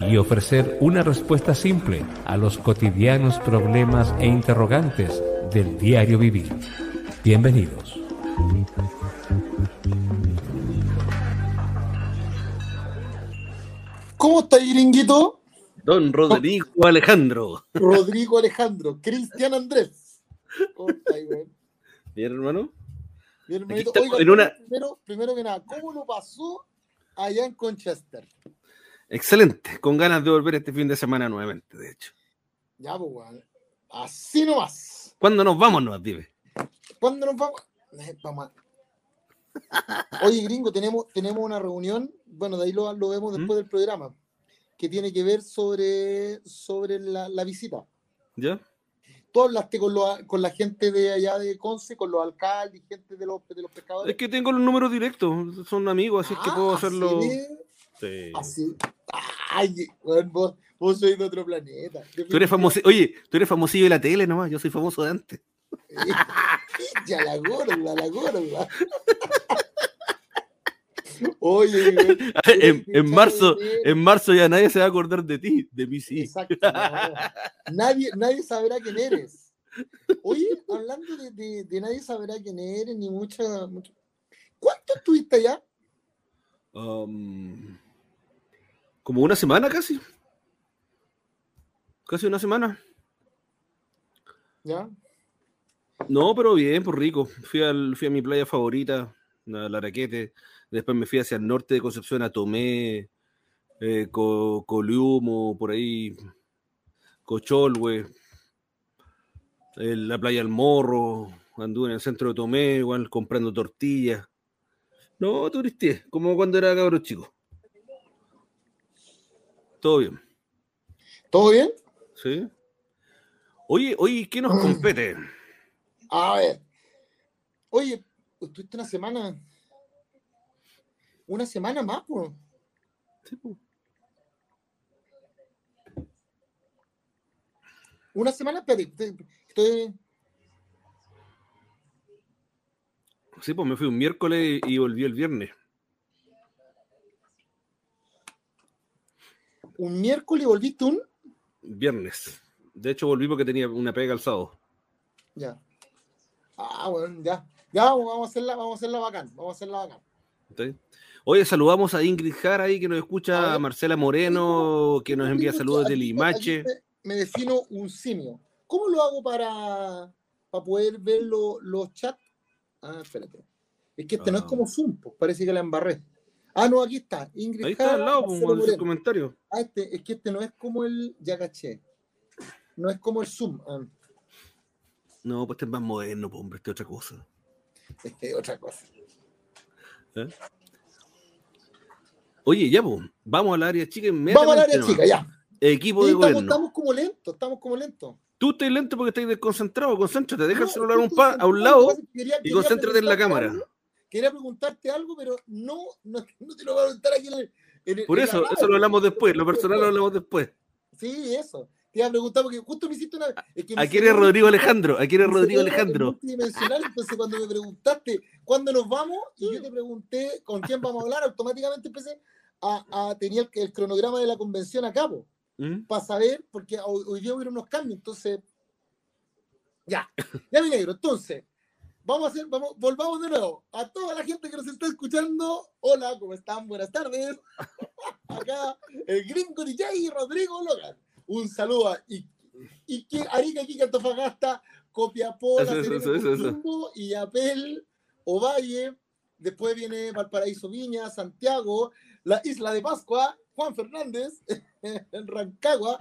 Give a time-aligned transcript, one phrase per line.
[0.00, 6.48] y ofrecer una respuesta simple a los cotidianos problemas e interrogantes del diario vivir.
[7.22, 7.98] Bienvenidos.
[14.16, 15.40] ¿Cómo está, gringuito?
[15.84, 17.66] Don Rodrigo Alejandro.
[17.74, 18.98] Rodrigo Alejandro.
[19.02, 20.22] Cristian Andrés.
[20.74, 21.44] ¿Cómo está, güey?
[22.14, 22.72] Bien, hermano.
[23.46, 23.92] Bien, hermanito.
[24.00, 26.64] Oiga, en una- primero, primero que nada, ¿cómo lo pasó
[27.16, 28.26] allá en Conchester?
[29.08, 29.78] Excelente.
[29.80, 32.12] Con ganas de volver este fin de semana nuevamente, de hecho.
[32.78, 33.44] Ya, pues, weón.
[33.90, 35.14] Así nomás.
[35.18, 36.28] ¿Cuándo nos vamos, nos dime?
[36.98, 37.62] ¿Cuándo nos vamos?
[37.92, 38.52] Eh, Vamos a-
[40.26, 44.12] Oye, gringo, tenemos, tenemos una reunión, bueno, de ahí lo, lo vemos después del programa,
[44.76, 47.84] que tiene que ver sobre, sobre la, la visita.
[48.34, 48.58] ¿Ya?
[49.30, 53.14] Tú hablaste con, los- con la gente de allá de Conce, con los alcaldes, gente
[53.16, 54.10] de los, de los pescadores.
[54.10, 55.68] Es que tengo los números directos.
[55.68, 57.20] Son amigos, así es que Ah, puedo hacerlo.
[57.20, 57.63] de-
[58.00, 58.32] Sí.
[58.34, 58.76] Así.
[59.50, 62.02] Ay, vos, vos sois de otro planeta.
[62.28, 62.80] Tú eres famoso.
[62.84, 64.50] Oye, tú eres famosillo de la tele nomás.
[64.50, 65.40] Yo soy famoso de antes.
[67.06, 68.40] Ya la gorda, la gorda.
[71.38, 71.94] Oye,
[72.60, 75.68] en, en marzo, en marzo ya nadie se va a acordar de ti.
[75.70, 76.20] De mí sí.
[76.22, 76.56] Exacto.
[77.72, 79.52] Nadie, nadie sabrá quién eres.
[80.22, 83.66] Oye, hablando de, de- de nadie sabrá quién eres, ni mucha.
[83.66, 83.92] mucha-
[84.58, 85.62] ¿Cuánto estuviste allá?
[86.72, 87.76] Um,
[89.04, 90.00] como una semana casi.
[92.06, 92.80] Casi una semana.
[94.64, 94.88] ¿Ya?
[96.08, 97.26] No, pero bien, por rico.
[97.26, 99.14] Fui, al, fui a mi playa favorita,
[99.46, 100.32] a Laraquete.
[100.70, 103.10] Después me fui hacia el norte de Concepción, a Tomé,
[103.80, 106.16] eh, Co- Coliumo, por ahí,
[107.24, 108.06] Cocholwe,
[109.76, 111.28] la playa del Morro.
[111.56, 114.26] Anduve en el centro de Tomé, igual comprando tortillas.
[115.18, 117.33] No, turisté, como cuando era cabro chico.
[119.84, 120.18] Todo bien,
[121.30, 121.70] ¿Todo bien?
[122.14, 122.48] ¿sí?
[123.68, 125.14] Oye, oye, ¿qué nos compete?
[126.08, 126.62] A ver.
[127.68, 128.02] Oye,
[128.40, 129.38] estuviste una semana.
[131.26, 132.30] Una semana más, pues.
[133.24, 133.58] Sí, po.
[138.14, 138.86] Una semana, espérate.
[138.86, 139.94] te- Estoy.
[143.42, 145.50] Sí, pues me fui un miércoles y volví el viernes.
[149.78, 151.00] Un miércoles y volviste un.
[151.62, 152.40] Viernes.
[152.74, 154.52] De hecho, volví porque tenía una pega el sábado.
[155.34, 155.58] Ya.
[156.56, 157.44] Ah, bueno, ya.
[157.72, 159.30] Ya, vamos a hacerla, vamos a hacerla bacán.
[159.34, 159.98] Vamos a hacerla bacán.
[160.56, 160.74] ¿sí?
[161.24, 165.52] Oye, saludamos a Ingrid Jara ahí que nos escucha, a Marcela Moreno que nos envía
[165.52, 166.64] saludos de Limache.
[167.02, 168.38] me defino un simio.
[168.66, 170.12] ¿Cómo lo hago para,
[170.50, 172.18] para poder ver lo- los chats?
[172.82, 173.42] Ah, espérate.
[173.96, 174.46] Es que este no es Ah.
[174.46, 176.02] como Zoom, pues parece que la embarré.
[176.54, 177.28] Ah, no, aquí está.
[177.34, 178.78] Ingrid Ahí está al lado, Marcelo el Moreno.
[178.78, 179.36] comentario.
[179.50, 181.16] Ah, este, es que este no es como el.
[181.20, 181.82] Ya caché.
[182.76, 183.60] No es como el Zoom.
[183.66, 183.80] ah,
[185.24, 187.26] No, pues este es más moderno, pues, hombre, este es otra cosa.
[188.04, 188.86] este es otra cosa.
[190.16, 190.28] ¿eh?
[192.44, 195.26] Oye, ya, pues, vamos al área chica Vamos al área chica, ya.
[195.60, 196.40] Equipo de estamos, gobierno.
[196.52, 198.16] estamos como lentos, estamos como lentos.
[198.36, 199.96] Tú estás lento porque estás desconcentrado.
[199.96, 203.16] Concéntrate, deja el celular un pa- a un lado quería- y quería concéntrate en la
[203.16, 203.54] cámara.
[204.14, 207.52] Quería preguntarte algo, pero no, no, no te lo voy a preguntar aquí en el.
[207.84, 209.34] en el- Por eso, eso lo hablamos después.
[209.34, 210.50] Lo personal lo hablamos después.
[210.96, 211.68] Sí, eso.
[211.90, 213.26] Te iba a preguntar porque justo me hiciste una.
[213.56, 215.00] Es que Aquí eres Rodrigo Alejandro.
[215.00, 216.12] Aquí eres Rodrigo Alejandro.
[216.12, 221.02] multidimensional, entonces cuando me preguntaste cuándo nos vamos y yo te pregunté con quién vamos
[221.02, 222.20] a hablar, automáticamente empecé
[222.62, 225.26] a, el, el cronograma de la convención a cabo
[225.56, 225.86] ¿Mm?
[225.86, 228.38] para saber, porque hoy, hoy día hubo unos cambios, entonces.
[229.86, 230.08] Ya,
[230.52, 231.42] ya mi negro, entonces.
[232.06, 233.64] Vamos a hacer, vamos, volvamos de nuevo.
[233.72, 236.68] A toda la gente que nos está escuchando, hola, ¿cómo están?
[236.68, 237.34] Buenas tardes.
[238.28, 240.98] Acá el gringo DJ Rodrigo Logan.
[241.26, 242.26] Un saludo a y,
[242.86, 244.62] y que Arica, Iquique, Antofagasta,
[244.92, 245.76] Copiapó, Eso.
[245.76, 247.86] Coquimbo, Illapel,
[248.24, 248.98] Ovalle.
[249.38, 251.90] Después viene Valparaíso Viña, Santiago,
[252.22, 254.42] la Isla de Pascua, Juan Fernández,
[255.12, 255.98] Rancagua,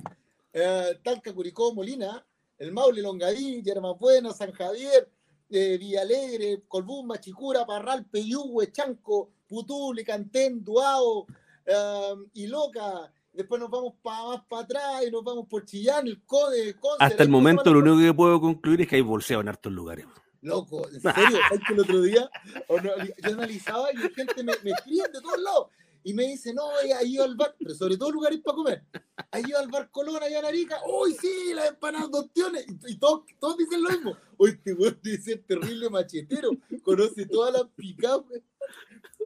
[0.51, 2.25] eh, Talca, Curicó, Molina,
[2.57, 5.09] el Maule, Longadí, Yerma Buena, San Javier,
[5.53, 11.27] eh, Villalegre, Colbún, Machicura, Parral, Peyúgue, Chanco, Putú, Licantén, Duao,
[11.65, 16.23] eh, Iloca, después nos vamos para más para atrás y nos vamos por Chillán, el
[16.23, 19.71] Code, Hasta el momento lo único que puedo concluir es que hay bolseo en hartos
[19.71, 20.05] lugares.
[20.41, 22.29] Loco, en serio, que el otro día
[22.67, 25.67] yo analizaba y la gente me, me escribe de todos lados
[26.03, 28.83] y me dice, no, ha ido al bar, pero sobre todo lugares para comer.
[29.31, 32.65] Ha ido al bar Colón allá en Arica, uy, sí, las empanadas dos tiones.
[32.87, 34.17] Y, todos, todos, dicen lo mismo.
[34.37, 36.51] Uy, este güey dice terrible machetero,
[36.83, 38.25] conoce todas las picadas.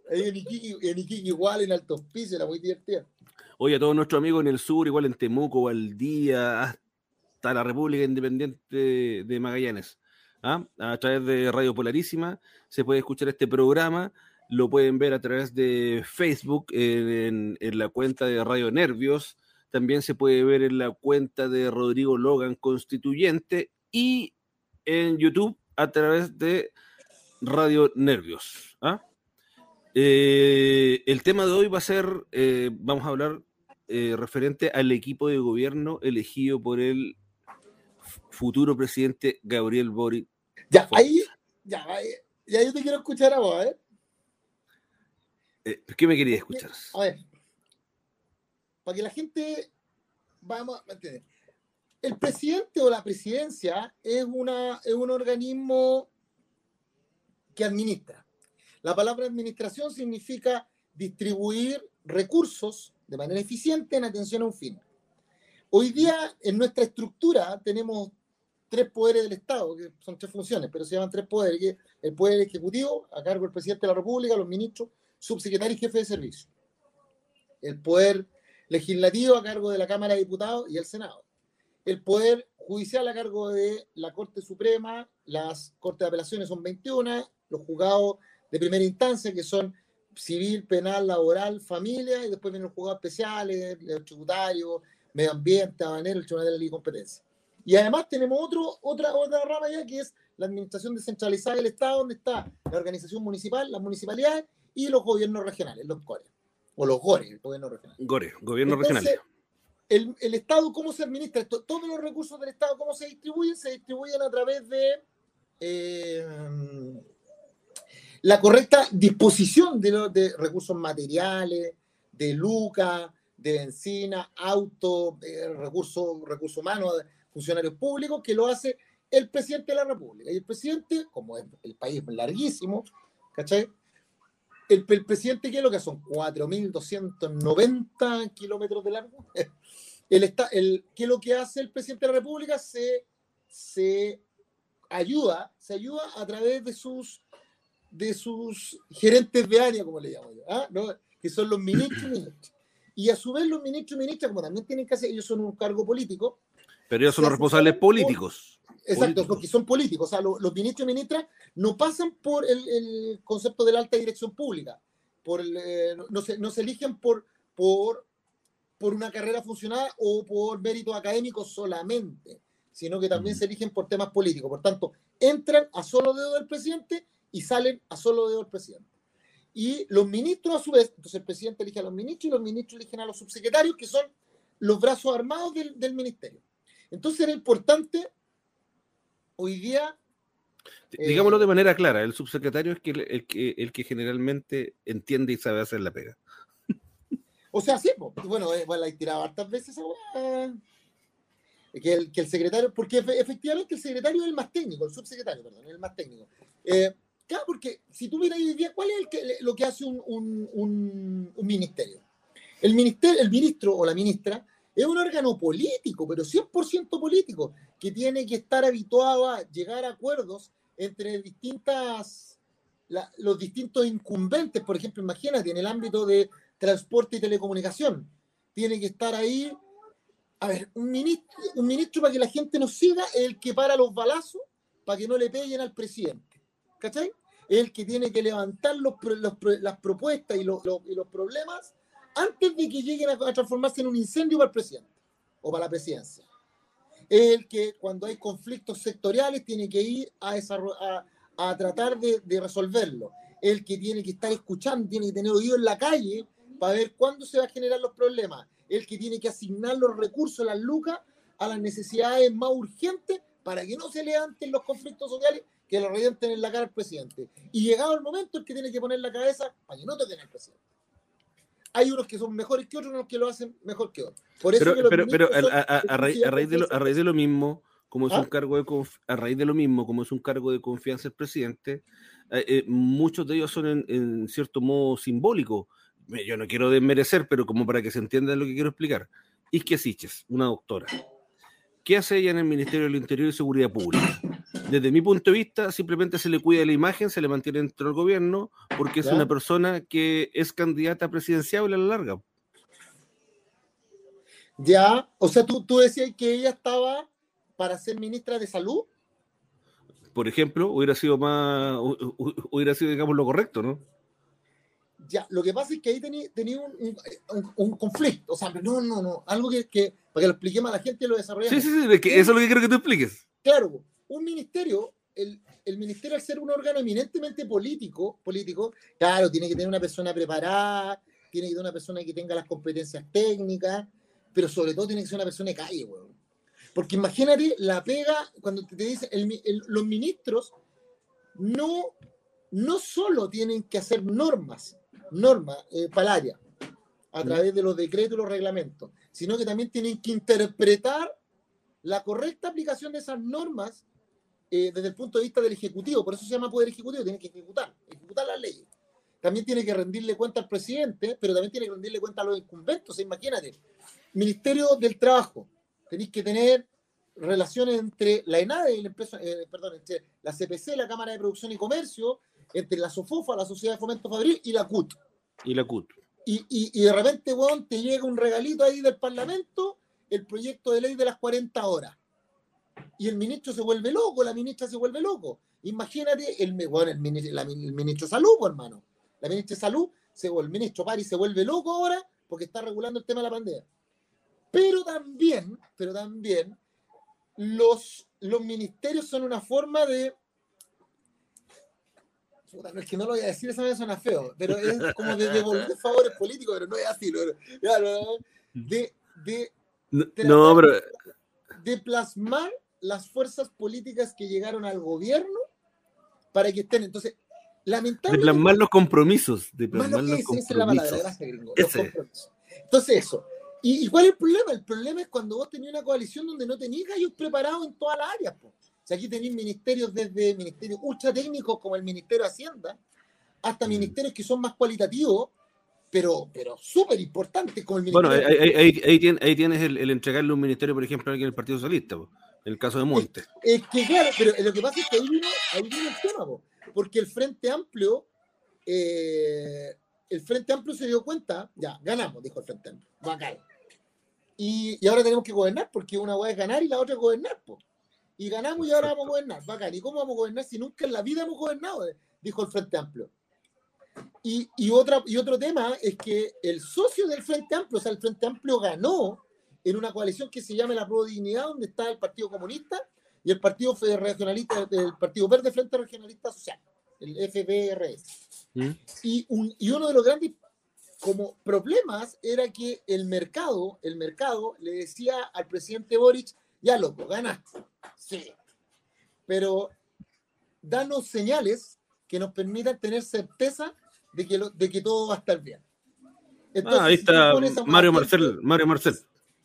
[0.09, 3.05] Ahí en Iquique, igual, en Alto Pisos, era muy divertida.
[3.57, 8.03] Oye, a todos nuestros amigos en el sur, igual en Temuco, Valdía, hasta la República
[8.03, 9.97] Independiente de Magallanes.
[10.43, 10.65] ¿ah?
[10.77, 12.39] A través de Radio Polarísima
[12.69, 14.13] se puede escuchar este programa
[14.49, 19.37] lo pueden ver a través de Facebook en, la cuenta de Radio Nervios.
[19.71, 24.33] También se puede ver en la cuenta de Rodrigo Logan Constituyente y
[24.85, 26.71] en YouTube a través de
[27.41, 28.77] Radio Nervios.
[28.81, 29.03] ¿ah?
[29.93, 33.41] Eh, el tema de hoy va a ser, eh, vamos a hablar
[33.87, 37.17] eh, referente al equipo de gobierno elegido por el
[38.29, 40.27] futuro presidente Gabriel Boric.
[40.69, 41.21] Ya, ahí,
[41.63, 41.85] ya,
[42.45, 43.77] ya yo te quiero escuchar a vos, ¿eh?
[45.67, 46.71] Eh, ¿Qué me quería escuchar?
[46.93, 47.19] A ver,
[48.85, 49.69] para que la gente
[50.39, 51.25] vamos a entender.
[52.01, 56.07] El presidente o la presidencia es, una, es un organismo
[57.53, 58.25] que administra.
[58.81, 64.79] La palabra administración significa distribuir recursos de manera eficiente en atención a un fin.
[65.69, 68.11] Hoy día en nuestra estructura tenemos
[68.69, 72.39] tres poderes del Estado, que son tres funciones, pero se llaman tres poderes, el poder
[72.39, 74.87] ejecutivo a cargo del presidente de la República, los ministros,
[75.19, 76.49] subsecretario y jefe de servicio.
[77.61, 78.27] El poder
[78.69, 81.23] legislativo a cargo de la Cámara de Diputados y el Senado.
[81.85, 87.29] El poder judicial a cargo de la Corte Suprema, las Cortes de Apelaciones son 21,
[87.49, 88.17] los juzgados
[88.51, 89.73] de primera instancia que son
[90.15, 94.81] civil, penal, laboral, familia, y después vienen los juzgados especiales, los tributarios,
[95.13, 97.23] medio ambiente, habanero, el Tribunal de la Ley y Competencia.
[97.63, 101.99] Y además tenemos otro, otra, otra rama ya que es la administración descentralizada del Estado,
[101.99, 104.45] donde está la organización municipal, las municipalidades
[104.77, 106.23] y los gobiernos regionales, los GORE,
[106.75, 107.97] o los GORE, el gobierno regional.
[107.99, 109.09] GORE, gobierno regional.
[109.89, 111.45] El, el, Estado, ¿cómo se administra?
[111.45, 113.55] Todos los recursos del Estado, ¿cómo se distribuyen?
[113.55, 115.01] Se distribuyen a través de
[115.59, 116.27] eh,
[118.21, 121.73] la correcta disposición de, de, recursos materiales,
[122.11, 126.93] de lucas, de benzina, auto, eh, recursos recurso humanos,
[127.33, 128.77] funcionarios públicos, que lo hace
[129.09, 130.31] el presidente de la República.
[130.31, 132.83] Y el presidente, como es el país larguísimo,
[133.35, 133.67] ¿cachai?
[134.69, 136.03] El, presidente, ¿qué es lo que son?
[136.03, 139.25] 4.290 kilómetros de largo.
[140.09, 142.57] El, está, el, ¿Qué es lo que hace el presidente de la República?
[142.57, 143.05] Se,
[143.45, 144.21] se
[144.89, 147.21] ayuda, se ayuda a través de sus,
[147.91, 150.69] de sus gerentes de área, como le llamo yo, ¿ah?
[151.19, 152.53] que son los ministros y ministros.
[152.95, 155.41] Y a su vez los ministros y ministras, como también tienen que hacer, ellos son
[155.41, 156.39] un cargo político.
[156.87, 158.56] Pero ellos son los responsables políticos.
[158.87, 160.07] Exacto, porque son políticos.
[160.07, 161.25] O sea, los, ministros y ministras
[161.55, 164.79] no pasan por el, concepto de la alta dirección pública.
[165.23, 168.05] Por eh, no, se, no se eligen por, por,
[168.77, 172.39] por una carrera funcional o por mérito académico solamente,
[172.71, 174.49] sino que también se eligen por temas políticos.
[174.49, 178.89] Por tanto, entran a solo dedo del presidente y salen a solo dedo del presidente.
[179.53, 182.41] Y los ministros, a su vez, entonces el presidente elige a los ministros y los
[182.41, 184.05] ministros eligen a los subsecretarios, que son
[184.59, 186.39] los brazos armados del, del ministerio.
[186.89, 188.07] Entonces era importante
[189.37, 189.97] hoy día...
[190.91, 195.37] Digámoslo de eh, manera clara, el subsecretario es el, que, el que generalmente entiende y
[195.37, 196.17] sabe hacer la pega.
[197.51, 199.75] O sea, sí, bueno, eh, bueno, la he tirado hartas veces
[201.73, 205.43] que el, que el secretario, porque efectivamente el secretario es el más técnico, el subsecretario,
[205.43, 206.27] perdón, es el más técnico.
[206.63, 206.93] Eh,
[207.25, 210.01] claro, porque si tú miras hoy día, ¿cuál es el que, lo que hace un,
[210.05, 212.01] un, un, un ministerio?
[212.61, 214.45] El, ministerio, el ministro o la ministra
[214.77, 219.89] es un órgano político, pero 100% político, que tiene que estar habituado a llegar a
[219.89, 222.39] acuerdos entre distintas,
[223.17, 224.61] los distintos incumbentes.
[224.61, 226.29] Por ejemplo, imagínate, en el ámbito de
[226.59, 228.07] transporte y telecomunicación,
[228.53, 229.51] tiene que estar ahí.
[230.39, 233.55] A ver, un ministro, un ministro para que la gente nos siga es el que
[233.55, 234.41] para los balazos
[234.85, 236.39] para que no le peguen al presidente.
[236.79, 237.11] ¿Cachai?
[237.49, 238.93] Es el que tiene que levantar los,
[239.59, 241.73] las propuestas y los, y los problemas
[242.17, 244.89] antes de que lleguen a, transformarse en un incendio para el presidente
[245.41, 246.25] o para la presidencia.
[247.09, 253.11] El que cuando hay conflictos sectoriales tiene que ir a, tratar de, resolverlo.
[253.41, 256.27] El que tiene que estar escuchando, tiene que tener oído en la calle
[256.59, 258.47] para ver cuándo se van a generar los problemas.
[258.67, 260.99] El que tiene que asignar los recursos, las lucas,
[261.37, 265.89] a las necesidades más urgentes para que no se levanten los conflictos sociales que lo
[265.89, 267.29] revienten en la cara al presidente.
[267.51, 270.19] Y llegado el momento, el que tiene que poner la cabeza para que no toquen
[270.19, 270.66] al presidente.
[271.77, 274.23] Hay unos que son mejores que otros, unos que lo hacen mejor que otros.
[274.41, 277.03] Por eso Pero, pero, pero a, son a- a raíz, de lo, a raíz de
[277.03, 278.19] lo mismo, como es ¿Ah?
[278.21, 281.07] un cargo de conf- a raíz de lo mismo, como es un cargo de confianza
[281.07, 281.83] el presidente,
[282.31, 285.67] eh, eh, muchos de ellos son en, en cierto modo simbólicos.
[286.25, 289.07] Yo no quiero desmerecer, pero como para que se entienda lo que quiero explicar.
[289.51, 290.87] Isquia Siches, una doctora.
[291.83, 294.19] ¿Qué hace ella en el Ministerio del Interior y Seguridad Pública?
[294.69, 297.87] Desde mi punto de vista, simplemente se le cuida la imagen, se le mantiene dentro
[297.87, 299.15] del gobierno, porque es Ya.
[299.15, 302.21] una persona que es candidata presidencial a la larga.
[304.57, 307.07] Ya, o sea, tú, tú decías que ella estaba
[307.55, 308.83] para ser ministra de salud.
[310.13, 313.79] por ejemplo, hubiera sido más, hu- hu- hubiera sido, digamos, lo correcto, ¿no?
[315.07, 316.97] Ya, lo que pasa es que ahí tenía, tenía un,
[317.55, 318.33] un- conflicto.
[318.33, 319.23] O sea, no, no, no.
[319.27, 321.61] Algo que, que para que lo expliquemos a la gente y lo desarrollemos.
[321.63, 323.27] Sí, sí, sí, es que eso es lo que quiero que tú expliques.
[323.43, 329.47] Claro, un ministerio, el, el ministerio al ser un órgano eminentemente político, político, claro, tiene
[329.47, 333.87] que tener una persona preparada, tiene que tener una persona que tenga las competencias técnicas,
[334.33, 336.15] pero sobre todo tiene que ser una persona de calle, weón.
[336.73, 340.53] Porque imagínate la pega cuando te dicen, el el- los ministros
[341.35, 341.95] no,
[342.51, 344.77] no solo tienen que hacer normas,
[345.11, 346.39] normas eh, área,
[347.11, 351.11] a través de los decretos y los reglamentos, sino que también tienen que interpretar
[351.81, 353.85] la correcta aplicación de esas normas
[354.49, 356.03] eh, desde el punto de vista del Ejecutivo.
[356.03, 358.65] Por eso se llama Poder Ejecutivo, tiene que ejecutar, ejecutar las leyes.
[359.19, 362.37] También tiene que rendirle cuenta al presidente, pero también tiene que rendirle cuenta a los
[362.37, 362.99] incumbentes.
[362.99, 363.59] Imagínate,
[364.13, 365.47] Ministerio del Trabajo,
[365.89, 366.67] tenéis que tener
[367.15, 371.17] relaciones entre la ENADE y la empresa, eh, perdón, entre la CPC, la Cámara de
[371.17, 372.19] Producción y Comercio,
[372.53, 374.93] entre la SOFOFA, la Sociedad de Fomento Fabril y la CUT.
[375.43, 375.91] Y la CUT.
[376.25, 380.71] Y, y, y de repente, weón, te llega un regalito ahí del Parlamento, el proyecto
[380.71, 381.97] de ley de las 40 horas.
[382.99, 385.39] Y el ministro se vuelve loco, la ministra se vuelve loco.
[385.63, 388.83] Imagínate, el, bueno, el, ministro, la- el ministro de Salud, pues, hermano.
[389.21, 392.99] La ministra de Salud, se, el ministro Pari se vuelve loco ahora porque está regulando
[392.99, 393.63] el tema de la pandemia.
[394.51, 396.57] Pero también, pero también,
[397.37, 400.15] los, los ministerios son una forma de.
[402.53, 405.15] No, es que no lo voy a decir, esa vez suena feo, pero es como
[405.15, 407.11] de devolver favores políticos, pero no es así.
[407.11, 408.17] lo- lo-
[408.53, 409.51] de, de,
[410.23, 410.81] no, pero
[411.63, 412.49] de plasmar
[412.81, 415.39] las fuerzas políticas que llegaron al gobierno
[416.31, 416.83] para que estén.
[416.83, 418.23] Entonces, de lamentablemente.
[418.31, 419.49] plasmar los compromisos.
[419.53, 420.99] De Más los es, esa es la palabra, compromisos.
[420.99, 421.53] gracias, gringo.
[421.57, 422.31] los compromisos.
[422.63, 423.25] Entonces, eso.
[423.63, 424.51] ¿Y, y cuál es el problema?
[424.51, 427.97] El problema es cuando vos tenías una coalición donde no tenías gallos preparados en todas
[427.97, 428.35] las áreas.
[428.35, 428.47] po.
[428.49, 428.53] O
[428.87, 432.77] sea, aquí tenéis ministerios desde ministerios ultra técnicos como el Ministerio de Hacienda,
[433.41, 433.69] hasta Mm.
[433.69, 435.29] ministerios que son más cualitativos,
[435.91, 439.61] pero, pero súper importantes, como el Bueno, Ministerio ahí, ahí- ahí- ahí tienes, ahí tienes
[439.61, 442.09] el, el entregarle un ministerio, por ejemplo, a alguien del Partido Socialista, po,
[442.45, 443.23] en el caso de Monte.
[443.41, 446.25] Es que claro, pero lo que pasa es que ahí vino, ahí vino el tema,
[446.25, 446.41] po,
[446.73, 448.07] porque el Frente Amplio,
[448.65, 449.75] eh,
[450.09, 453.37] el Frente Amplio se dio cuenta, ya, ganamos, dijo el Frente Amplio, bacán.
[454.37, 456.99] Y, y ahora tenemos que gobernar, porque una hueá es ganar y la otra es
[456.99, 457.57] gobernar, po.
[458.17, 459.73] Y ganamos y ahora vamos a gobernar, bacán.
[459.73, 461.85] ¿Y cómo vamos a gobernar si nunca en la vida hemos gobernado?
[462.21, 463.09] Dijo el Frente Amplio.
[464.23, 467.91] Y, y, otra, y otro tema es que el socio del Frente Amplio, o sea,
[467.91, 469.23] el Frente Amplio ganó
[469.63, 472.77] en una coalición que se llama la Pro Dignidad, donde está el Partido Comunista
[473.23, 476.59] y el Partido Regionalista, el Partido Verde Frente Regionalista Social,
[476.99, 478.49] el FPRS.
[478.53, 478.69] ¿Mm?
[479.03, 480.31] Y, un- y uno de los grandes
[480.99, 486.29] como problemas era que el mercado, el mercado le decía al presidente Boric,
[486.61, 487.59] ya loco, ganaste.
[487.95, 488.31] Sí.
[489.25, 489.69] Pero
[490.61, 493.73] danos señales que nos permitan tener certeza
[494.13, 495.61] de que, lo- de que todo va a estar bien.
[496.53, 497.33] Entonces, Ah, ahí está
[497.67, 498.39] Mario Marcel.
[498.41, 498.95] Mario Marcel.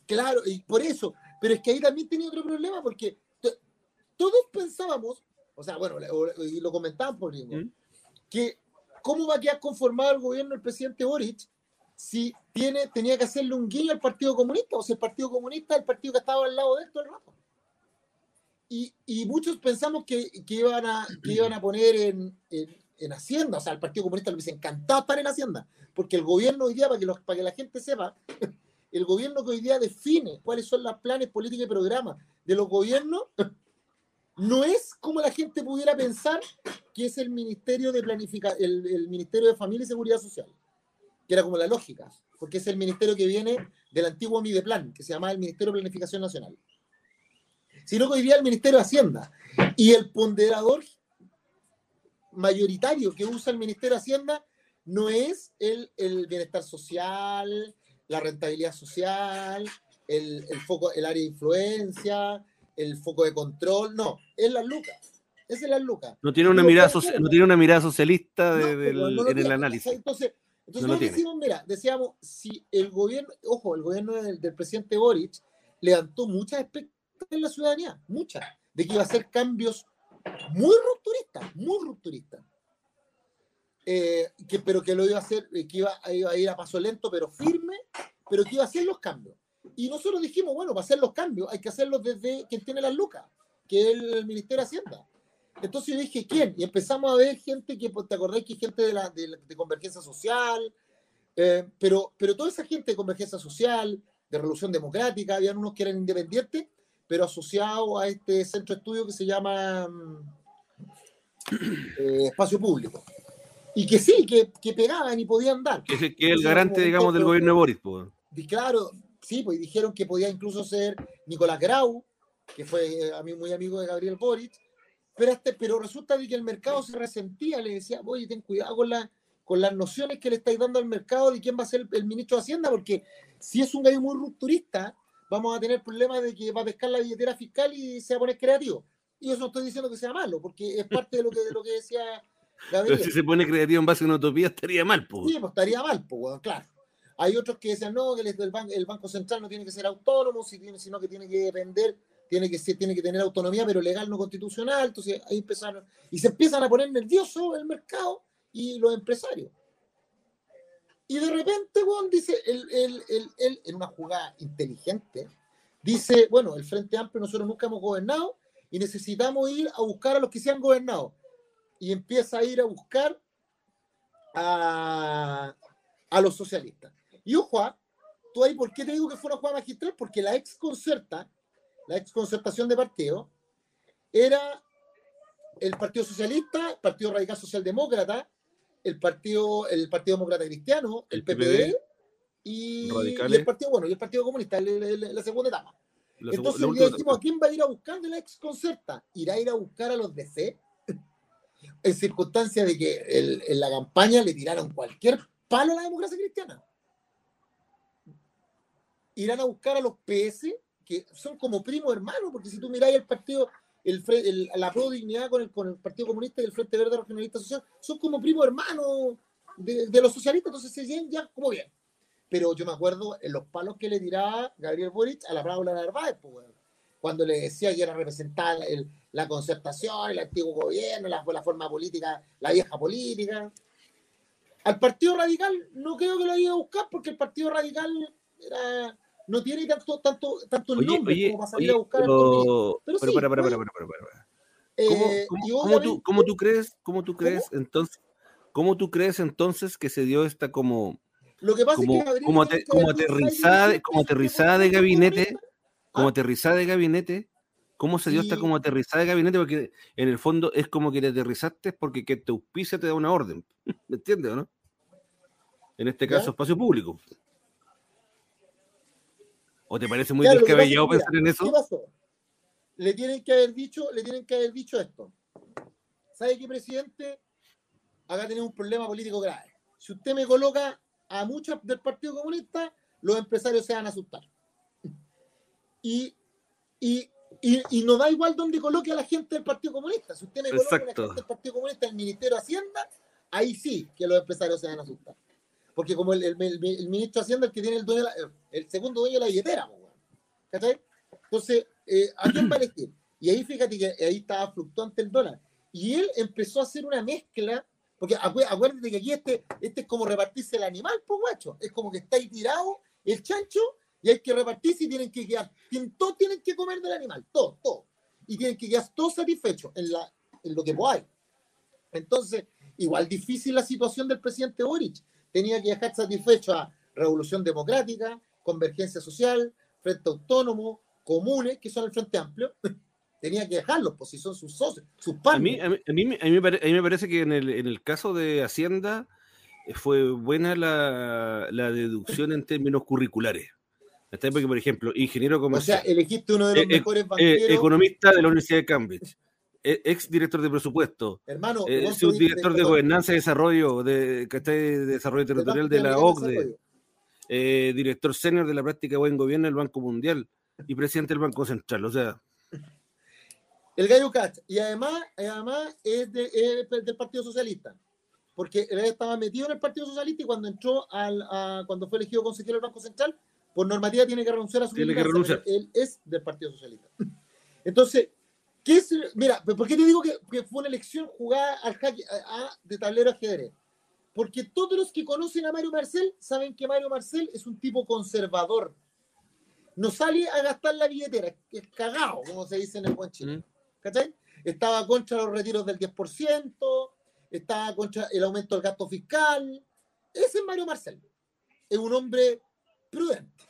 [0.07, 1.15] Claro, y por eso.
[1.41, 3.57] Pero es que ahí también tenía otro problema, porque to-
[4.17, 5.23] todos pensábamos,
[5.55, 5.97] o sea, bueno,
[6.39, 7.71] y lo comentaban por gringo, ¿Mm?
[8.31, 8.59] que
[9.03, 11.49] cómo va a quedar conformado el gobierno del presidente Boric
[11.97, 15.75] si tiene, tenía que hacerle un guiño al Partido Comunista, o si el Partido Comunista
[15.75, 17.33] es el partido que estaba al lado de todo el rato.
[18.69, 23.13] Y, y muchos pensamos que, que iban, a, que iban a poner en, en, en
[23.13, 26.65] Hacienda, o sea, al Partido Comunista le hubiese encantado estar en Hacienda, porque el gobierno
[26.65, 28.17] hoy día, para que, los, para que la gente sepa,
[28.93, 32.69] el gobierno que hoy día define cuáles son los planes, políticas y programas de los
[32.69, 33.23] gobiernos,
[34.37, 36.41] no es como la gente pudiera pensar
[36.95, 40.47] que es el Ministerio de Planifica el, el Ministerio de Familia y Seguridad Social,
[41.27, 43.57] que era como la lógica, porque es el ministerio que viene
[43.93, 46.57] del antiguo Mideplan, que se llamaba el Ministerio de Planificación Nacional.
[47.85, 49.33] Sino que hoy día el Ministerio de Hacienda
[49.77, 50.85] y el ponderador
[52.33, 54.45] mayoritario que usa el Ministerio de Hacienda
[54.85, 57.75] no es el, el bienestar social,
[58.09, 59.69] la rentabilidad social,
[60.09, 62.45] el, el foco, el área de influencia,
[62.77, 65.23] el foco de control, no, es las lucas.
[65.49, 66.17] Esa es las lucas.
[66.23, 66.91] No tiene una Pero mirada,
[67.21, 69.93] no tiene una mirada socialista de- No, del- pero no lo en el análisis.
[69.93, 70.35] Entonces,
[70.67, 75.33] Entonces, no decimos, mira, decíamos, si el gobierno, ojo, el gobierno del, del presidente Boric
[75.81, 76.93] levantó muchas expectativas
[77.31, 79.85] en la ciudadanía, muchas, de que iba a hacer cambios
[80.55, 82.41] muy rupturistas, muy rupturistas.
[83.85, 86.57] Eh, que, pero que lo iba a hacer, eh, que iba, iba, a ir a
[86.57, 87.77] paso lento, pero firme,
[88.31, 89.37] pero que iba a hacer los cambios.
[89.77, 92.95] Y nosotros dijimos, bueno, para hacer los cambios hay que hacerlos desde quien tiene las
[92.95, 93.25] lucas,
[93.67, 95.09] que es el Ministerio de Hacienda.
[95.61, 96.55] Entonces yo dije, ¿quién?
[96.57, 99.57] Y empezamos a ver gente que, pues, ¿te acordás que gente de, la, de, de
[99.57, 100.73] Convergencia Social?
[101.37, 105.85] Eh, pero, pero toda esa gente de Convergencia Social, de Revolución Democrática, habían unos que
[105.85, 106.67] eran independientes,
[107.07, 109.89] pero asociados a este centro de estudio que se llama
[111.99, 113.05] eh, Espacio Público.
[113.75, 115.83] Y que sí, que, que pegaban y podían dar.
[115.85, 117.79] Que es el, que es el garante, digamos, del gobierno de Boris.
[117.83, 118.09] Pues.
[118.49, 122.05] Claro, sí, pues dijeron que podía incluso ser Nicolás Grau,
[122.55, 124.53] que fue eh, a mí muy amigo de Gabriel Boric,
[125.17, 128.91] pero, pero resulta de que el mercado se resentía, le decía, oye, ten cuidado con,
[128.91, 129.11] la,
[129.45, 131.89] con las nociones que le estáis dando al mercado de quién va a ser el,
[131.93, 133.05] el ministro de Hacienda, porque
[133.39, 134.95] si es un gallo muy rupturista,
[135.31, 138.19] vamos a tener problemas de que va a pescar la billetera fiscal y se va
[138.19, 138.85] a poner creativo.
[139.19, 141.53] Y eso no estoy diciendo que sea malo, porque es parte de lo que, de
[141.53, 142.01] lo que decía.
[142.71, 145.33] Pero si se pone creativo en base a una utopía, estaría mal, pues.
[145.33, 146.67] Sí, pues estaría mal, pues, claro.
[147.19, 149.71] Hay otros que decían, no, que el, el, ban el, Banco Central no tiene que
[149.71, 151.97] ser autónomo, sino que tiene que depender,
[152.29, 154.89] tiene que, ser, tiene que tener autonomía, pero legal, no constitucional.
[154.89, 159.51] Entonces ahí empezaron, y se empiezan a poner nerviosos el mercado y los empresarios.
[161.07, 165.29] Y de repente, Juan dice, él, él, él, él, en una jugada inteligente,
[165.83, 168.39] dice, bueno, el Frente Amplio nosotros nunca hemos gobernado
[168.71, 171.13] y necesitamos ir a buscar a los que se han gobernado.
[171.83, 173.21] Y empieza a ir a buscar
[174.35, 175.53] a,
[176.09, 176.93] a los socialistas.
[177.25, 177.59] Y ojo,
[178.33, 179.93] tú ahí, ¿por qué te digo que fue una jugada magistral?
[179.99, 181.29] Porque la ex concerta,
[181.89, 183.29] la ex concertación de partido,
[184.13, 184.63] era
[185.61, 188.31] el Partido Socialista, el Partido Radical Socialdemócrata,
[188.85, 191.77] el Partido, el Partido Demócrata Cristiano, el, el PPD,
[192.45, 195.77] y, y, el Partido, bueno, y el Partido Comunista, el, el, la segunda etapa.
[196.21, 198.39] La Entonces la le dijimos, ¿a quién va a ir a buscar de la ex
[198.39, 199.05] concerta?
[199.15, 200.61] ¿Irá a ir a buscar a los DC?
[201.83, 203.03] En circunstancia de que
[203.49, 206.65] en la campaña le tiraron cualquier palo a la democracia cristiana.
[209.15, 212.97] Irán a buscar a los PS, que son como primo hermano, porque si tú miráis
[212.97, 213.49] el partido,
[213.85, 218.23] la Pro Dignidad con el, Partido Comunista y el Frente Verde Regionalista Social, son como
[218.23, 219.19] primo hermano
[219.57, 221.71] de, de, los socialistas, entonces se llegan ya como bien.
[222.29, 225.75] Pero yo me acuerdo en los palos que le tiraba Gabriel Boric a la Paula
[225.75, 226.55] Narváez, pues, bueno,
[227.03, 231.69] cuando le decía que era representar el, la concertación, el antiguo gobierno, la, la forma
[231.69, 233.53] política, la vieja política.
[234.63, 237.91] Al Partido Radical no creo que lo iba a buscar porque el Partido Radical
[238.39, 242.01] era, no tiene tanto, tanto, tanto el nombre oye, como para salir oye, a buscar
[242.03, 244.29] pero, pero, pero, sí, para, para, para, para, para, para.
[244.89, 247.63] ¿Cómo, eh, cómo, ¿cómo, tú, ¿Cómo tú crees, cómo tú crees ¿cómo?
[247.63, 248.01] entonces,
[248.53, 251.01] cómo tú crees entonces que se dio esta como
[251.41, 255.37] lo que pasa como, es que como, te, como aterrizada, como aterrizada de gabinete,
[255.93, 257.29] como aterrizada de gabinete,
[257.77, 259.39] ¿cómo se dio esta como aterrizada de gabinete?
[259.39, 262.95] Porque en el fondo es como que te aterrizaste porque que te auspicia te da
[262.95, 263.45] una orden.
[263.89, 264.49] ¿Me entiendes o no?
[265.79, 266.31] En este caso, ¿Ya?
[266.31, 266.99] espacio público.
[269.69, 271.45] ¿O te parece muy claro, descabellado pensar en eso?
[271.45, 271.83] ¿Qué pasó?
[272.77, 275.13] Le tienen que haber dicho, le tienen que haber dicho esto.
[276.15, 277.21] ¿Sabe qué, presidente?
[278.07, 279.55] Acá tenemos un problema político grave.
[279.79, 284.23] Si usted me coloca a muchos del Partido Comunista, los empresarios se van a asustar.
[285.83, 286.15] Y,
[286.81, 290.15] y, y, y no da igual dónde coloque a la gente del Partido Comunista.
[290.15, 291.03] Si usted me coloca Exacto.
[291.03, 292.89] a la gente del Partido Comunista en el Ministerio de Hacienda,
[293.31, 295.17] ahí sí que los empresarios se van a asustar.
[295.75, 298.05] Porque como el, el, el, el ministro de Hacienda es el que tiene el, dueño
[298.05, 298.15] la,
[298.51, 299.71] el segundo dueño de la billetera.
[300.51, 300.81] ¿Cachai?
[301.25, 302.91] Entonces, eh, ¿a quién va a elegir?
[303.19, 305.41] Y ahí fíjate que ahí estaba fluctuante el dólar.
[305.73, 307.65] Y él empezó a hacer una mezcla
[308.03, 311.57] porque acuérdate que aquí este, este es como repartirse el animal, pues guacho.
[311.61, 313.61] Es como que está ahí tirado el chancho
[314.03, 315.51] y hay que repartirse y tienen que quedar.
[315.71, 317.87] Tienen, todos tienen que comer del animal, todo, todo.
[318.27, 320.13] Y tienen que quedar todos satisfechos en, la,
[320.43, 321.07] en lo que hay.
[321.93, 324.97] Entonces, igual difícil la situación del presidente Boric.
[325.31, 331.93] Tenía que dejar satisfecho a Revolución Democrática, Convergencia Social, Frente Autónomo, Comunes, que son el
[331.93, 332.53] Frente Amplio.
[333.21, 335.15] tenía que dejarlos, pues si son sus socios, sus.
[335.25, 337.31] A mí, a mí, a mí, a mí, me, a mí me parece que en
[337.31, 339.07] el, en el, caso de Hacienda
[339.69, 343.51] eh, fue buena la, la deducción en términos curriculares.
[344.21, 345.81] Porque, por ejemplo, ingeniero comercial.
[345.81, 347.51] O sea, elegiste uno de los eh, mejores banqueros.
[347.51, 349.17] Eh, economista de la Universidad de Cambridge.
[349.65, 351.21] Ex director de presupuesto.
[351.25, 355.83] Hermano, eh, subdirector de gobernanza y desarrollo, de, que está de desarrollo territorial de, de
[355.83, 356.57] la OCDE.
[357.29, 360.29] Eh, director senior de la práctica de buen gobierno del Banco Mundial
[360.67, 361.85] y presidente del Banco Central.
[361.85, 362.21] O sea,
[363.77, 364.37] el gallo Cach.
[364.47, 367.75] Y además, además es, de, es, del Partido Socialista.
[368.35, 371.99] porque él estaba metido en el Partido Socialista y cuando entró al, a, cuando fue
[371.99, 373.17] elegido consejero del Banco Central,
[373.55, 375.43] por normativa tiene que renunciar a su Tiene que renunciar.
[375.47, 376.89] Él es del Partido Socialista.
[377.65, 378.09] Entonces,
[378.65, 382.05] ¿qué es, mira, ¿por qué te digo que, que fue una elección jugada al jaque-
[382.11, 383.53] a- a- de tablero ajedrez?
[384.15, 387.87] Porque todos los que conocen a Mario Marcel saben que Mario Marcel es un tipo
[387.87, 388.75] conservador.
[389.75, 393.39] No sale a gastar la billetera, es cagado, como se dice en el buen chile.
[393.39, 393.43] Mm.
[393.81, 394.15] ¿Cachai?
[394.45, 396.91] Estaba contra los retiros del 10%,
[397.31, 399.65] estaba contra el aumento del gasto fiscal.
[400.13, 401.01] Ese es Mario Marcel.
[401.71, 402.43] Es un hombre
[402.93, 403.45] prudente,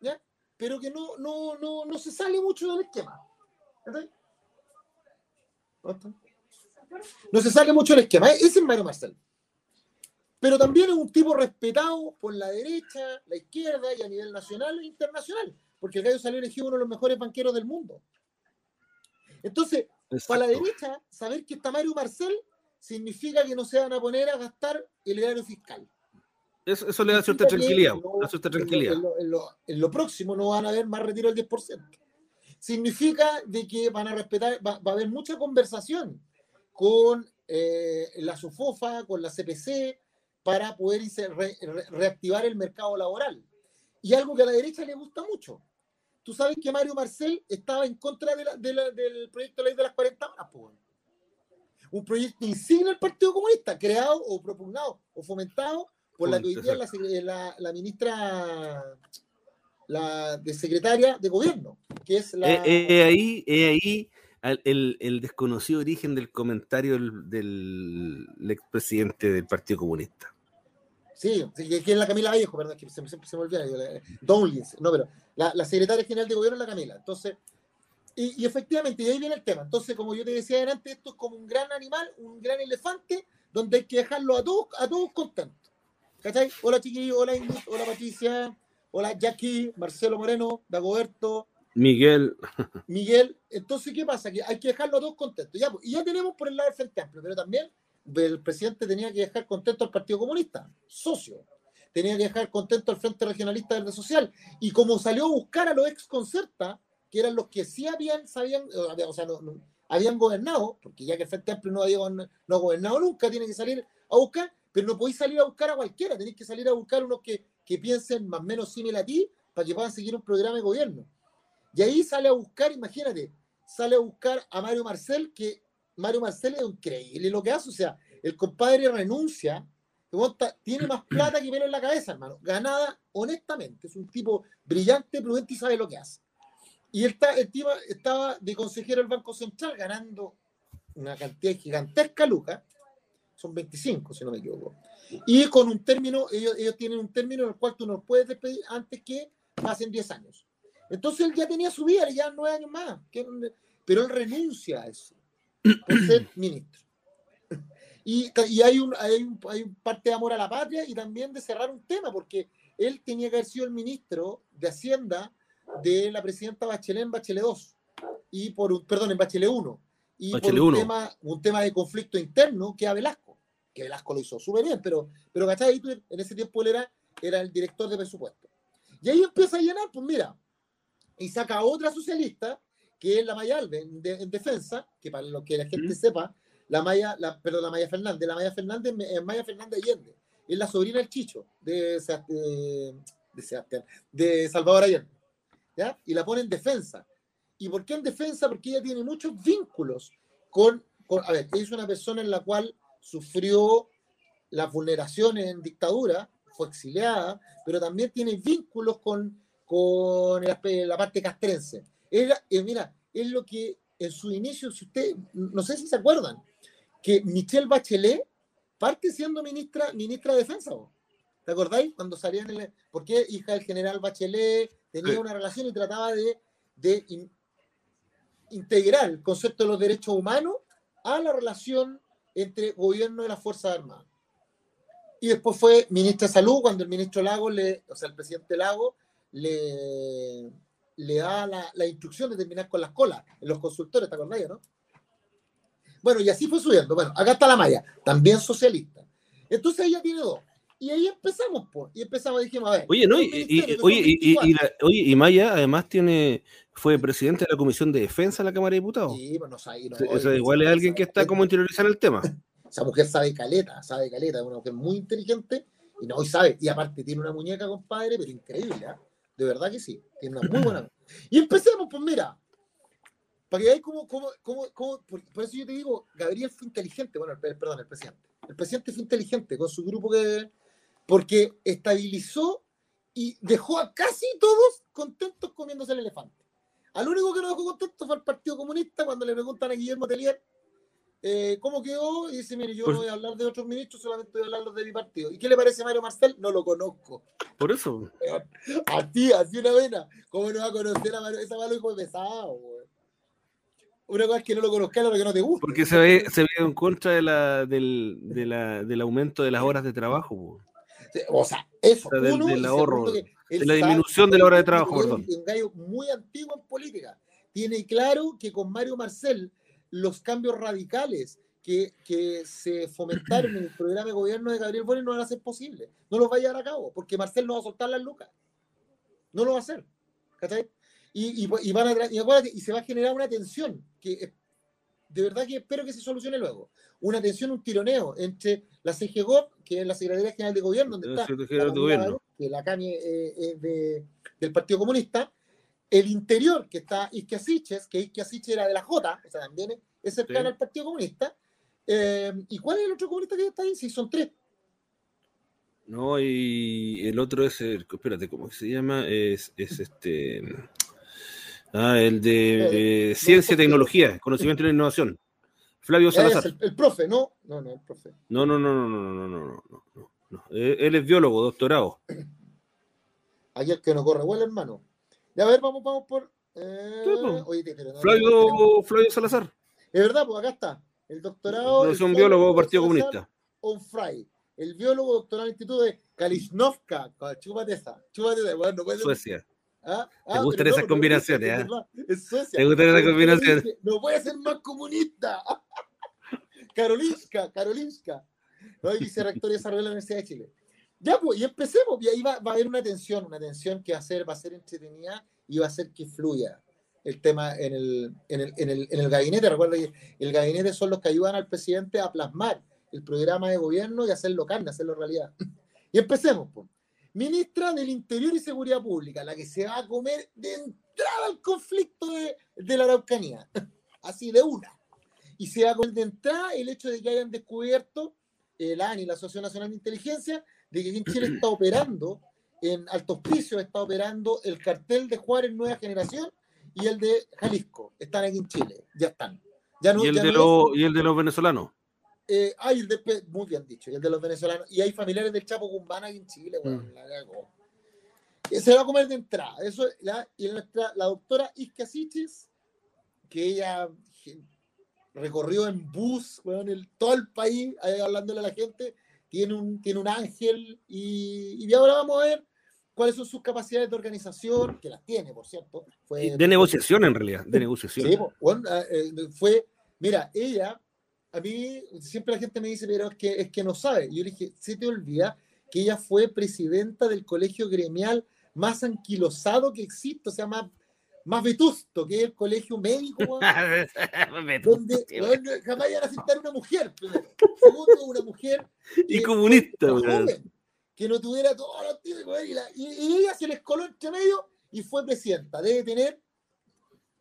[0.00, 0.20] ¿ya?
[0.56, 3.18] Pero que no, no, no, no se sale mucho del esquema.
[7.32, 8.30] No se sale mucho del esquema.
[8.32, 9.16] Ese es Mario Marcel.
[10.40, 14.78] Pero también es un tipo respetado por la derecha, la izquierda y a nivel nacional
[14.80, 15.56] e internacional.
[15.78, 18.02] Porque el gallo salió elegido uno de los mejores banqueros del mundo.
[19.42, 19.86] Entonces,
[20.26, 22.34] para la derecha, saber que está Mario Marcel
[22.78, 25.88] significa que no se van a poner a gastar el erario fiscal.
[26.64, 27.94] Eso, eso le da cierta tranquilidad.
[28.20, 28.94] Da cierta tranquilidad.
[28.94, 31.82] En lo, en lo- en lo próximo no van a haber más retiro del 10%.
[32.58, 36.20] Significa de que van a respetar, va, va a haber mucha conversación
[36.72, 39.98] con eh, la SOFOFA, con la CPC,
[40.42, 41.02] para poder
[41.36, 43.42] re- re- reactivar el mercado laboral.
[44.00, 45.60] Y algo que a la derecha le gusta mucho.
[46.22, 49.70] Tú sabes que Mario Marcel estaba en contra de la- de la- del proyecto de
[49.70, 50.78] ley de las 40 horas, weón.
[51.90, 55.88] un proyecto insignia del Partido Comunista, creado o propugnado o fomentado
[56.22, 58.96] por la que hoy día es la, sec- la- la ministra
[59.88, 62.54] la de secretaria de gobierno, que es la...
[62.54, 69.30] Eh, eh, ahí, eh, ahí al- el, el desconocido origen del comentario del, del expresidente
[69.32, 70.34] del Partido Comunista.
[71.14, 73.66] Sí, que es la Camila Vallejo, perdón, que se, siempre se me olvida.
[73.66, 76.94] yo la- Dowlins, no, pero la, la secretaria general de gobierno es la Camila.
[76.96, 77.36] Entonces,
[78.16, 79.62] y, y efectivamente, y ahí viene el tema.
[79.62, 83.26] Entonces, como yo te decía antes, esto es como un gran animal, un gran elefante,
[83.52, 85.61] donde hay que dejarlo a todos, a todos contentos.
[86.22, 86.50] ¿Cachai?
[86.62, 88.56] Hola chiquillos, hola Ingrid, hola Patricia,
[88.92, 92.36] hola Jackie, Marcelo Moreno, Dagoberto, Miguel,
[92.86, 93.38] Miguel.
[93.50, 94.30] Entonces, ¿qué pasa?
[94.30, 95.58] Que hay que dejarlo a todos contentos.
[95.60, 97.72] Ya, pues, y ya tenemos por el lado del Frente Amplio, pero también
[98.14, 101.44] el presidente tenía que dejar contento al Partido Comunista, socio.
[101.92, 104.30] Tenía que dejar contento al Frente Regionalista Verde Social.
[104.60, 106.78] Y como salió a buscar a los ex concerta,
[107.10, 108.64] que eran los que sí habían, sabían,
[109.06, 112.56] o sea, no- no- habían gobernado, porque ya que el Frente Amplio no había no
[112.56, 115.76] ha gobernado nunca, tiene que salir a buscar, pero no podéis salir a buscar a
[115.76, 119.06] cualquiera, tenéis que salir a buscar unos que, que piensen más o menos similar a
[119.06, 121.06] ti para que puedan seguir un programa de gobierno.
[121.74, 123.32] Y ahí sale a buscar, imagínate,
[123.66, 125.62] sale a buscar a Mario Marcel, que
[125.96, 129.66] Mario Marcel es increíble lo que hace, o sea, el compadre renuncia,
[130.10, 134.44] el tiene más plata que pelo en la cabeza, hermano, ganada honestamente, es un tipo
[134.64, 136.20] brillante, prudente y sabe lo que hace.
[136.90, 140.36] Y está, el tipo estaba de consejero del Banco Central ganando
[140.94, 142.62] una cantidad gigantesca, Lucas,
[143.42, 144.76] son 25, si no me equivoco.
[145.26, 148.28] Y con un término, ellos, ellos tienen un término en el cual tú no puedes
[148.28, 150.46] despedir antes que pasen 10 años.
[150.88, 153.00] Entonces él ya tenía su vida, llevan 9 años más,
[153.84, 155.14] pero él renuncia a eso
[155.62, 156.80] por ser ministro.
[158.04, 160.94] Y, y hay, un, hay, un, hay un parte de amor a la patria y
[160.94, 165.32] también de cerrar un tema, porque él tenía que haber sido el ministro de Hacienda
[165.82, 167.76] de la presidenta Bachelet en Bachelet 2,
[168.32, 169.80] y por un, perdón, en Bachelet 1,
[170.18, 170.78] y Bachelet por un 1.
[170.78, 173.21] tema, un tema de conflicto interno que a Velasco,
[173.72, 175.80] que Velasco lo hizo súper bien, pero, pero ¿cachai?
[176.10, 178.48] En ese tiempo él era, era el director de presupuesto.
[179.00, 180.36] Y ahí empieza a llenar, pues mira,
[181.18, 182.60] y saca a otra socialista,
[182.98, 185.88] que es la Maya Alves, en, de- en defensa, que para lo que la gente
[185.94, 185.96] Mm.
[185.98, 186.34] sepa,
[186.68, 190.16] la Maya, la, perdón, la Maya Fernández, la Maya Fernández es Maya Fernández Allende,
[190.48, 192.94] es la sobrina del Chicho, de, de,
[193.34, 195.10] de Sebastián, de Salvador Allende,
[195.76, 195.98] ¿ya?
[196.06, 197.06] Y la pone en defensa.
[197.58, 198.48] ¿Y por qué en defensa?
[198.48, 200.10] Porque ella tiene muchos vínculos
[200.50, 203.88] con, con- a ver, ella es una persona en la cual sufrió
[204.50, 211.84] las vulneraciones en dictadura, fue exiliada, pero también tiene vínculos con, con la parte castrense.
[212.10, 215.96] Era, eh, mira, es lo que en su inicio, si usted, no sé si se
[215.96, 216.42] acuerdan,
[217.02, 218.26] que Michelle Bachelet
[218.78, 220.70] parte siendo ministra, ministra de Defensa.
[221.44, 221.94] ¿Te acordáis?
[221.94, 222.72] Cuando salía en el...
[222.90, 225.18] Porque hija del general Bachelet tenía Sí.
[225.18, 226.38] una relación y trataba de,
[226.76, 227.30] de in-
[228.50, 230.56] integrar el concepto de los derechos humanos
[231.04, 232.00] a la relación
[232.34, 234.06] entre gobierno y las Fuerzas Armadas.
[235.20, 238.56] Y después fue ministra de Salud cuando el ministro Lago, le, o sea, el presidente
[238.56, 238.96] Lago,
[239.32, 240.50] le,
[240.96, 244.60] le da la, instrucción de terminar con las colas en los consultores, ¿te acordás, no?
[246.02, 246.94] Bueno, y así fue subiendo.
[246.94, 249.06] Bueno, acá está la Maya, también socialista.
[249.48, 250.40] Entonces ella tiene dos.
[250.82, 251.92] Y ahí empezamos, pues.
[251.94, 252.86] Y empezamos, dijimos, a ver.
[252.88, 253.22] Oye, ¿no?
[253.22, 254.48] Y, oye, y, y- 24.
[254.48, 256.42] y la- oye, y Maya además tiene,
[256.72, 259.16] fue presidente de la Comisión de Defensa de la Cámara de Diputados.
[259.16, 261.88] Sí, pues no sé, no, O sea, igual es alguien que está es- como interiorizando
[261.88, 262.20] el tema.
[262.68, 265.66] Esa mujer sabe caleta, sabe caleta, es una mujer muy inteligente
[266.00, 266.56] y no, y sabe.
[266.60, 268.96] Y aparte tiene una muñeca, compadre, pero increíble, ¿ah?
[269.36, 270.90] De verdad que sí, tiene una muy buena.
[271.30, 272.36] Y empecemos, pues mira,
[273.48, 276.66] para que veáis cómo, cómo, cómo, cómo por, por, eso yo te digo, Gabriel fue
[276.66, 278.18] inteligente, bueno, el, perdón, el presidente.
[278.48, 280.50] El presidente fue inteligente con su grupo que,
[281.12, 282.64] porque estabilizó
[283.12, 286.42] y dejó a casi todos contentos comiéndose el elefante.
[286.94, 290.06] Al único que no dejó contento fue el Partido Comunista cuando le preguntan a Guillermo
[290.06, 290.42] Telier
[291.20, 294.30] eh, cómo quedó y dice, mire, yo no voy a hablar de otros ministros, solamente
[294.32, 295.30] voy a hablar de mi partido.
[295.30, 296.34] ¿Y qué le parece a Mario Marcel?
[296.38, 297.22] No lo conozco.
[297.58, 298.10] Por eso.
[298.86, 300.08] A ti, así una vena.
[300.30, 301.40] ¿Cómo no va a conocer a Mario?
[301.40, 302.86] Esa hijo de pesado, güey.
[304.06, 305.60] Una cosa es que no lo conozcas, lo que no te gusta.
[305.60, 309.50] Porque se ve, se ve en contra de la, del, de la, del aumento de
[309.50, 310.34] las horas de trabajo.
[310.34, 310.71] Güey.
[311.28, 312.08] O sea, eso.
[312.08, 313.10] O sea, del, del ahorro.
[313.12, 315.26] De la disminución de la hora de trabajo, perdón.
[315.28, 317.18] Un gallo muy antiguo en política.
[317.52, 319.52] Tiene claro que con Mario Marcel
[319.90, 325.04] los cambios radicales que, que, se fomentaron en el programa de gobierno de Gabriel Boric
[325.04, 325.90] no van a ser posibles.
[326.10, 328.30] No los va a llevar a cabo, porque Marcel no va a soltar las lucas.
[329.32, 329.84] No lo va a hacer.
[330.38, 330.68] ¿Cachai?
[331.12, 332.18] Y, y, y, van a, y,
[332.54, 334.32] y, se va a generar una tensión que
[335.12, 336.70] de verdad que espero que se solucione luego.
[337.00, 341.10] Una tensión, un tironeo entre la CGGOP, que es la Secretaría General de Gobierno, donde
[341.10, 342.22] está la, gobierno.
[342.38, 344.04] que la CAMI eh, eh, de,
[344.40, 345.30] del Partido Comunista,
[345.90, 349.40] el interior, que está Isque Asiches, que Isque Asiches era de la J, o sea,
[349.42, 350.52] también es cercano sí.
[350.52, 351.36] al Partido Comunista.
[351.86, 353.74] Eh, ¿Y cuál es el otro comunista que está ahí?
[353.74, 354.30] Sí, son tres.
[355.86, 359.06] No, y el otro es, el, espérate, ¿cómo se llama?
[359.06, 360.42] Es, es este...
[361.72, 365.18] Ah, el de eh, Ciencia y Tecnología, Conocimiento y Innovación.
[365.80, 366.46] Flavio Salazar.
[366.46, 367.32] El, el, profe, ¿no?
[367.44, 368.14] No, no, el profe.
[368.28, 370.44] No, no, no, no, no, no, no, no, no, no.
[370.50, 372.00] Él es biólogo, doctorado.
[373.54, 374.82] Ayer que no corre, bueno, hermano.
[375.34, 376.30] Ya a ver, vamos, vamos por.
[376.54, 377.04] Eh...
[377.46, 379.52] Oye, pero no, Flavio, Flavio Salazar.
[379.92, 380.82] Es verdad, pues acá está.
[381.08, 381.90] El doctorado.
[381.90, 383.28] Es un biólogo Partido Comunista.
[383.60, 384.28] On Fry.
[384.56, 387.12] El biólogo doctorado del Instituto de Kalisnovka.
[387.40, 388.02] Chúpate esa.
[388.12, 388.54] Chúpate esa.
[388.54, 389.44] Bueno, no puede Suecia.
[389.84, 390.08] ¿Ah?
[390.26, 391.66] ¿Te ah, gustan esas no, combinaciones?
[391.66, 392.56] No, es Suecia.
[392.56, 393.64] ¿Te gustan esas combinaciones?
[393.82, 395.42] No puede ser más comunista.
[396.74, 398.24] Karolinska, Karolinska.
[398.82, 398.94] ¿no?
[398.94, 400.52] Y vicerrector de desarrollo de la Universidad de Chile.
[401.00, 401.98] Ya, pues, y empecemos.
[402.00, 404.34] Y ahí va, va, a haber una tensión, una tensión que va a ser, va
[404.34, 406.60] a ser entretenida y va a hacer que fluya
[407.02, 409.50] el tema en el, en el, en el, en el gabinete.
[409.50, 413.56] Recuerda que el gabinete son los que ayudan al presidente a plasmar el programa de
[413.56, 415.32] gobierno y hacerlo carne, hacerlo realidad.
[415.94, 416.66] Y empecemos, pues
[417.14, 421.40] ministra del Interior y Seguridad Pública, la que se va a comer de entrada al
[421.40, 423.48] conflicto de, de la Araucanía,
[424.02, 424.72] así de una.
[425.38, 428.14] Y se va a comer de entrada el hecho de que hayan descubierto
[428.58, 432.20] el ANI, la Asociación Nacional de Inteligencia, de que aquí en Chile está operando,
[432.60, 436.30] en Altos Pisos está operando el cartel de Juárez Nueva Generación
[436.74, 437.92] y el de Jalisco.
[437.98, 439.40] Están aquí en Chile, ya están.
[439.80, 441.70] Ya no, ¿Y, el ya de no lo, ¿Y el de los venezolanos?
[442.28, 445.32] Eh, hay el de, muy bien dicho, y el de los venezolanos, y hay familiares
[445.32, 446.94] del Chapo Guzmán aquí en Chile, bueno, mm.
[446.94, 448.60] la.
[448.60, 449.56] Se va a comer de entrada.
[449.64, 452.50] Eso, la, y nuestra, la doctora Isca Sichis,
[453.30, 453.88] que ella
[455.14, 458.94] recorrió en bus, bueno, el, todo el país, hablándole a la gente,
[459.28, 462.46] tiene un, tiene un ángel, y, y ahora vamos a ver
[462.92, 465.86] cuáles son sus capacidades de organización, que las tiene, por cierto.
[466.04, 468.06] Fue, de negociación, en realidad, de negociación.
[468.06, 469.66] Sí, bueno, eh, fue,
[469.98, 470.78] mira, ella
[471.32, 474.08] a mí siempre la gente me dice, pero es que, es que no sabe.
[474.10, 475.36] Yo le dije, se te olvida
[475.70, 480.70] que ella fue presidenta del colegio gremial más anquilosado que existe, o sea, más,
[481.24, 483.40] más vetusto, que es el colegio médico,
[484.62, 487.24] donde, donde, jamás iban a aceptar una mujer, primero.
[487.62, 488.66] Segundo, una mujer
[489.08, 490.52] y comunista, joven,
[490.94, 494.10] que no tuviera todos los títulos, y, la, y, y, ella se les coló entre
[494.10, 495.62] medio y fue presidenta.
[495.62, 496.20] Debe tener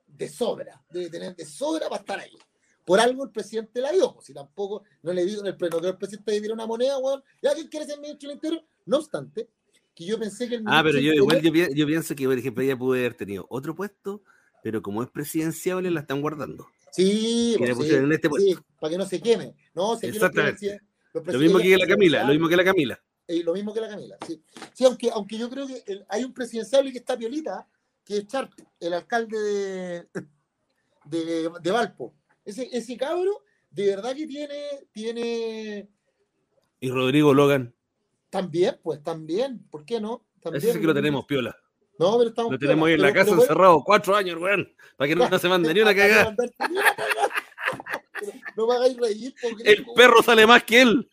[0.05, 2.37] de sobra, debe tener de sobra para estar ahí.
[2.85, 5.79] Por algo el presidente la dio, pues, si tampoco no le digo en el pleno
[5.79, 8.63] que el presidente diera una moneda, weón, ya que quiere ser ministro del Interior.
[8.85, 9.49] No obstante,
[9.95, 12.63] que yo pensé que el Ah, pero yo igual yo, yo, pienso que, por ejemplo,
[12.63, 14.23] ella pudo haber tenido otro puesto,
[14.63, 16.67] pero como es presidenciable, la están guardando.
[16.91, 19.55] Sí, pues, sí, en este sí, para que no se queme.
[19.73, 20.81] No, se Exactamente.
[21.13, 23.01] Lo mismo que la Camila, lo mismo que la Camila.
[23.27, 24.41] Eh, lo mismo que la Camila, sí.
[24.73, 27.67] Sí, aunque, aunque yo creo que el, hay un presidenciable que está piolita,
[28.03, 30.07] que es Charp, el alcalde de,
[31.05, 32.13] de, de Valpo.
[32.45, 35.89] Ese, ese cabro, de verdad que tiene, tiene.
[36.79, 37.73] Y Rodrigo Logan.
[38.29, 40.25] También, pues también, ¿por qué no?
[40.41, 41.55] También, Ese sí que lo tenemos, piola.
[41.99, 42.51] No, pero estamos.
[42.53, 44.73] Lo tenemos ahí en la casa encerrado cuatro años, weón.
[44.97, 46.35] Para que no, no se mande ni una cagada.
[48.55, 49.33] No me hagáis reír.
[49.41, 51.09] Porque el perro sale más que él.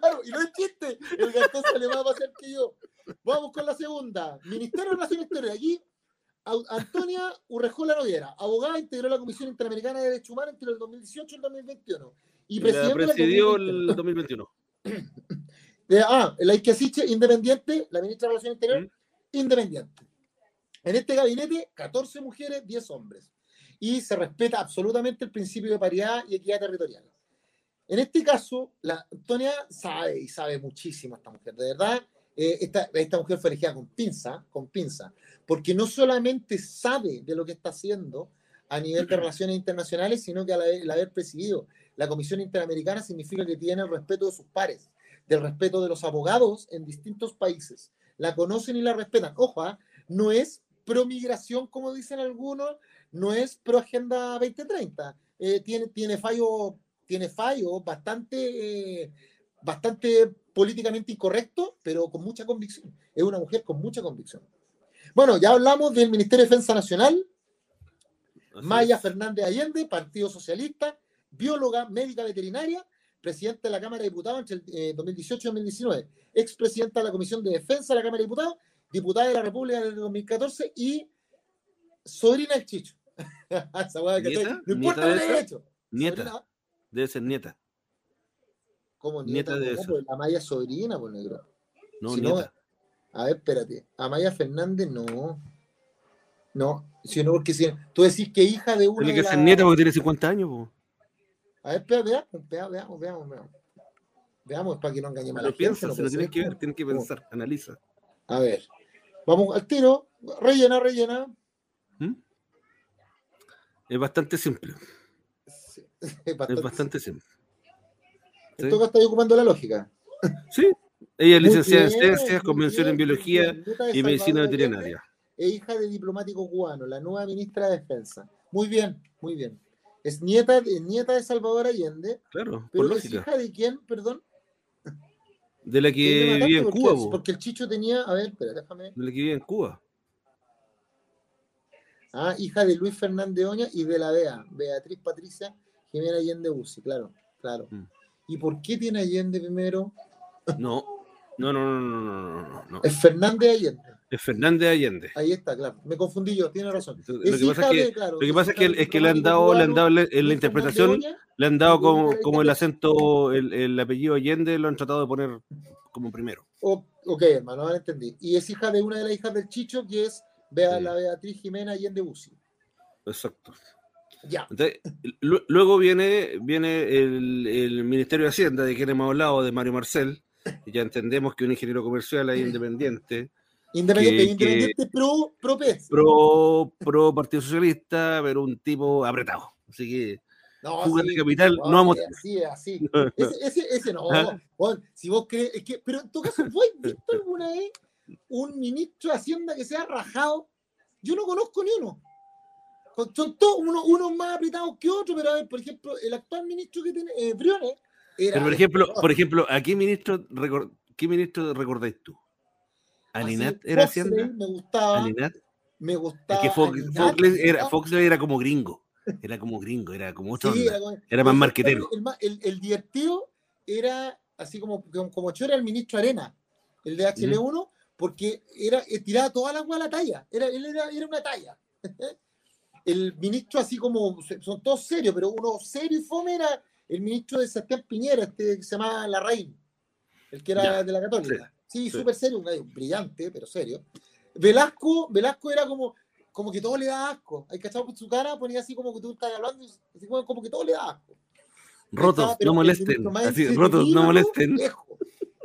[0.00, 0.98] Claro, y no es chiste.
[1.18, 2.74] El gato sale más ser que yo.
[3.22, 4.38] Vamos con la segunda.
[4.44, 5.56] Ministerio de Relaciones Exteriores.
[5.56, 5.82] Aquí
[6.44, 11.36] Antonia Urrejola Noguera, abogada, integró la Comisión Interamericana de Derechos Humanos entre el 2018 y
[11.36, 12.14] el 2021
[12.48, 13.56] y La presidió 2021.
[13.90, 14.50] el 2021.
[15.88, 18.90] De- ah, la Iquiasiche, independiente, la ministra de Relaciones Interiores,
[19.32, 20.02] independiente.
[20.84, 23.30] En este gabinete, 14 mujeres, 10 hombres.
[23.80, 27.04] Y se respeta absolutamente el principio de paridad y equidad territorial.
[27.86, 32.02] En este caso, la Antonia sabe y sabe muchísimo esta mujer, de verdad.
[32.40, 35.12] Eh, esta, esta mujer fue elegida con pinza, con pinza,
[35.44, 38.30] porque no solamente sabe de lo que está haciendo
[38.68, 43.56] a nivel de relaciones internacionales, sino que al haber, presidido la Comisión Interamericana significa que
[43.56, 44.88] tiene el respeto de sus pares,
[45.26, 47.90] del respeto de los abogados en distintos países.
[48.18, 49.34] La conocen y la respetan.
[49.36, 49.76] Ojo, ¿ah?
[50.06, 52.76] no es pro migración, como dicen algunos,
[53.10, 55.16] no es pro Agenda 2030.
[55.40, 59.12] Eh, tiene, tiene fallo tiene fallos bastante, eh,
[59.62, 62.92] bastante políticamente incorrectos, pero con mucha convicción.
[63.14, 64.42] Es una mujer con mucha convicción.
[65.14, 67.24] Bueno, ya hablamos del Ministerio de Defensa Nacional,
[68.56, 69.00] Así Maya es.
[69.00, 70.98] Fernández Allende, Partido Socialista,
[71.30, 72.84] bióloga, médica veterinaria,
[73.20, 77.12] presidenta de la Cámara de Diputados entre el eh, 2018 y 2019, expresidenta de la
[77.12, 78.54] Comisión de Defensa de la Cámara de Diputados,
[78.92, 81.08] diputada de la República desde 2014 y
[82.04, 82.96] sobrina del Chicho.
[84.24, 84.60] ¿Nieta?
[84.66, 85.64] no importa ¿Nieta lo que haya hecho.
[85.92, 86.44] Nieta, Sobrina,
[86.90, 87.56] debe ser nieta.
[88.98, 89.64] ¿Cómo Nieta nieta?
[89.64, 89.90] de No, esa.
[89.90, 91.40] pues la Maya es sobrina, por negro.
[92.00, 92.52] No, Si no, nieta.
[93.12, 93.86] A ver, espérate.
[93.96, 95.40] Amaya Fernández, no.
[96.54, 99.76] No, sino porque si tú decís que hija de una Tiene que ser nieta porque
[99.76, 100.48] tiene 50 años.
[100.48, 100.72] po.
[101.62, 103.50] A ver, espera, veamos, veamos, veamos, veamos,
[104.44, 104.78] veamos.
[104.78, 105.80] Para que no engañemos a la Pero gente.
[105.80, 106.96] piensa, si lo tienes que ver, tienes que ¿Cómo?
[106.98, 107.78] pensar, analiza.
[108.26, 108.66] A ver,
[109.26, 110.08] vamos al tiro.
[110.40, 111.26] Rellena, rellena.
[111.98, 112.14] ¿Mm?
[113.88, 114.74] Es bastante simple.
[115.46, 117.24] Sí, es Es bastante- bastante simple.
[118.58, 118.70] En ¿sí?
[118.70, 119.88] todo caso, ocupando la lógica.
[120.50, 120.70] Sí.
[121.16, 123.64] Ella es licenciada en ciencias, convención en bien, biología bien.
[123.94, 125.02] Y medicina veterinaria.
[125.36, 128.28] Es hija de diplomático cubano, la nueva ministra de Defensa.
[128.50, 129.58] Muy bien, muy bien.
[130.02, 133.20] Es nieta, de- nieta de Salvador Allende, Claro, pero por es lógica.
[133.30, 134.22] hija de quién, perdón.
[135.64, 137.10] De la Que vivía en porque, Cuba, el- po.
[137.10, 138.84] porque el Chicho tenía, a ver, espera, déjame.
[138.84, 139.80] De la que vivía en Cuba.
[142.12, 145.54] Ah, hija de Luis Fernández Oña y de la Bea, Beatriz Patricia
[145.92, 147.68] Jimena Allende Uzi, claro, claro.
[147.70, 147.84] Mm.
[148.28, 149.92] ¿Y por qué tiene Allende primero?
[150.58, 150.84] No,
[151.38, 152.64] no, no, no, no, no, no.
[152.68, 152.80] no.
[152.82, 153.82] Es Fernández Allende.
[154.10, 155.10] Es Fernández Allende.
[155.14, 155.76] Ahí está, claro.
[155.84, 157.02] Me confundí yo, tiene razón.
[157.06, 160.34] Lo, que pasa es que, es que, le han dado, le han dado en la
[160.34, 161.00] interpretación,
[161.36, 165.40] le han dado como, como el acento, el, apellido Allende, lo han tratado de poner
[165.90, 166.46] como primero.
[166.60, 168.14] Ok, hermano, ahora entendí.
[168.20, 171.40] Y es hija de una de las hijas del Chicho, que es Bea, la Beatriz
[171.40, 172.32] Jimena Allende Busi.
[173.06, 173.52] Exacto.
[174.24, 174.46] Ya.
[174.50, 174.80] Entonces,
[175.20, 179.72] lu- luego viene, viene el, el Ministerio de Hacienda, de quien hemos hablado, de Mario
[179.72, 180.22] Marcel.
[180.66, 183.30] y ya entendemos que un ingeniero comercial ahí independiente,
[183.74, 185.88] Independiente, Que- independiente pro, pro PES.
[185.90, 189.50] pro, pro Partido Socialista, pero un tipo apretado.
[189.68, 190.20] Así que
[190.62, 191.96] No, fuga sí, de capital, no, no vamos.
[192.22, 192.90] sí, así, así.
[193.16, 194.04] Ese, ese, ese no.
[194.56, 197.70] Juan, si vos crees, es que, pero en todo caso, ¿vos has visto alguna vez
[198.28, 200.48] un ministro de Hacienda que se ha rajado?
[201.02, 202.00] Yo no conozco ni uno.
[203.14, 206.46] Son todos unos unos más apretados que otros, pero a ver, por ejemplo, el actual
[206.46, 207.74] ministro que tiene, eh, Briones,
[208.16, 208.32] era.
[208.34, 212.12] Pero por ejemplo, por ejemplo, ¿a qué ministro, recor- qué ministro recordáis tú?
[213.12, 214.36] así, ¿Alinat era Foxley Hacienda?
[214.36, 215.32] Me gustaba, ¿Alinat?
[215.78, 216.40] me Es gustaba.
[216.40, 217.66] que Fox, Foxley era.
[217.66, 218.84] Foxley era como gringo.
[219.22, 221.00] Era como gringo, era como Sí, onda.
[221.08, 221.88] era, más marquetero.
[221.92, 223.30] El, el, el divertido
[223.64, 226.34] era así como, como, como yo era el ministro Arena,
[226.84, 230.26] el de HL1, porque era, eh, tiraba toda la agua a la talla.
[230.30, 231.56] Era, él era, era una talla.
[232.84, 237.40] el ministro así como, son todos serios, pero uno serio y fome era el ministro
[237.40, 239.56] de Sebastián Piñera, este que se llamaba Larraín,
[240.30, 241.52] el que era Ya, de la Católica.
[241.66, 241.98] Sí, sí.
[241.98, 243.84] súper serio, un gallo brillante, pero serio.
[244.34, 245.94] Velasco, Velasco era como,
[246.32, 247.46] como que todo le da asco.
[247.50, 250.42] Hay cachado con su cara, ponía así como que tú estás hablando, así como, como
[250.42, 251.14] que todo le da asco.
[251.90, 253.16] Rotos, no molesten.
[253.16, 254.56] Así, rotos, no molesten.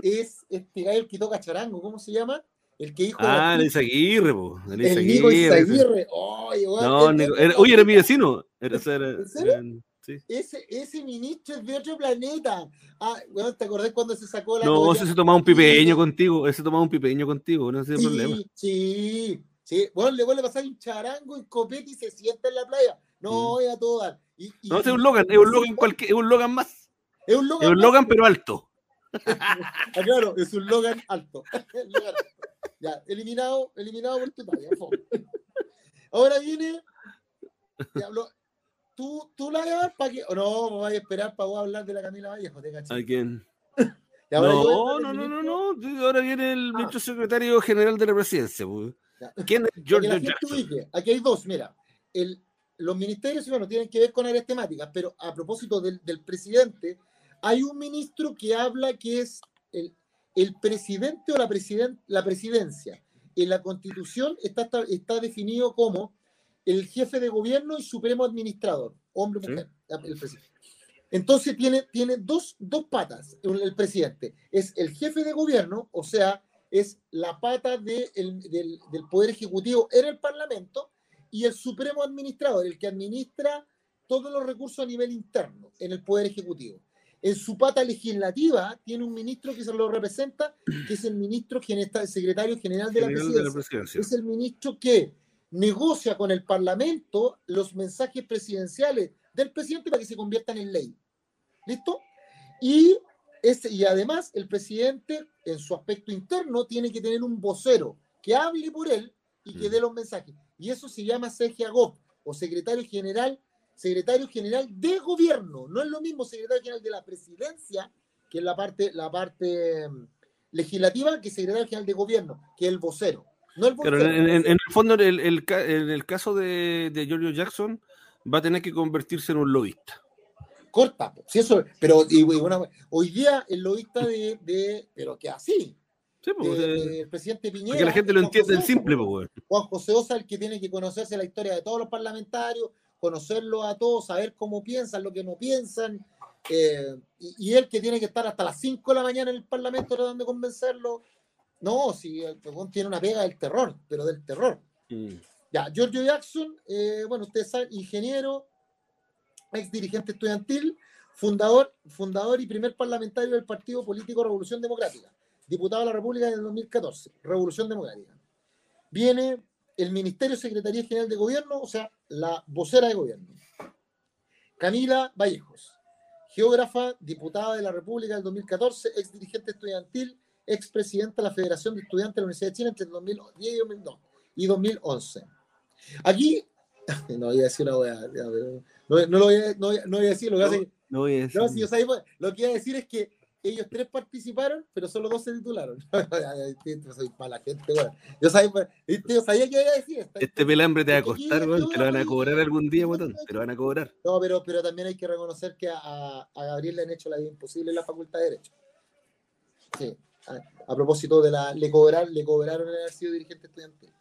[0.01, 2.43] Es este gallo que toca charango, ¿cómo se llama?
[2.83, 3.17] El que dijo.
[3.21, 4.59] Ah, Luis Aguirre, po.
[4.67, 8.45] Luis el Nico Aguirre, weón, No, Nico- era- oye, era mi vecino.
[8.59, 9.51] Era, era- ¿En serio?
[9.53, 9.63] era-
[10.01, 10.17] sí.
[10.27, 12.67] ese, ese ministro es de otro planeta.
[12.99, 14.65] Ah, weón, ¿te acordás cuando se sacó la.
[14.65, 16.47] No, ese se tomaba un pipeño contigo.
[16.47, 18.37] Ese tomaba un pipeño contigo, no sé Sí, problema.
[18.53, 19.87] sí, sí.
[19.93, 22.99] Bueno, le vuelve a pasar un charango en copete y se sienta en la playa.
[23.21, 23.43] No, Mm.
[23.45, 24.19] voy a todo.
[24.35, 26.89] Y, y- No, ese es un Logan, es un Logan cualquier, es un Logan más.
[27.25, 27.63] Es un Logan.
[27.63, 27.83] Es un más.
[27.85, 28.69] Logan, pero alto.
[30.05, 31.43] Claro, es un Logan alto.
[31.73, 32.25] Logan alto.
[32.79, 34.69] Ya, eliminado, eliminado por tu talla.
[34.77, 34.97] fome.
[36.11, 36.81] Ahora viene.
[37.95, 38.27] Diablo,
[38.95, 40.23] ¿tú, tú la vas a para que.?
[40.27, 42.93] O no, me vas a esperar para vos hablar de la Camila Vallejo, te caché.
[42.93, 43.45] ¿A quién?
[44.31, 46.03] No, no, del no, no, no.
[46.03, 46.77] Ahora viene el Ah.
[46.77, 48.65] ministro secretario general de la presidencia.
[49.21, 49.31] Ya.
[49.45, 50.89] ¿Quién es George Jackson?
[50.91, 51.75] Aquí hay dos, mira.
[52.11, 52.43] El,
[52.77, 56.97] los ministerios, bueno, tienen que ver con áreas temáticas, pero a propósito del, presidente,
[57.43, 59.41] hay un ministro que habla que es
[59.73, 59.93] el,
[60.33, 63.03] el presidente o la, president, la presidencia.
[63.35, 66.15] En la constitución está, está, definido como
[66.65, 70.49] el jefe de gobierno y supremo administrador, hombre o mujer, el presidente.
[71.11, 74.33] Entonces tiene, tiene dos, dos patas el presidente.
[74.49, 76.41] Es el jefe de gobierno, o sea,
[76.71, 78.09] es la pata del,
[78.49, 78.79] del,
[79.11, 80.91] Poder Ejecutivo en el Parlamento
[81.29, 83.67] y el Supremo Administrador, el que administra
[84.07, 86.79] todos los recursos a nivel interno en el Poder Ejecutivo.
[87.25, 90.57] En su pata legislativa tiene un ministro que se lo representa,
[90.87, 94.01] que es el ministro, el secretario general de, la, de la presidencia.
[94.01, 95.15] Es el ministro que
[95.51, 100.97] negocia con el Parlamento los mensajes presidenciales del presidente para que se conviertan en ley.
[101.65, 102.01] ¿Listo?
[102.61, 102.97] Y,
[103.41, 108.35] este, y además el presidente en su aspecto interno tiene que tener un vocero que
[108.35, 109.15] hable por él
[109.45, 109.81] y que dé mm.
[109.81, 110.35] los mensajes.
[110.57, 113.39] Y eso se llama CGAGOP o secretario general,
[113.75, 115.67] secretario general de gobierno.
[115.67, 117.91] No es lo mismo secretario general de la presidencia,
[118.29, 120.07] que es la parte, la parte mm,
[120.51, 123.25] legislativa, que secretario general de gobierno, que es el vocero.
[123.55, 127.79] No el vocero, en, el fondo, el, en el caso de, de Giorgio Jackson,
[128.31, 130.03] va a tener que convertirse en un lobista
[130.73, 131.13] corta.
[131.27, 132.03] Si eso, pero
[132.89, 135.77] hoy día el lobista de, de pero que así.
[136.19, 137.77] Sí, pues, el presidente Piñera.
[137.77, 140.71] Que la gente lo entiende en simple, pues, Juan José Osa, el que tiene que
[140.71, 142.71] conocerse la historia de todos los parlamentarios,
[143.03, 145.99] conocerlo a todos, saber cómo piensan, lo que no piensan,
[146.49, 149.35] eh, y, y, él que tiene que estar hasta las 5 de la mañana en
[149.35, 151.03] el Parlamento tratando de convencerlo.
[151.59, 152.39] No, si el
[152.71, 154.57] tiene una pega del terror, pero del terror.
[154.87, 155.15] Mm.
[155.51, 158.47] Ya, Giorgio Jackson, eh, bueno, usted es ingeniero,
[159.51, 160.77] ex dirigente estudiantil,
[161.13, 165.13] fundador, fundador y primer parlamentario del Partido Político Revolución Democrática,
[165.45, 168.17] diputado de la República en el 2014, Revolución Democrática.
[168.91, 169.43] Viene
[169.77, 173.27] el Ministerio Secretaría General de Gobierno, o sea, la vocera de gobierno.
[174.57, 175.73] Camila Vallejos,
[176.29, 181.75] geógrafa, diputada de la República del 2014, ex dirigente estudiantil, ex presidenta de la Federación
[181.75, 183.53] de Estudiantes de la Universidad de Chile entre 2010
[184.35, 185.25] y 2011.
[186.03, 186.45] Aquí,
[187.17, 187.95] no voy a decir una weá,
[188.89, 190.69] no, no, lo voy a, no, no voy a decir lo que hace.
[190.89, 191.41] No voy a decir.
[191.41, 191.85] No, si yo sabía,
[192.19, 193.11] lo que iba a decir es que
[193.43, 195.77] ellos tres participaron, pero solo dos se titularon.
[196.95, 197.87] Soy mala gente, güey.
[198.21, 198.69] Yo sabía,
[199.07, 200.09] yo sabía que iba a decir.
[200.15, 201.67] Este pelambre te va a costar, güey.
[201.67, 203.13] Te lo van a cobrar algún día, botón.
[203.27, 203.93] Te lo van a cobrar.
[204.05, 207.17] No, pero, pero también hay que reconocer que a, a Gabriel le han hecho la
[207.17, 208.53] vida imposible en la Facultad de Derecho.
[209.77, 209.97] Sí.
[210.27, 211.53] A, a propósito de la.
[211.53, 213.91] Le, cobrar, le cobraron el haber sido dirigente estudiantil.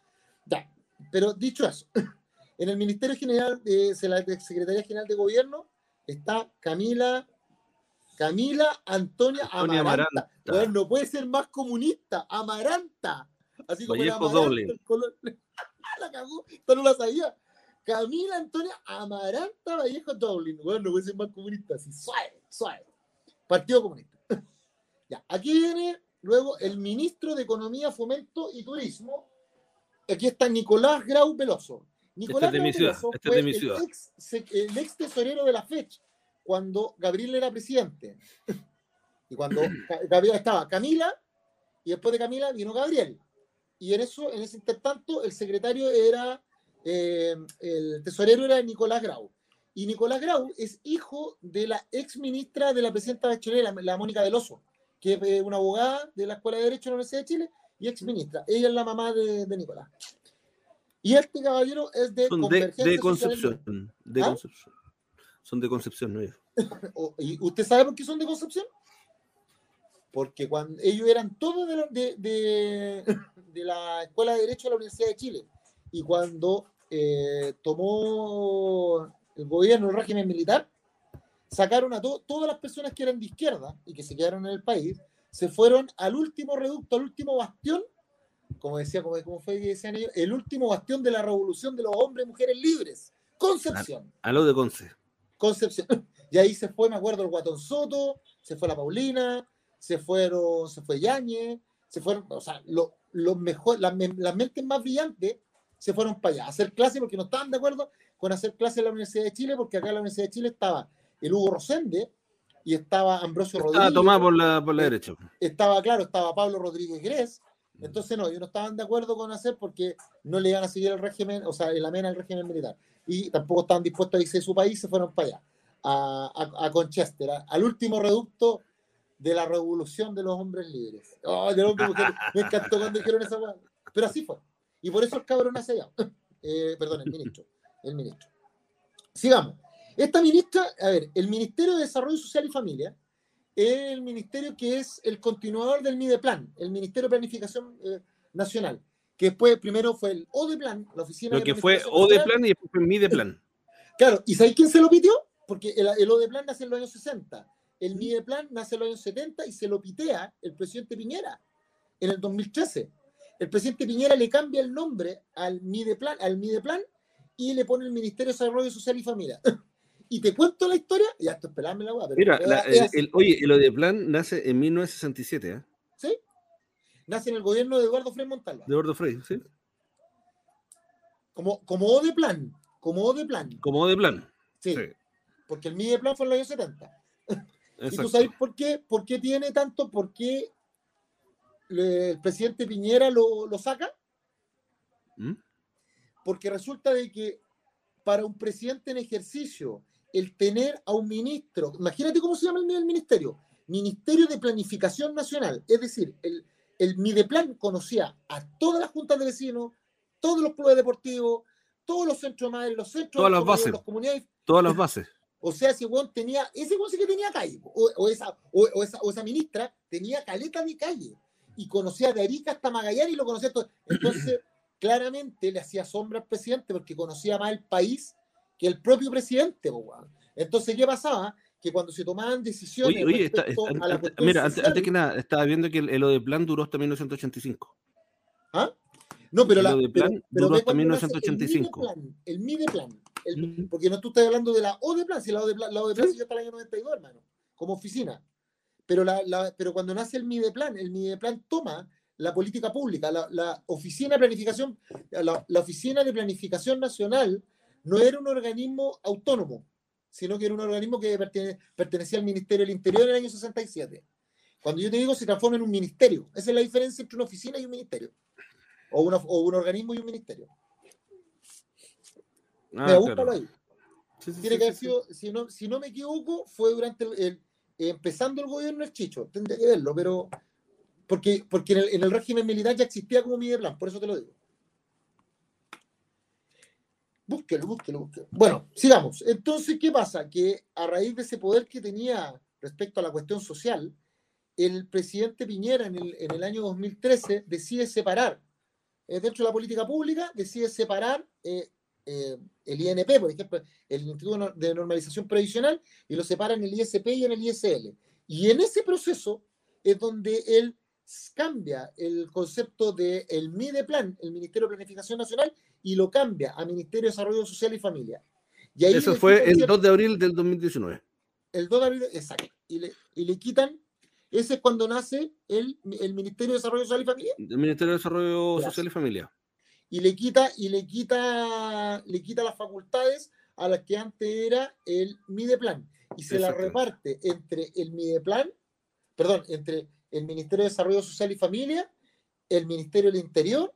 [0.45, 0.71] Ya.
[1.11, 1.85] Pero dicho eso.
[2.55, 5.67] En el Ministerio General de la Secretaría General de Gobierno
[6.05, 7.27] está Camila
[8.23, 10.29] Camila Antonia, Amaranta.
[10.45, 13.29] Bueno, no puede ser más comunista, Amaranta.
[13.67, 14.79] Así como Vallejo doble.
[15.99, 17.35] la cagó, esto no la sabía.
[17.83, 20.57] Camila Antonia Amaranta Vallejo Dublin.
[20.63, 22.85] Bueno, no puede ser más comunista, así suave, suave.
[23.45, 24.17] Partido Comunista.
[25.09, 29.27] ya, aquí viene luego el ministro de Economía, Fomento y Turismo.
[30.09, 31.85] Aquí está Nicolás Grau Veloso.
[32.15, 33.47] Nicolás este fue el,
[34.77, 36.01] ex, tesorero de la fecha
[36.43, 38.17] cuando Gabriel era presidente.
[39.29, 39.61] y cuando
[40.09, 41.13] Gabriel estaba Camila,
[41.83, 43.19] y después de Camila vino Gabriel.
[43.79, 46.41] Y en eso, en ese intertanto, el secretario era,
[46.85, 49.31] eh, el tesorero era Nicolás Grau.
[49.73, 53.97] Y Nicolás Grau es hijo de la ex ministra de la presidenta de Chile, la,
[53.97, 54.61] Mónica Veloso,
[54.99, 57.87] que es una abogada de la Escuela de Derecho de la Universidad de Chile y
[57.87, 58.43] ex ministra.
[58.47, 59.89] Ella es la mamá de, de Nicolás.
[61.01, 63.91] Y este caballero es de, de, Concepción.
[64.05, 64.27] De ¿Ah?
[64.27, 64.73] Concepción.
[65.43, 66.21] Son de Concepción, ¿no?
[67.19, 68.65] ¿Y usted sabe por qué son de Concepción?
[70.11, 73.03] Porque cuando ellos eran todos de, de,
[73.53, 75.47] de, la Escuela de Derecho de la Universidad de Chile.
[75.91, 80.67] Y cuando eh, tomó el gobierno, el régimen militar,
[81.49, 84.63] sacaron a todas las personas que eran de izquierda y que se quedaron en el
[84.63, 87.83] país, se fueron al último reducto, al último bastión
[88.59, 91.83] como decía, como, como fue que decían ellos, el último bastión de la revolución de
[91.83, 93.13] los hombres y mujeres libres.
[93.37, 94.11] Concepción.
[94.21, 94.91] A, lo de Conce.
[95.37, 95.87] Concepción.
[96.31, 100.67] Y ahí se fue, me acuerdo, el Guatón Soto, se fue la Paulina, se fueron,
[100.67, 101.59] se fue Yañez,
[101.89, 102.95] se fueron, o sea, lo,
[103.35, 105.37] mejor, las, las, mentes más brillantes
[105.77, 108.79] se fueron para allá a hacer clases porque no estaban de acuerdo con hacer clases
[108.79, 110.89] en la Universidad de Chile, porque acá en la Universidad de Chile estaba
[111.21, 112.11] el Hugo Rosende
[112.63, 113.89] y estaba Ambrosio Rodríguez.
[113.89, 115.13] Estaba tomado por la, por la derecha.
[115.39, 117.41] Estaba, claro, estaba Pablo Rodríguez Gres,
[117.83, 120.91] entonces, no, ellos no estaban de acuerdo con hacer porque no le iban a seguir
[120.91, 122.77] el régimen, o sea, el amén al régimen militar.
[123.05, 125.41] Y tampoco estaban dispuestos a irse de su país, se fueron para allá,
[125.83, 128.61] a, a, Conchester, al último reducto
[129.17, 131.17] de la revolución de los hombres libres.
[131.23, 131.51] Oh,
[132.33, 133.37] me encantó cuando dijeron esa
[133.93, 134.37] Pero así fue.
[134.81, 135.89] Y por eso el cabrón hace allá.
[136.45, 137.45] Eh, perdón, el ministro.
[137.83, 138.27] El ministro.
[139.13, 139.55] sigamos.
[139.95, 142.93] Esta ministra, a ver, el Ministerio de Desarrollo Social y Familia
[143.55, 147.99] el ministerio que es el continuador del MIDEPLAN, el Ministerio de Planificación eh,
[148.33, 148.81] Nacional,
[149.17, 152.81] que después primero fue el ODEPLAN, la oficina Lo que fue ODEPLAN y después fue
[152.81, 153.39] MIDEPLAN.
[153.95, 155.13] Claro, ¿y sabéis quién se lo pidió?
[155.47, 157.47] Porque el, el ODEPLAN nace en los años 60,
[157.79, 161.39] el MIDEPLAN nace en los años 70 y se lo pitea el presidente Piñera
[161.99, 162.89] en el 2013.
[163.39, 166.81] El presidente Piñera le cambia el nombre al MIDEPLAN, al MIDEPLAN
[167.37, 169.39] y le pone el Ministerio de Desarrollo Social y Familia.
[170.13, 172.07] y te cuento la historia, ya esto esperame la weá.
[172.15, 175.63] Mira, el, oye, el ODEPLAN nace en 1967, ¿eh?
[175.95, 176.15] Sí.
[177.07, 178.63] Nace en el gobierno de Eduardo Frei Montalva.
[178.67, 179.41] De Eduardo Frei, sí.
[181.33, 182.53] Como, como ODEPLAN.
[182.79, 183.57] Como ODEPLAN.
[183.57, 184.31] Como ODEPLAN.
[184.59, 184.75] Sí.
[184.75, 184.81] sí.
[185.47, 187.03] Porque el MIDEPLAN fue en los años 70.
[187.91, 188.83] ¿Y tú sabes por qué?
[188.87, 189.89] ¿Por qué tiene tanto?
[189.89, 190.51] ¿Por qué
[191.71, 193.89] el presidente Piñera lo, lo saca?
[195.17, 195.33] ¿Mm?
[196.23, 197.41] Porque resulta de que
[198.03, 199.81] para un presidente en ejercicio,
[200.13, 205.63] el tener a un ministro, imagínate cómo se llama el, ministerio, Ministerio de Planificación Nacional,
[205.67, 206.45] es decir, el,
[206.77, 209.71] el Mideplan conocía a todas las juntas de vecinos,
[210.19, 211.43] todos los clubes deportivos,
[211.85, 214.23] todos los centros de madre, los centros todas las bases, comunidades.
[214.45, 215.07] Todas las bases.
[215.39, 218.99] O sea, ese weón tenía, ese weón sí que tenía calle, o, esa, o, esa,
[219.01, 221.17] o esa ministra tenía caleta de calle,
[221.55, 223.69] y conocía de Arica hasta Magallanes y lo conocía todo.
[223.87, 224.39] Entonces,
[224.79, 228.15] claramente le hacía sombra al presidente porque conocía más el país
[228.63, 229.69] que el propio presidente.
[230.37, 231.35] Entonces, ¿qué pasaba?
[231.59, 233.03] Que cuando se tomaban decisiones.
[233.03, 233.29] Oye,
[234.19, 237.75] mira, antes, que nada, estaba viendo que el, el plan duró hasta 1985.
[238.53, 238.73] ¿Ah?
[239.31, 239.89] No, pero el la.
[239.91, 241.93] Plan duró hasta 1985.
[242.23, 242.87] El MIDEPLAN.
[242.87, 246.21] plan porque no tú estás hablando de la ODEPLAN, si la ODEPLAN, la ODEPLAN ¿Sí?
[246.21, 247.19] hasta el año 92, hermano,
[247.55, 248.23] como oficina.
[248.85, 251.85] Pero, la, pero cuando nace el MIDEPLAN, el MIDEPLAN toma
[252.15, 254.79] la política pública, la, oficina de planificación,
[255.11, 257.43] la, oficina de planificación nacional
[257.83, 259.65] no era un organismo autónomo,
[260.09, 261.17] sino que era un organismo que
[261.75, 264.03] pertenecía al Ministerio del Interior en el año 67.
[264.61, 267.25] Cuando yo te digo se transforma en un ministerio, esa es la diferencia entre una
[267.25, 268.11] oficina y un ministerio,
[268.91, 270.47] o, o un organismo y un ministerio.
[272.75, 273.47] Ah, me ahí.
[274.41, 277.41] Tiene que haber sido, si no, si no me equivoco, fue durante el,
[277.77, 280.29] empezando el gobierno del Chicho, tendría que verlo, pero
[281.07, 284.33] porque, porque en, el, régimen militar ya existía como Plan, por eso te lo digo.
[287.33, 288.27] Búsquelo, búsquelo, búsquelo.
[288.29, 289.23] Bueno, sigamos.
[289.23, 290.29] Entonces, ¿qué pasa?
[290.29, 293.91] Que a raíz de ese poder que tenía respecto a la cuestión social,
[294.55, 298.39] el presidente Piñera en el, en el año 2013 decide separar,
[299.07, 301.71] eh, dentro de la política pública, decide separar eh,
[302.05, 306.73] eh, el INP, por ejemplo, el Instituto de Normalización Previsional, y lo separa en el
[306.73, 307.97] ISP y en el ISL.
[308.27, 309.43] Y en ese proceso
[309.83, 310.77] es donde él
[311.35, 316.65] cambia el concepto del el MIDEPLAN, el Ministerio de Planificación Nacional, y lo cambia a
[316.65, 318.23] Ministerio de Desarrollo Social y Familia.
[318.75, 321.01] Y ahí Eso fue el 2 de abril del 2019.
[321.51, 322.45] El 2 de abril, exacto.
[322.67, 323.79] Y le, y le quitan,
[324.31, 327.33] ese es cuando nace el, el, Ministerio de Desarrollo Social y Familia.
[327.37, 329.31] El Ministerio de Desarrollo Social y Familia
[329.93, 334.75] y le quita, y le quita, le quita las facultades a las que antes era
[334.87, 335.87] el MIDEPLAN
[336.17, 338.49] y se la reparte entre el MIDEPLAN,
[339.15, 341.91] perdón, entre el Ministerio de Desarrollo Social y Familia,
[342.49, 343.73] el Ministerio del Interior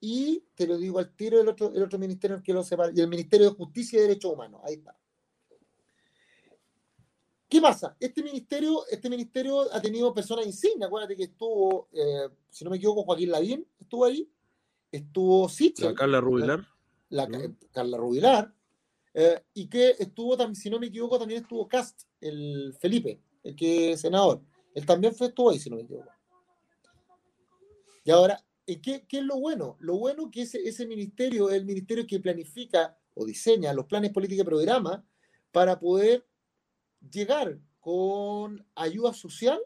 [0.00, 3.00] y, te lo digo al tiro, el otro, el otro ministerio que lo separa, y
[3.00, 4.62] el Ministerio de Justicia y Derechos Humanos.
[4.64, 4.96] Ahí está.
[7.48, 7.96] ¿Qué pasa?
[8.00, 10.86] Este ministerio, este ministerio ha tenido personas insignes.
[10.86, 14.30] Acuérdate que estuvo, eh, si no me equivoco, Joaquín Lavín estuvo ahí
[14.92, 15.86] estuvo Sichel.
[15.86, 16.66] La Carla Rubilar.
[17.10, 17.28] La,
[17.72, 18.54] Carla Rubilar.
[19.14, 23.92] Eh, y que estuvo, si no me equivoco, también estuvo Cast, el Felipe, el que
[23.92, 24.42] es senador.
[24.74, 25.86] Él también fue, estuvo ahí, si no me.
[28.04, 29.76] Y ahora, ¿qué, es lo bueno?
[29.80, 34.12] Lo bueno que ese, ese ministerio es el ministerio que planifica o diseña los planes
[34.12, 35.02] políticos y programas
[35.52, 36.26] para poder
[37.10, 39.60] llegar con ayuda social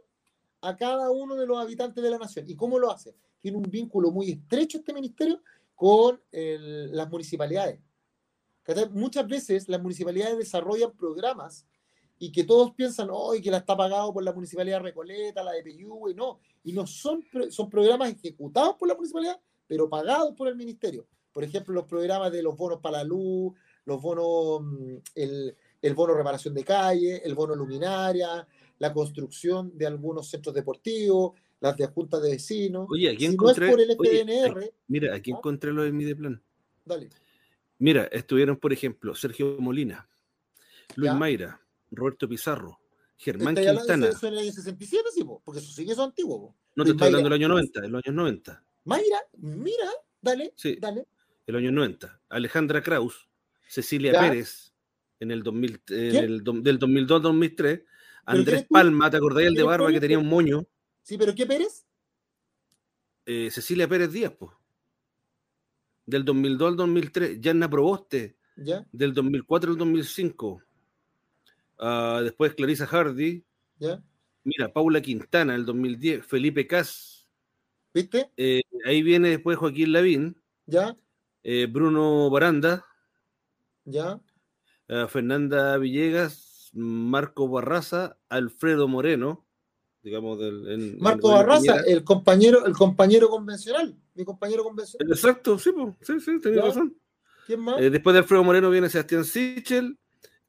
[0.61, 2.49] a cada uno de los habitantes de la nación.
[2.49, 3.15] ¿Y cómo lo hace?
[3.45, 5.43] tiene un vínculo muy estrecho este ministerio
[5.75, 7.79] con las municipalidades.
[8.93, 11.67] Muchas veces las municipalidades desarrollan programas
[12.25, 15.53] y que todos piensan, hoy que la está pagado por la municipalidad de Recoleta, la
[15.53, 16.41] de Peyú, y no.
[16.64, 21.07] Y no son, son programas ejecutados por la municipalidad, pero pagados por el ministerio.
[21.33, 23.53] Por ejemplo, los programas de los bonos para la luz,
[23.85, 28.49] los bonos, mm, el, el bono reparación de calle, el bono luminaria,
[28.79, 32.87] la construcción de algunos centros deportivos, las de juntas de vecinos.
[32.91, 33.66] Oye, aquí si encontré.
[33.66, 34.72] No es por el FDNR.
[34.89, 35.37] mira, aquí ¿ah?
[35.37, 36.43] encontré lo del Mideplan.
[36.87, 37.11] Dale.
[37.79, 40.09] Mira, estuvieron, por ejemplo, Sergio Molina,
[40.97, 41.61] Luis Mayra,
[41.97, 42.80] Roberto Pizarro,
[43.16, 44.09] Germán Quintana.
[44.09, 46.57] Eso en el año 67, sí, porque eso sigue eso antiguo.
[46.74, 48.64] No te estoy hablando del año 90, de los años 90.
[48.84, 49.90] Mayra, mira,
[50.20, 51.07] dale, sí, dale.
[51.47, 52.20] El año 90.
[52.28, 53.28] Alejandra Kraus,
[53.68, 54.74] Cecilia Pérez,
[55.20, 57.80] en el, 2000, en el del 2002 2003.
[58.26, 60.66] Andrés Palma, ¿te acordáis el de barba que tenía un moño?
[61.03, 61.84] Sí, pero ¿qué Pérez?
[63.26, 64.53] Eh, Cecilia Pérez Díaz, pues.
[66.07, 67.40] Del 2002 al 2003.
[67.40, 68.36] Yanna Proboste.
[68.57, 68.86] ¿Ya?
[68.92, 70.62] Del 2004 al 2005.
[71.79, 73.45] Ah, después Clarisa Hardy.
[73.79, 74.03] ¿Ya?
[74.45, 76.25] Mira, Paula Quintana, del 2010.
[76.27, 77.29] Felipe Cas.
[77.93, 78.31] ¿Viste?
[78.37, 80.43] Eh, ahí viene después Joaquín Lavín.
[80.66, 80.97] ¿Ya?
[81.43, 82.85] Eh, Bruno Baranda.
[83.85, 84.20] ¿Ya?
[84.89, 86.70] Ah, Fernanda Villegas.
[86.72, 88.18] Marco Barraza.
[88.29, 89.45] Alfredo Moreno
[90.05, 90.99] digamos, del...
[91.01, 95.11] Marco Barraza, el compañero, el compañero convencional, mi compañero convencional.
[95.11, 95.72] Exacto, sí,
[96.03, 96.95] sí, sí, tenía razón.
[97.47, 97.81] ¿Quién más?
[97.81, 99.99] Eh, después de Alfredo Moreno viene Sebastián Sichel,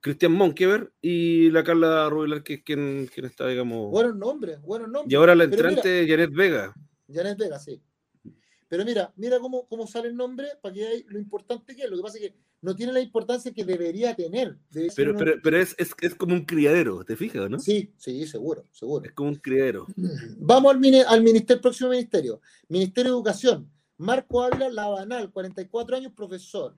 [0.06, 3.89] Cristian Monkever y la Carla Rubilar, que es quien, quien está, digamos...
[3.89, 5.12] Buenos nombres, buenos nombres.
[5.12, 6.76] Y ahora la entrante Janet Vega.
[7.12, 7.82] Janet Vega, sí.
[8.68, 11.89] Pero mira, mira cómo, cómo sale el nombre para que hay lo importante que es.
[11.89, 14.60] Lo que pasa es que no tiene la importancia que debería tener.
[14.95, 17.58] pero, pero, pero es, es, es, como un criadero, ¿te fijas, no?
[17.58, 19.06] Sí, sí, seguro, seguro.
[19.06, 19.88] Es como un criadero.
[20.38, 22.41] Vamos al, al ministerio, próximo ministerio.
[22.70, 23.72] Ministerio de Educación.
[23.97, 26.78] Marco Ávila Labanal, 44 años, profesor.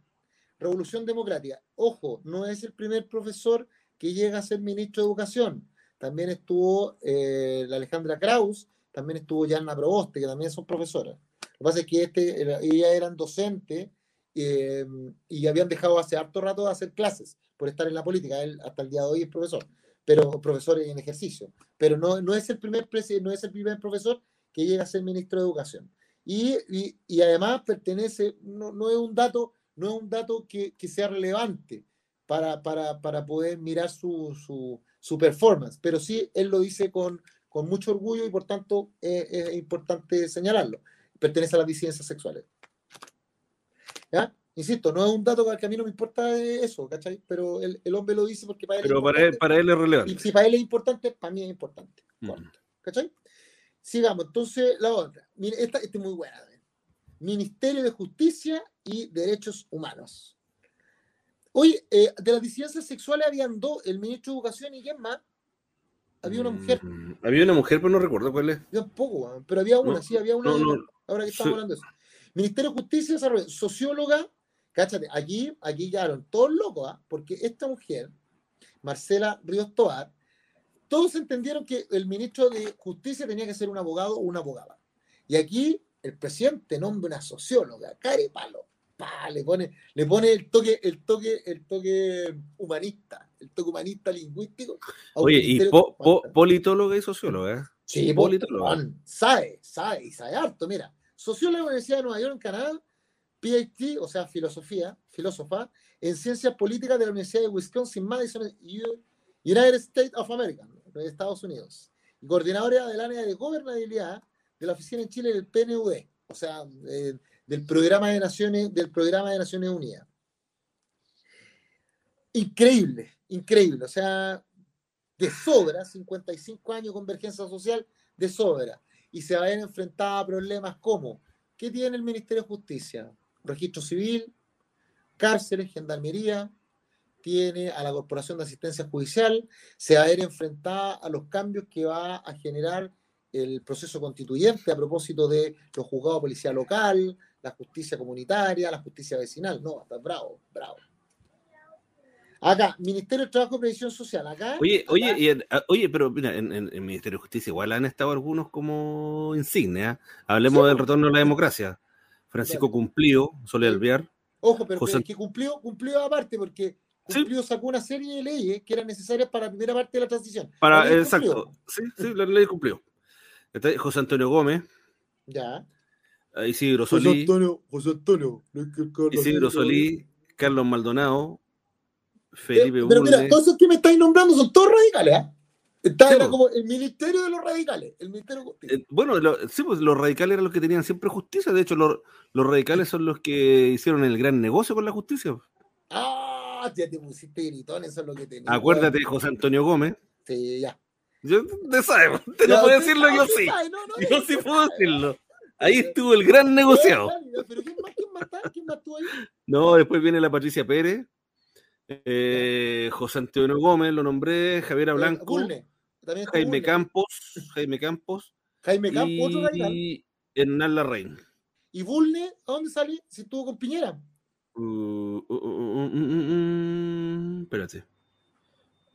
[0.59, 1.61] Revolución Democrática.
[1.75, 5.67] Ojo, no es el primer profesor que llega a ser ministro de Educación.
[5.97, 11.17] También estuvo eh, la Alejandra Kraus, también estuvo Yanna Proboste, que también son profesoras.
[11.41, 13.89] Lo que pasa es que este, ellas eran docentes
[14.35, 14.85] eh,
[15.27, 18.43] y habían dejado hace harto rato de hacer clases por estar en la política.
[18.43, 19.67] Él hasta el día de hoy es profesor,
[20.05, 21.51] pero profesor en ejercicio.
[21.77, 22.87] Pero no, no, es, el primer
[23.21, 24.21] no es el primer profesor
[24.53, 25.91] que llega a ser ministro de Educación.
[26.23, 30.73] Y, y, y además pertenece, no, no, es un dato, no es un dato que,
[30.73, 31.85] que sea relevante
[32.25, 37.21] para, para, para poder mirar su, su, su, performance, pero sí él lo dice con,
[37.47, 40.81] con mucho orgullo y por tanto es importante señalarlo.
[41.17, 42.43] Pertenece a las disidencias sexuales.
[44.11, 44.35] ¿Ya?
[44.55, 47.21] Insisto, no es un dato que a mí no me importa eso, ¿cachai?
[47.27, 49.77] Pero el, el hombre lo dice porque para él Pero para él, para él, es
[49.77, 50.11] relevante.
[50.13, 52.03] Y si para él es importante, para mí es importante.
[52.21, 52.31] Mm.
[52.81, 53.11] ¿Cachai?
[53.81, 54.25] Sigamos.
[54.25, 55.29] Entonces, la otra.
[55.39, 56.41] Esta, esta es muy buena.
[57.19, 60.37] Ministerio de Justicia y Derechos Humanos.
[61.51, 65.19] Hoy, eh, de las disidencias sexuales habían dos, el ministro de Educación y quién más.
[66.21, 66.83] Había una mujer.
[66.83, 68.59] Mm, había una mujer, pero no recuerdo cuál es.
[68.71, 70.51] Yo poco, pero había una, sí, había una.
[71.07, 71.87] ahora que estamos hablando de eso.
[72.33, 74.29] Ministerio de Justicia y Desarrollo, socióloga,
[74.71, 77.01] cáchate, aquí, aquí quedaron todos locos, ¿ah?
[77.07, 78.11] porque esta mujer,
[78.83, 80.11] Marcela Ríos Toar,
[80.87, 84.79] todos entendieron que el ministro de Justicia tenía que ser un abogado o una abogada.
[85.27, 90.49] Y aquí el presidente nombra una socióloga, care palo, pa, le pone, le pone el
[90.49, 94.79] toque, el toque, el toque humanista, el toque humanista lingüístico.
[95.15, 95.59] Oye, y
[96.33, 97.71] politóloga y socióloga.
[97.85, 98.87] Sí, politóloga.
[99.03, 102.83] Sabe, sabe, y sabe harto, mira socióloga de la Universidad de Nueva York en Canadá,
[103.41, 105.69] PhD, o sea, filosofía, filósofa,
[105.99, 108.43] en ciencias políticas de la Universidad de Wisconsin, Madison,
[109.43, 111.91] United States of America, de Estados Unidos,
[112.25, 114.23] coordinadora del área de gobernabilidad
[114.59, 115.93] de la oficina en Chile del PNUD,
[116.27, 116.63] o sea,
[117.45, 120.07] del programa de Naciones, del programa de Naciones Unidas.
[122.33, 124.43] Increíble, increíble, o sea,
[125.17, 127.85] de sobra, 55 años de convergencia social,
[128.15, 128.81] de sobra
[129.11, 131.21] y se va a ver enfrentada a problemas como,
[131.55, 133.11] ¿qué tiene el Ministerio de Justicia?
[133.43, 134.33] Registro civil,
[135.15, 136.51] cárceles, gendarmería,
[137.21, 139.47] tiene a la Corporación de Asistencia Judicial,
[139.77, 142.93] se va a ver enfrentada a los cambios que va a generar
[143.43, 148.79] el proceso constituyente a propósito de los juzgados de policía local, la justicia comunitaria, la
[148.79, 149.61] justicia vecinal.
[149.61, 150.77] No, está bravo, bravo.
[152.39, 154.27] Acá, Ministerio de Trabajo y Previsión Social.
[154.27, 154.57] Acá.
[154.59, 158.49] Oye, oye, ah, oye, pero mira, en, el Ministerio de Justicia igual han estado algunos
[158.49, 159.99] como insignia.
[160.27, 161.79] Hablemos del retorno a la democracia.
[162.29, 164.09] Francisco Cumplió, Soledad Alvear.
[164.39, 168.85] Ojo, pero que cumplió, cumplió aparte, porque cumplió sacó una serie de leyes que eran
[168.85, 170.51] necesarias para la primera parte de la transición.
[170.59, 171.51] Para, exacto.
[171.67, 172.81] Sí, sí, la ley cumplió.
[173.77, 174.63] José Antonio Gómez.
[175.25, 175.67] Ya.
[176.45, 177.03] Isidro Solí.
[177.03, 178.43] José Antonio, José Antonio.
[179.11, 180.05] Isidro Solí,
[180.35, 181.39] Carlos Maldonado.
[182.33, 185.31] Felipe Pero mira, todos esos que me estáis nombrando son todos radicales, ¿eh?
[185.83, 188.77] Está, era como el ministerio de los radicales, el ministerio de justicia.
[188.77, 189.13] Eh, bueno,
[189.49, 191.53] sí, pues los radicales eran los que tenían siempre justicia.
[191.53, 191.99] De hecho, los,
[192.33, 195.37] los radicales son los que hicieron el gran negocio con la justicia.
[195.89, 198.51] Ah, ya te pusiste gritón, eso es lo que tenía.
[198.51, 199.95] Acuérdate de José Antonio Gómez.
[200.25, 200.77] Sí, ya.
[201.23, 203.47] Yo te sabes, te lo puedo decirlo, yo sí.
[204.09, 205.17] yo sí puedo decirlo.
[205.57, 207.09] Ahí estuvo el gran negociado.
[207.47, 208.41] Pero ¿quién más, quién más está?
[208.51, 209.03] ¿Quién más estuvo ahí?
[209.47, 211.05] No, después viene la Patricia Pérez.
[211.87, 215.39] Eh, José Antonio Gómez, lo nombré, Javier eh, Blanco,
[216.33, 217.05] Jaime Campos,
[217.53, 220.05] Jaime Campos, Jaime Campos, y
[220.35, 221.17] Hernán Larraín.
[221.71, 222.33] ¿Y Bulne?
[222.45, 222.99] ¿A dónde sale?
[223.07, 223.97] Si estuvo con Piñera.
[224.53, 227.85] Uh, uh, uh, uh, espérate.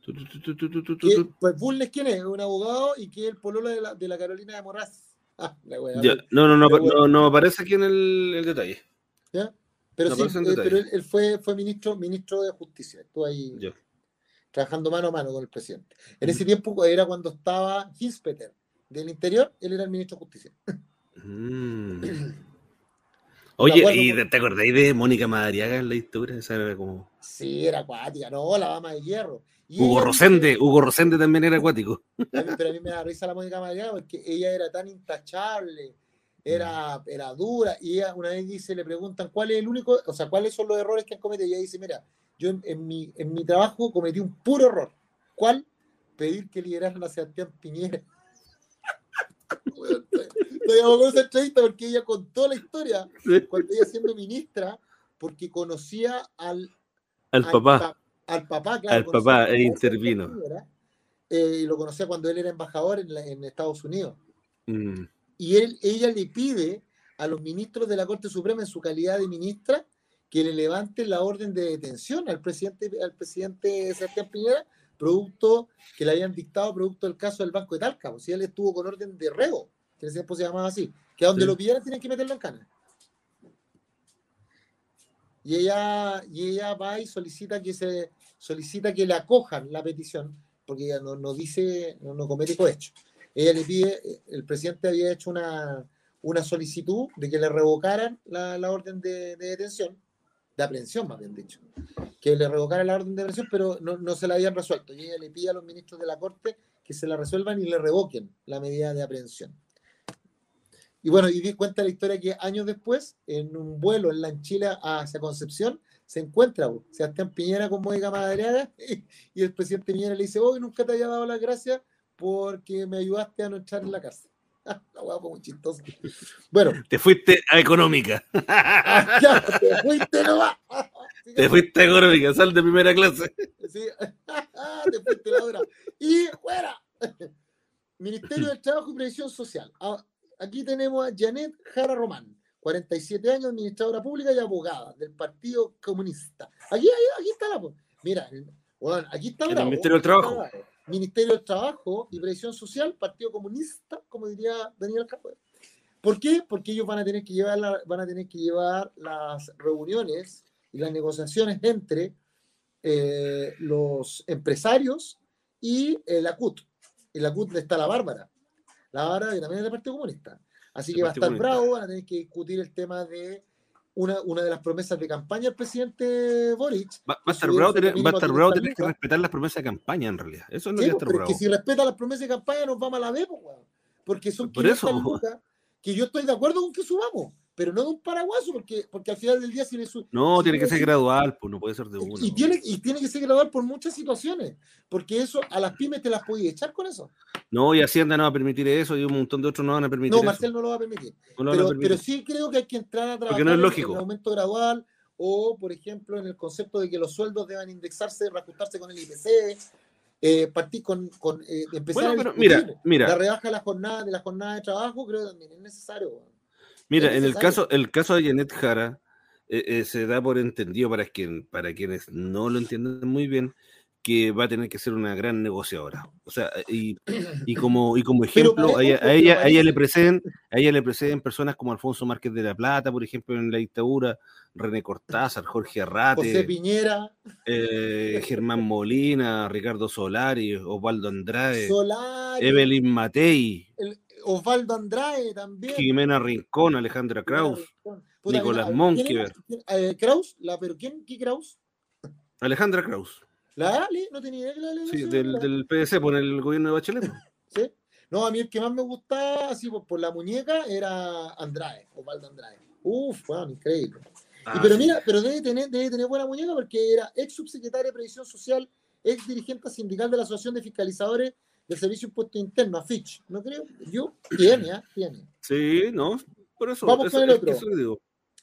[0.03, 2.23] Que, pues Bulnes, ¿quién es?
[2.23, 5.09] Un abogado y que es el pololo de la, de la Carolina de Moraz.
[5.35, 8.79] Ah, la wea, Ya, No, no, no, no, no aparece aquí en el, el detalle.
[9.31, 9.51] ¿ya?
[9.95, 10.61] Pero No sí, eh, detalle.
[10.61, 13.01] pero él, él fue, fue ministro, ministro de Justicia.
[13.01, 13.73] Estuvo ahí Ya.
[14.51, 15.95] trabajando mano a mano con el presidente.
[16.19, 18.53] En ese tiempo era cuando estaba Hinspeter
[18.89, 20.51] del Interior, él era el ministro de Justicia.
[21.23, 22.01] Mm.
[23.57, 26.37] Oye, acuerdo ¿y te acordáis de Mónica Madariaga en la historia?
[26.37, 27.09] Esa era como.
[27.21, 29.43] Sí, era acuática, no, la dama de hierro.
[29.81, 32.03] Hugo ella Rosende, Hugo Rosende también era acuático.
[32.31, 35.95] Pero a mí me da risa la Mónica Madariaga porque ella era tan intachable,
[36.43, 40.13] era, era dura, y ella una vez dice, le preguntan cuál es el único, o
[40.13, 42.03] sea, cuáles son los errores que han cometido, y ella dice, mira,
[42.37, 44.91] yo en, en mi, en mi trabajo cometí un puro error.
[45.35, 45.65] ¿Cuál?
[46.17, 48.01] Pedir que lideraran a Sebastián Piñera.
[50.65, 53.07] Me acuerdo de esa entrevista porque ella contó la historia
[53.49, 54.79] cuando ella siendo ministra,
[55.17, 56.69] porque conocía al,
[57.31, 57.79] Al papá.
[57.79, 57.97] pa-
[58.27, 58.97] al papá, claro.
[58.97, 60.31] Al papá, de intervino.
[61.29, 64.15] Eh, y lo conocía cuando él era embajador en, la- en Estados Unidos.
[64.67, 65.03] Mm.
[65.37, 66.83] Y él, ella le pide
[67.17, 69.85] a los ministros de la Corte Suprema, en su calidad de ministra,
[70.29, 74.65] que le levanten la orden de detención al presidente, al presidente Sebastián Piñera,
[74.97, 78.09] producto que le habían dictado, producto del caso del Banco de Talca.
[78.09, 79.69] O sea, él estuvo con orden de reo,
[79.99, 81.47] que en ese tiempo se llamaba así, que a donde Sí.
[81.47, 82.67] lo pillaran tienen que meterlo en cana.
[85.43, 90.35] Y ella, y ella va y solicita que se solicita que le acojan la petición,
[90.65, 92.93] porque ella no, no dice, no, no comete cohecho.
[93.35, 95.85] Ella le pide, eh, el presidente había hecho una,
[96.21, 99.97] una solicitud de que le revocaran la, la orden de, de detención,
[100.55, 101.59] de aprehensión más bien dicho,
[102.21, 104.93] que le revocaran la orden de detención, pero no, no se la habían resuelto.
[104.93, 107.65] Y ella le pide a los ministros de la Corte que se la resuelvan y
[107.65, 109.55] le revoquen la medida de aprehensión.
[111.03, 114.79] Y bueno, y di cuenta la historia que años después, en un vuelo en Lanchila
[114.81, 120.15] hacia Concepción, se encuentra bo, Sebastián Piñera con Mónica Madariaga y, y el presidente Piñera
[120.15, 121.81] le dice, oh, nunca te había dado las gracias
[122.15, 124.29] porque me ayudaste a no echar en la casa.
[124.93, 125.83] la hueá fue muy chistosa.
[126.49, 128.23] Bueno, Te fuiste a económica.
[128.47, 130.55] ah, ya, te fuiste nomás.
[131.35, 133.35] Te fuiste a económica, sal de primera clase.
[133.67, 133.81] Sí.
[134.91, 135.59] te fuiste la hora.
[135.99, 136.81] Y fuera.
[137.97, 139.71] Ministerio del Trabajo y Previsión Social.
[140.39, 146.49] Aquí tenemos a Janet Jara Román, 47 años, administradora pública y abogada del Partido Comunista.
[146.71, 147.61] Aquí, aquí está la.
[148.03, 148.29] Mira,
[148.79, 150.35] bueno, aquí está En el bravo, Ministerio del Trabajo.
[150.35, 150.49] bravo.
[150.87, 155.37] Ministerio del Trabajo y Previsión Social, Partido Comunista, como diría Daniel Capoe.
[156.01, 156.41] ¿Por qué?
[156.47, 160.43] Porque ellos van a tener que llevar, la- van a tener que llevar las reuniones
[160.73, 162.13] y las negociaciones entre
[162.81, 165.17] eh, los empresarios
[165.61, 166.59] y el ACUT.
[167.13, 168.29] El ACUT está la Bárbara.
[168.93, 170.39] La Bárbara que también es del Partido Comunista.
[170.73, 171.47] Así que va a estar Comunista.
[171.49, 173.43] bravo, van a tener que discutir el tema de
[173.95, 176.89] una, una de las promesas de campaña del presidente Boric.
[177.07, 179.29] Va, va a estar bravo tener, va a estar bravo 500 tener que respetar las
[179.29, 180.45] promesas de campaña, en realidad.
[180.49, 181.39] Eso es lo Sí, que pues, pero es que bravo.
[181.39, 183.41] si respeta las promesas de campaña nos vamos a la B, pues.
[184.05, 185.37] Porque son Por 500 eso, lucas
[185.81, 189.11] que yo estoy de acuerdo con que subamos, pero no de un paraguaso, porque, porque
[189.11, 191.75] al final del día si su- No, si tiene que ser gradual, pues no puede
[191.75, 192.15] ser de uno.
[192.19, 194.55] Y tiene, y tiene que ser gradual por muchas situaciones,
[194.89, 197.11] porque eso a las pymes te las podías echar con eso.
[197.51, 199.83] No, y Hacienda no va a permitir eso, y un montón de otros no van
[199.83, 200.25] a permitir No, eso.
[200.25, 201.13] Marcel no lo va a permitir.
[201.37, 201.89] No a Pero, permitir.
[201.89, 203.89] pero sí creo que hay que entrar a trabajar no es lógico.
[203.91, 204.85] en el aumento gradual
[205.17, 208.97] o, por ejemplo, en el concepto de que los sueldos deban indexarse, reajustarse con el
[208.97, 209.57] IPC,
[210.25, 213.07] eh, partir con, con eh, empezar Bueno, pero mira, mira.
[213.09, 216.32] la rebaja de la jornada, de la jornada de trabajo, creo que también es necesario.
[216.89, 218.99] Mira, en el caso, el caso de Janet Jara
[219.49, 223.53] eh, eh, se da por entendido para, quien, para quienes no lo entienden muy bien
[224.03, 226.09] que va a tener que ser una gran negociadora.
[226.25, 226.97] O sea, y,
[227.45, 230.21] y como, y como ejemplo, a ella, a ella, a ella le preceden,
[230.51, 233.59] a ella le preceden personas como Alfonso Márquez de la Plata, por ejemplo, en la
[233.59, 234.19] dictadura,
[234.55, 237.09] René Cortázar, Jorge José Arrate, Piñera,
[237.45, 245.75] eh, Germán Molina, Ricardo Solari, Osvaldo Andrade, Solari, Evelyn Matei, el- Osvaldo Andrade también.
[245.75, 248.01] Jimena Rincón, Alejandra Kraus, Puta,
[248.37, 249.33] Nicolás mira, ¿quién Monkever.
[249.67, 251.03] eh, Kraus, la, pero ¿quién?
[251.05, 251.57] ¿Qué Kraus?
[252.39, 253.21] Alejandra Kraus.
[253.55, 254.09] ¿La Ale?
[254.11, 256.73] No tenía idea que la Ale Sí, del, la- del PDC, por el gobierno de
[256.73, 257.03] Bachelet.
[257.07, 257.13] ¿no?
[257.47, 257.71] ¿Sí?
[258.09, 261.87] No, a mí el que más me gustaba, así por, por la muñeca, era Andrade,
[261.95, 262.59] Osvaldo Andrade.
[262.83, 263.99] Uf, bueno, increíble.
[264.03, 264.13] Y
[264.45, 264.81] Ah, pero sí.
[264.81, 268.69] mira, pero debe tener, debe tener buena muñeca porque era ex subsecretario de Previsión Social,
[269.03, 271.33] ex dirigente sindical de la Asociación de Fiscalizadores
[271.67, 273.21] del Servicio de Impuesto Interno, AFICH.
[273.29, 273.65] ¿No creo?
[273.91, 274.83] Yo, tiene, ¿ah?
[274.93, 275.27] Tiene.
[275.39, 276.19] Sí, no,
[276.57, 276.85] por eso.
[276.85, 277.51] Vamos eso, con el otro.
[277.51, 277.99] eso digo.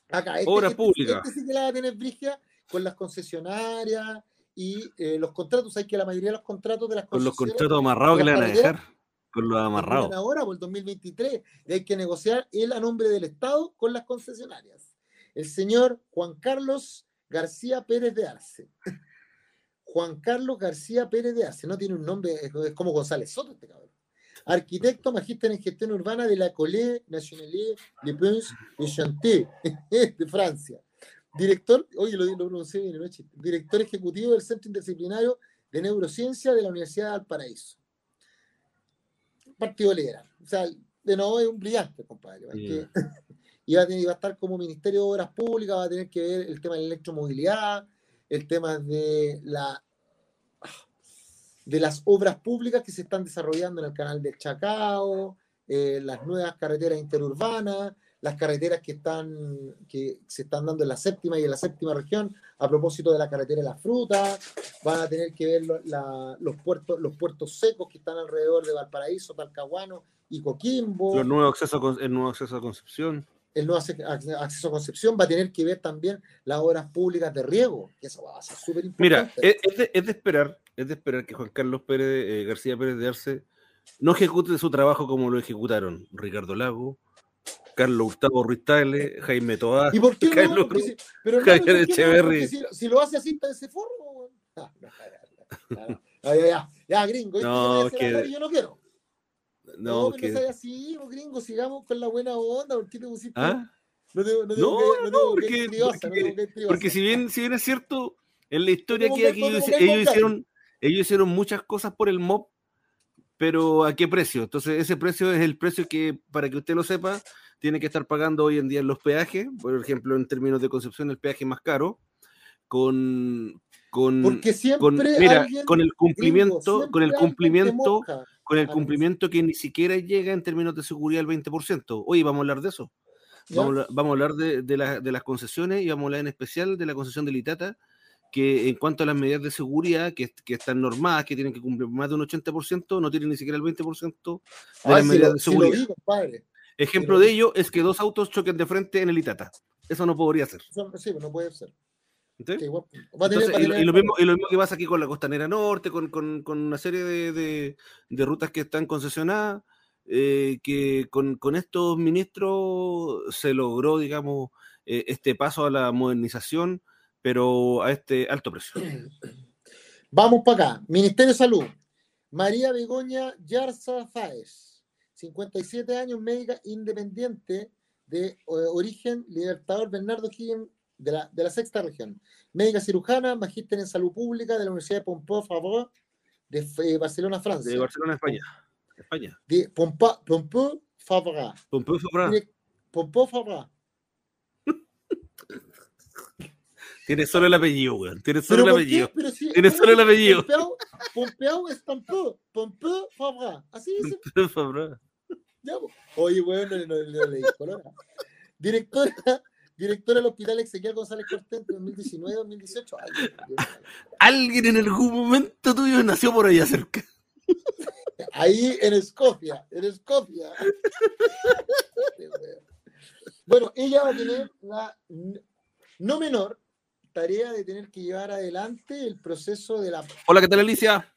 [0.08, 1.22] Acá, este, Obra este- pública.
[1.24, 2.40] Este sí que la va a tener brigia
[2.70, 4.22] con las concesionarias
[4.54, 5.76] y eh, los contratos.
[5.76, 8.32] Hay que la mayoría de los contratos de las Con los contratos amarrados que le
[8.32, 8.80] van a dejar.
[9.32, 10.12] Con los amarrados.
[10.12, 14.02] ahora por el 2023 y hay que negociar él a nombre del Estado con las
[14.02, 14.96] concesionarias.
[15.36, 18.68] El señor Juan Carlos García Pérez de Arce.
[19.92, 23.66] Juan Carlos García Pérez de Arce, no tiene un nombre, es como González Soto este
[23.66, 23.90] cabrón.
[24.46, 29.48] Arquitecto, magíster en gestión urbana de la École Nationale de Prince de Chanté,
[29.90, 30.80] de Francia.
[31.36, 33.04] Director, oye, lo, lo pronuncié bien, ¿no?
[33.34, 35.38] Director ejecutivo del Centro Interdisciplinario
[35.70, 37.76] de Neurociencia de la Universidad de Valparaíso.
[39.58, 40.28] Partido Liberal.
[40.42, 40.66] O sea,
[41.02, 42.48] de nuevo es un brillante, compadre.
[43.66, 46.08] y va a, tener, va a estar como Ministerio de Obras Públicas, va a tener
[46.08, 47.88] que ver el tema de la electromovilidad,
[48.30, 49.82] el tema de la
[51.64, 55.36] de las obras públicas que se están desarrollando en el canal del Chacao,
[55.68, 60.96] eh, las nuevas carreteras interurbanas, las carreteras que están que se están dando en la
[60.96, 64.38] séptima y en la séptima región a propósito de la carretera de la fruta
[64.84, 65.62] van a tener que ver
[66.40, 71.16] los puertos los puertos secos que están alrededor de Valparaíso, Talcahuano y Coquimbo.
[71.16, 73.26] Los nuevos acceso el nuevo acceso a Concepción.
[73.52, 77.42] El nuevo acceso a Concepción va a tener que ver también las obras públicas de
[77.42, 79.32] riego, que eso va a ser súper importante.
[79.42, 82.76] Mira, es de, es de, esperar, es de esperar que Juan Carlos Pérez, eh, García
[82.76, 83.44] Pérez de Arce
[83.98, 86.98] no ejecute su trabajo como lo ejecutaron Ricardo Lago,
[87.74, 88.60] Carlos Gustavo Ruiz
[89.22, 90.78] Jaime Toá, ¿Y por qué Carlos no?
[90.78, 92.48] si, pero Javier Echeverry.
[92.48, 94.30] Si, si, lo hace así, está ese forro.
[94.56, 94.70] Ah,
[96.22, 97.40] ya, ya, ya, ya, gringo.
[97.40, 98.30] No, que...
[98.30, 98.79] yo no quiero.
[99.78, 100.30] No, no que...
[100.30, 102.76] no así, gringo, sigamos con la buena onda.
[102.76, 103.40] ¿Por qué te pusiste?
[103.40, 103.70] ¿Ah?
[104.12, 107.52] No, te, no, no, que, no, porque, triosa, porque, no porque si bien, si bien
[107.52, 108.16] es cierto,
[108.50, 110.46] en la historia No queda que ellos, ellos hicieron,
[110.80, 112.46] ellos hicieron muchas cosas por el MOB,
[113.36, 114.42] pero ¿a qué precio?
[114.42, 117.22] Entonces, ese precio es el precio que, para que usted lo sepa,
[117.60, 121.10] tiene que estar pagando hoy en día los peajes, por ejemplo, en términos de Concepción,
[121.10, 122.00] el peaje más caro,
[122.66, 123.60] con,
[123.90, 128.00] con, Porque siempre con, mira, alguien, con el cumplimiento, gringo, con el cumplimiento.
[128.50, 132.02] Con el cumplimiento que ni siquiera llega en términos de seguridad al 20%.
[132.04, 132.90] Oye, vamos a hablar de eso.
[133.50, 136.20] Vamos, a, vamos a hablar de, de, la- de las concesiones y vamos a hablar
[136.22, 137.78] en especial de la concesión de Litata,
[138.32, 141.60] que en cuanto a las medidas de seguridad que, que están normadas, que tienen que
[141.60, 144.40] cumplir más de un 80%, no tienen ni siquiera el 20% de
[144.84, 145.78] Ah, las si medidas lo, de si seguridad.
[145.78, 146.44] vi, compadre.
[146.76, 149.52] Ejemplo lo de ello es que dos autos choquen de frente en el Itata.
[149.88, 150.60] Eso no podría ser.
[150.68, 151.72] Eso- Sí, no puede ser.
[152.40, 155.06] Entonces, y, lo, tener- y lo mismo, y lo mismo que pasa aquí con la
[155.06, 157.76] Costanera Norte, con, con- con una serie de, de-
[158.08, 159.62] de rutas que están concesionadas,
[160.06, 164.50] eh, que con, con estos ministros se logró, digamos,
[164.86, 166.82] eh, este paso a la modernización,
[167.22, 168.80] pero a este alto precio.
[170.10, 170.82] Vamos para acá.
[170.88, 171.64] Ministerio de Salud.
[172.32, 174.82] María Begoña Yarza Fáez,
[175.14, 177.70] 57 años, médica independiente
[178.06, 180.68] de eh, origen Libertador Bernardo Higgins
[181.00, 182.20] de la, de la sexta región.
[182.52, 185.90] Médica cirujana, magíster en salud pública de la Universidad de Pompeu Fabra
[186.48, 187.72] de eh, Barcelona, Francia.
[187.72, 188.40] De Barcelona, España.
[188.96, 189.38] España.
[189.46, 191.54] De Pompa- Pompeu Fabra.
[191.70, 192.30] Pompeu Fabra.
[192.90, 193.70] Pompeu Fabra.
[197.06, 198.22] Tiene solo el apellido, weón.
[198.22, 199.10] Tiene solo ¿Pero el apellido.
[199.32, 200.46] Si- Tiene ¿cómo solo el apellido.
[200.46, 200.76] Pompeu,
[201.14, 202.38] Pompeu es Pompeu.
[202.52, 203.64] Pompeu Fabra.
[203.72, 204.18] Así dice.
[204.22, 205.00] Pompeu Fabra.
[205.62, 205.74] Ya.
[206.16, 207.82] Oye, bueno, no, no, no color.
[208.58, 209.42] Directora,
[209.80, 212.96] directora del Hospital Ezequiel González Cortés entre 2019 y 2018.
[212.98, 213.56] Ay, Dios mío.
[214.18, 217.02] Alguien en algún momento tuyo nació por allá cerca.
[218.32, 220.52] Ahí en Escocia, en Escocia.
[223.46, 224.96] Bueno, ella va a tener la
[225.98, 226.60] no menor
[227.12, 231.12] tarea de tener que llevar adelante el proceso de la Hola, ¿qué tal, Alicia?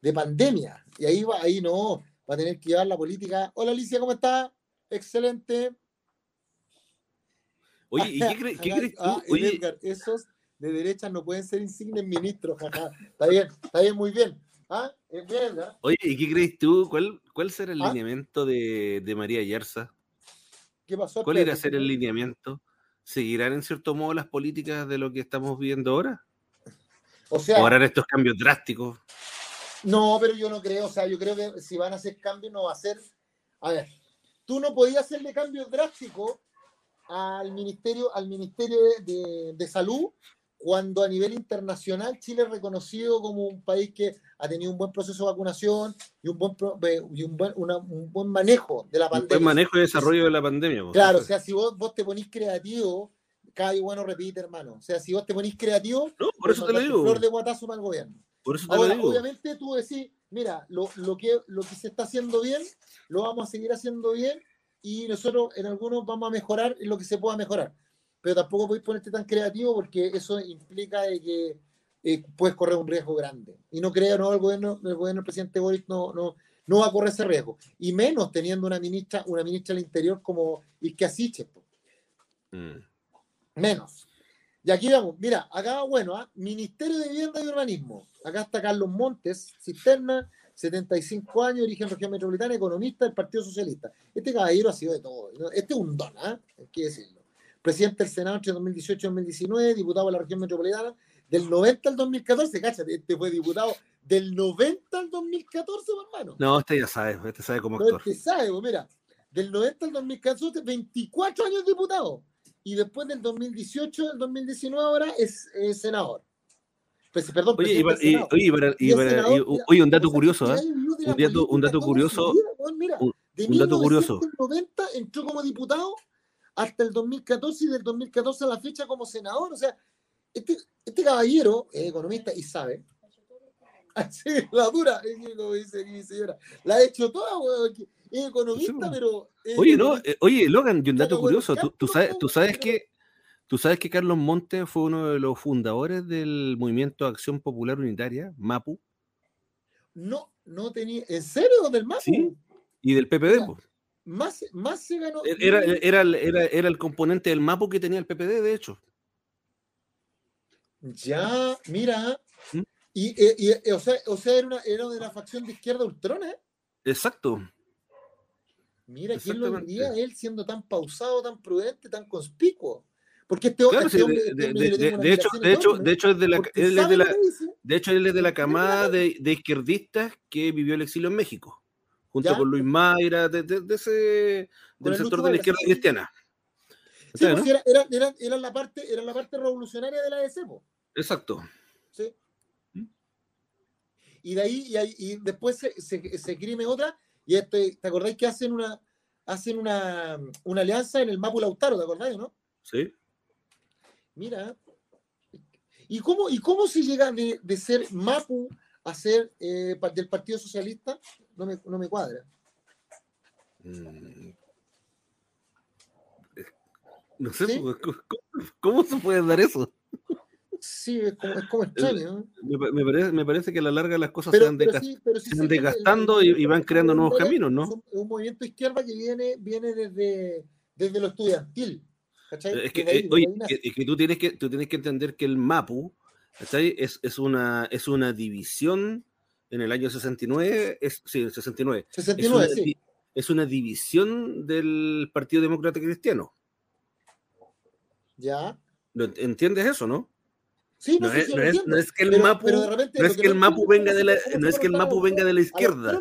[0.00, 0.84] de pandemia.
[0.96, 1.98] Y ahí va, ahí no,
[2.28, 3.50] va a tener que llevar la política.
[3.54, 4.52] Hola Alicia, ¿cómo está?
[4.88, 5.76] Excelente.
[7.90, 9.02] Oye, ¿y qué, cre- qué Ajá, crees tú?
[9.02, 10.26] ah, Oye, Edgar, esos
[10.58, 12.90] de derecha no pueden ser insignes ministros, jaja.
[13.10, 14.40] Está bien, está bien, muy bien.
[14.68, 14.92] ¿Ah?
[15.08, 15.78] Es bien, ¿ah?
[15.80, 16.88] Oye, ¿y qué crees tú?
[16.90, 17.88] ¿Cuál, cuál será el ¿Ah?
[17.88, 19.94] lineamiento de, de María Yerza?
[20.86, 21.22] ¿Qué pasó?
[21.22, 22.60] ¿Cuál irá a ser el lineamiento?
[23.02, 26.24] ¿Seguirán en cierto modo las políticas de lo que estamos viendo ahora?
[27.30, 28.98] O sea, ¿O harán estos cambios drásticos?
[29.84, 30.86] no, pero yo no creo.
[30.86, 32.98] O sea, yo creo que si van a hacer cambios, no va a ser.
[33.60, 33.88] A ver,
[34.44, 36.40] tú no podías hacerle cambios drásticos
[37.08, 40.10] al ministerio, al ministerio de, de- de salud
[40.60, 44.90] cuando a nivel internacional Chile es reconocido como un país que ha tenido un buen
[44.90, 48.88] proceso de vacunación y un buen, pro- eh, y un buen, una- un buen manejo
[48.90, 49.36] de la Un pandemia.
[49.36, 50.82] buen manejo y desarrollo de la pandemia.
[50.82, 50.90] po.
[50.92, 53.12] Claro, o sea, si vos, vos te ponís creativo,
[53.54, 54.74] cada bueno repite, hermano.
[54.74, 57.02] O sea, si vos te ponís creativo, No, por eso te lo digo.
[57.02, 58.16] flor de guatazo para el gobierno.
[58.42, 59.10] Por eso te Ahora, lo digo.
[59.10, 62.62] obviamente tú decís, mira, lo, lo que, lo que se está haciendo bien,
[63.08, 64.40] lo vamos a seguir haciendo bien
[64.82, 67.74] y nosotros en algunos vamos a mejorar en lo que se pueda mejorar.
[68.20, 71.56] Pero tampoco podéis ponerte tan creativo porque eso implica de que
[72.02, 73.58] eh, puedes correr un riesgo grande.
[73.70, 76.86] Y no creo, no, el gobierno, el gobierno del presidente Boric no, no, no va
[76.86, 77.58] a correr ese riesgo.
[77.78, 81.44] Y menos teniendo una ministra, una ministra del Interior como Isque Asiche.
[81.46, 81.64] po.
[82.52, 82.78] Mm.
[83.56, 84.06] Menos.
[84.62, 86.28] Y aquí vamos, mira, acá, bueno, ¿ah?
[86.34, 88.06] Ministerio de Vivienda y Urbanismo.
[88.24, 93.92] Acá está Carlos Montes, cisterna, 75 años, origen región metropolitana, economista del Partido Socialista.
[94.12, 95.30] Este caballero ha sido de todo.
[95.38, 95.52] ¿no?
[95.52, 96.40] Este es un don, ¿ah?
[96.58, 97.22] Hay que decirlo.
[97.62, 100.92] Presidente del Senado entre 2018 y 2019, diputado de la región metropolitana,
[101.28, 106.36] del 90 al 2014, cáchate, este fue diputado del 90 al 2014, hermano.
[106.40, 108.00] No, este ya sabe, este sabe cómo No, actuar.
[108.04, 108.88] este sabe, pues, mira,
[109.30, 112.24] del 90 al 2014, 24 años diputado.
[112.64, 116.24] Y después del 2018 al 2019 ahora es eh, senador.
[117.12, 119.50] Pues, perdón, Oye, y, para- y- oye, y para- y Y es para- senador, y-
[119.50, 120.60] mira, oye, un dato curioso, ¿eh?
[120.64, 122.28] Un dato- un dato curioso.
[122.28, 124.14] su vida, weón, mira, Un- de un dato curioso.
[124.20, 125.94] 1990 entró como diputado
[126.54, 129.52] hasta el 2014 y del 2014 a la fecha como senador.
[129.52, 129.76] O sea,
[130.34, 132.84] este, este caballero es economista y sabe.
[133.94, 135.00] Así, la dura,
[135.36, 136.36] como dice mi señora.
[136.64, 137.72] La ha hecho toda, weón.
[138.10, 139.30] Es economista, Sí, pero.
[139.44, 140.10] es Oye, no, economista.
[140.10, 142.90] eh, oye, Logan, y un dato bueno, curioso, tú, sabes, tú sabes que
[143.48, 148.32] tú sabes que Carlos Montes fue uno de los fundadores del movimiento Acción Popular Unitaria,
[148.36, 148.80] MAPU,
[149.94, 151.04] No, no tenía.
[151.08, 151.68] ¿En serio?
[151.72, 152.02] ¿Del MAPU?
[152.02, 152.36] Sí.
[152.82, 153.44] y del PPD.
[153.44, 153.58] Po.
[154.04, 155.22] Más, más se ganó.
[155.24, 158.80] Era, era, era, era el componente del MAPU que tenía el PPD, de hecho.
[160.80, 162.20] Ya, mira.
[162.52, 162.62] ¿Mm?
[162.94, 165.52] Y, eh, y, eh, o sea, o sea era, una, era de la facción de
[165.52, 166.30] izquierda ultrona.
[166.30, 166.40] ¿eh?
[166.84, 167.38] Exacto.
[168.86, 172.87] Mira, ¿quién lo diría él siendo tan pausado, tan prudente, tan conspicuo?
[173.28, 176.18] Porque este, Claro, este sí, hombre, de, este hecho, de hecho, enorme, de hecho es
[176.18, 177.14] de la, porque él es de la,
[177.62, 181.14] de hecho él es de la camada de, de izquierdistas que vivió el exilio en
[181.14, 181.62] México,
[182.08, 182.38] junto ¿Ya?
[182.38, 183.40] con Luis Mayra, de,
[183.74, 183.90] ese
[184.78, 185.66] del el sector de la izquierda sí.
[185.66, 186.10] cristiana.
[187.14, 190.16] Sí, ¿Cachai, pues, era, era, era, era la parte, era la parte revolucionaria de la
[190.18, 190.64] DC, po,
[190.94, 191.42] Exacto.
[191.90, 192.14] ¿sí?
[192.72, 192.84] ¿Mm?
[194.22, 197.88] Y de ahí, y, ahí- y después se, se, se crime otra, y este, ¿te
[197.88, 198.80] acordáis que hacen una
[199.26, 202.34] hacen una, una alianza en el Mapu Lautaro, ¿te acordáis, no?
[202.62, 202.90] Sí.
[204.18, 204.56] Mira.
[205.88, 208.48] ¿Y cómo, y cómo se llega de, de ser Mapu
[208.84, 210.98] a ser eh, del Partido Socialista?
[211.36, 212.24] No me, no me cuadra.
[213.62, 214.30] Mm.
[217.20, 217.58] No sé, ¿Sí?
[217.60, 217.98] pues, ¿cómo,
[218.60, 219.72] cómo- se puede dar eso?
[220.60, 222.12] Sí, es como, es como extraño.
[222.12, 222.28] ¿no?
[222.42, 224.58] Me, pa- me parece, me parece que a la larga las cosas Pero, se van
[224.58, 226.94] pero desgast- sí, pero sí se sé van que el- el- desgastando y- van creando
[226.94, 227.62] nuevos caminos, ¿no?
[227.64, 230.44] Es un, es un movimiento izquierda que viene, viene desde,
[230.74, 231.82] desde lo estudiantil.
[232.28, 232.66] ¿Cachai?
[232.66, 235.24] Es que, ahí- eh, oye, es que tú, tienes que tú tienes que entender que
[235.24, 235.92] el MAPU
[236.38, 236.74] ¿cachai?
[236.78, 239.04] Es, es, una, es una división
[239.50, 241.86] en el año 69, es, sí, el 69.
[241.90, 242.76] Es 69, una, sí.
[243.14, 246.34] es una división del Partido Demócrata Cristiano.
[248.16, 248.58] Ya.
[248.94, 250.08] ¿Lo ent- ¿Entiendes eso, no?
[250.76, 251.62] Sí, No es, no es- entiendo.
[251.66, 253.94] no es que el Pero- MAPU, pero de repente no es que el MAPU venga
[253.94, 256.00] de la, no es que el MAPU venga de la izquierda.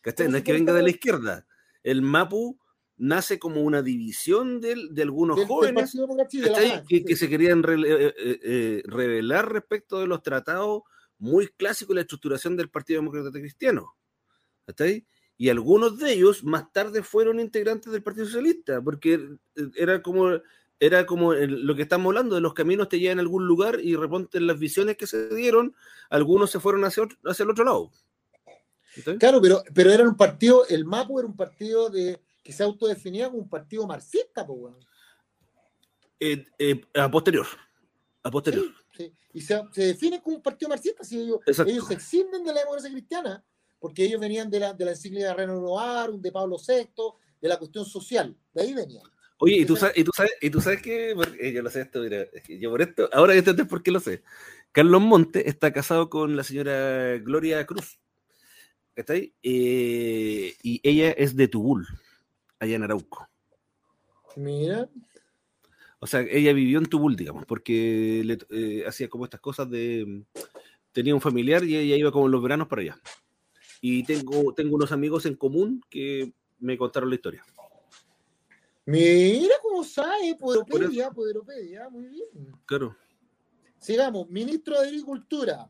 [0.00, 0.26] ¿cachai?
[0.26, 1.46] ¿Cómo No es que venga de la izquierda.
[1.84, 2.58] El MAPU
[3.04, 6.40] nace como una división del- de algunos Del- del jóvenes de ¿cachai?
[6.54, 7.04] Francia, que, sí.
[7.04, 10.82] que se querían re- eh, eh, eh, revelar respecto de los tratados
[11.18, 13.96] muy clásicos de la estructuración del Partido Demócrata Cristiano.
[14.66, 15.04] ¿cachai?
[15.36, 20.30] Y algunos de ellos más tarde fueron integrantes del Partido Socialista, porque eh, era como,
[20.78, 23.92] era como lo que estamos hablando, de los caminos te llevan a algún lugar y
[23.92, 25.74] de repente en las visiones que se dieron,
[26.08, 27.90] algunos se fueron hacia, otro- hacia el otro lado.
[29.18, 33.28] Claro, pero, pero era un partido, el MAPU era un partido de que se autodefinía
[33.28, 34.86] como un partido marxista, pues, weón.
[36.20, 37.46] Eh, eh, a posterior.
[38.22, 38.64] A posterior.
[38.92, 39.12] Sí, sí.
[39.34, 41.04] Y se, se define como un partido marxista.
[41.04, 43.44] Si ellos, ellos se extienden de la democracia cristiana,
[43.78, 46.90] porque ellos venían de la, de la encíclica de Renovar, de Pablo VI,
[47.40, 48.36] de la cuestión social.
[48.52, 49.04] De ahí venían.
[49.38, 51.70] Oye, y tú sabes, y tú sabes, y tú sabes que, porque, eh, yo lo
[51.70, 54.22] sé esto, mira, yo por esto, ahora entiendes por qué lo sé.
[54.70, 57.98] Carlos Monte está casado con la señora Gloria Cruz.
[58.94, 59.34] ¿Está ahí?
[59.42, 61.88] Eh, y ella es de Tubul,
[62.62, 63.28] allá en Arauco.
[64.36, 64.88] Mira,
[65.98, 70.24] O sea, ella vivió en Tubul, digamos, porque le, eh, hacía como estas cosas de.
[70.92, 73.00] Tenía un familiar y ella iba como en los veranos para allá.
[73.80, 77.44] Y tengo, tengo unos amigos en común que me contaron la historia.
[78.86, 82.28] mira cómo sabe, Poderopedia, Poderopedia, muy bien.
[82.66, 82.96] Claro.
[83.78, 85.68] Sigamos, ministro de Agricultura,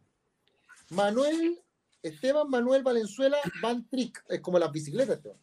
[0.91, 1.59] Manuel,
[2.03, 5.17] Esteban Manuel Valenzuela Van Trick, es como las bicicletas.
[5.17, 5.39] esto.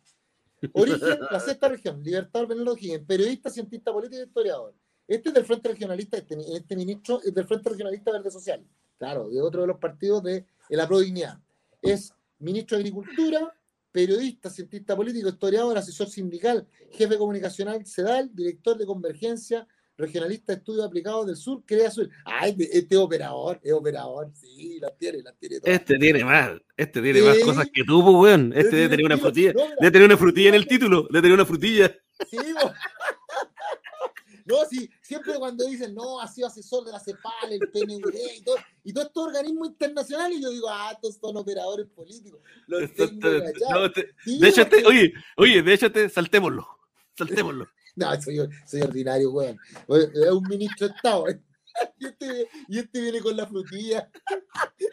[0.73, 2.75] Origen, la sexta región, Libertad Benelo
[3.07, 4.75] periodista, cientista político y historiador.
[5.07, 8.63] Este es del Frente Regionalista, este, este ministro es del Frente Regionalista Verde Social,
[8.97, 11.39] claro, de otro de los partidos de la Pro Dignidad.
[11.81, 13.53] Es ministro de Agricultura,
[13.91, 19.67] periodista, cientista político, historiador, asesor sindical, jefe comunicacional CEDAL, director de Convergencia,
[19.99, 22.09] regionalista de estudios aplicados del sur, crea sur.
[22.25, 25.75] Ay, este es operador, es operador, sí, las tiene, las tiene todas.
[25.75, 27.25] Este tiene más, este tiene Sí.
[27.25, 28.53] más cosas que tú, pues, weón.
[28.55, 29.53] Este debe tener una frutilla.
[29.53, 31.03] No, Debe tener una frutilla en el título.
[31.09, 31.95] Debe tener una frutilla.
[32.29, 32.37] Sí.
[34.45, 38.41] No, sí, siempre cuando dicen, no, ha sido asesor de la CEPAL, el PNUD y
[38.41, 42.41] todo, y todo estos organismos internacionales, yo digo, ah, estos son operadores políticos.
[42.65, 43.29] Los tengo
[43.69, 46.67] no, te, sí, de hecho, te, oye, oye, de hecho, te, saltémoslo,
[47.15, 47.67] saltémoslo.
[47.95, 49.57] No, soy, soy ordinario, weón.
[49.87, 51.41] Es un ministro de Estado, ¿eh?
[51.99, 54.09] Y este, y este, viene con la frutilla.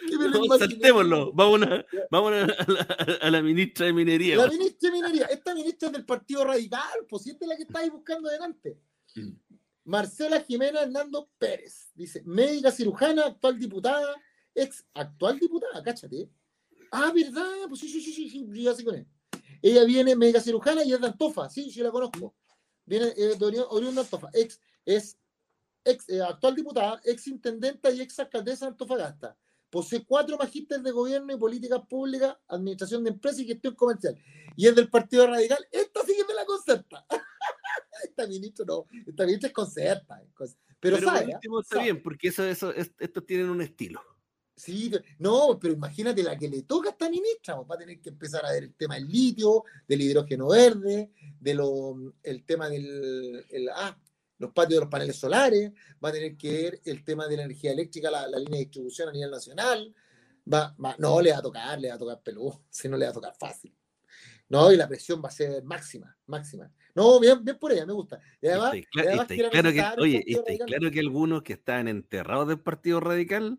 [0.09, 1.32] No, saltémoslo.
[1.32, 4.36] Vamos, a, vamos a, la, a, la, ministra de Minería.
[4.36, 5.26] La ministra de Minería.
[5.26, 8.78] Esta ministra es del Partido Radical, pues si esta es la que estáis buscando adelante.
[9.16, 9.30] Mm.
[9.84, 11.90] Marcela Jimena Hernando Pérez.
[11.94, 14.14] Dice, médica cirujana, actual diputada,
[14.55, 16.30] ex actual diputada, cáchate.
[16.90, 17.68] Ah, ¿verdad?
[17.68, 19.07] Pues sí, sí, sí, sí, sí, yo así con él.
[19.62, 22.34] Ella viene médica cirujana y es de Antofa, sí, sí la conozco.
[22.87, 25.18] Viene eh, de Orión Antofa, ex, es
[25.84, 29.37] ex, eh, actual diputada, ex intendenta y ex alcaldesa de Antofagasta.
[29.68, 34.16] Posee cuatro magísteres de gobierno y políticas públicas, administración de empresas y gestión comercial.
[34.57, 35.66] Y es del Partido Radical.
[35.70, 37.05] Esta sí que me la concerta.
[38.05, 40.22] esta ministra no, esta ministra es concerta.
[40.78, 44.01] Pero, pero sabe, está bien, porque eso, eso, estos tienen un estilo.
[44.57, 48.00] Sí, no, pero imagínate la que le toca a esta ministra, pues, va a tener
[48.00, 52.70] que empezar a ver el tema del litio, del hidrógeno verde, de lo, el tema
[52.70, 53.94] del el, ah,
[54.38, 57.42] los patios de los paneles solares, va a tener que ver el tema de la
[57.44, 59.94] energía eléctrica, la, línea de distribución a nivel nacional.
[60.50, 63.11] Va, no, le va a tocar, le va a tocar peludo, si no le va
[63.11, 63.74] a tocar fácil.
[64.48, 66.70] No, y la presión va a ser máxima, máxima.
[66.94, 68.20] No, bien, bien por ella, me gusta.
[68.40, 69.26] Y además, claro,
[69.72, 70.24] que, oye,
[70.64, 73.59] claro que algunos que están enterrados del Partido Radical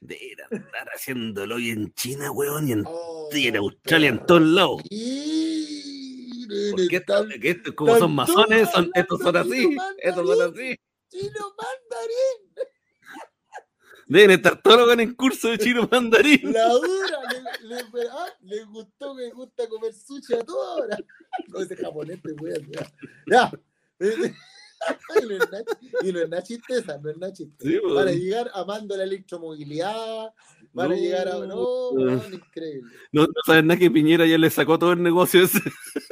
[0.00, 3.28] de estar haciéndolo hoy en China, weón, y en, oh,
[3.58, 4.82] Australia, en todos lados.
[6.70, 7.04] Porque
[7.42, 9.76] esto, como son masones, son, estos son así.
[9.98, 10.78] Estos son así.
[11.10, 12.68] Chino mandarín.
[14.06, 16.52] Deben estar todos en curso de chino mandarín.
[16.52, 17.18] La dura,
[17.62, 20.98] le, le, ah, le gustó que gusta comer sushi a toda hora.
[21.48, 22.56] No, ese japonés te voy a
[23.26, 23.52] Ya.
[26.02, 27.80] y no es nada chisteza, no es nada chiste.
[27.94, 30.32] Para llegar amando la electromovilidad,
[30.72, 31.38] van a llegar a.
[31.38, 32.90] No, no, increíble.
[33.12, 35.60] No, no saben nada que Piñera ya le sacó todo el negocio ese.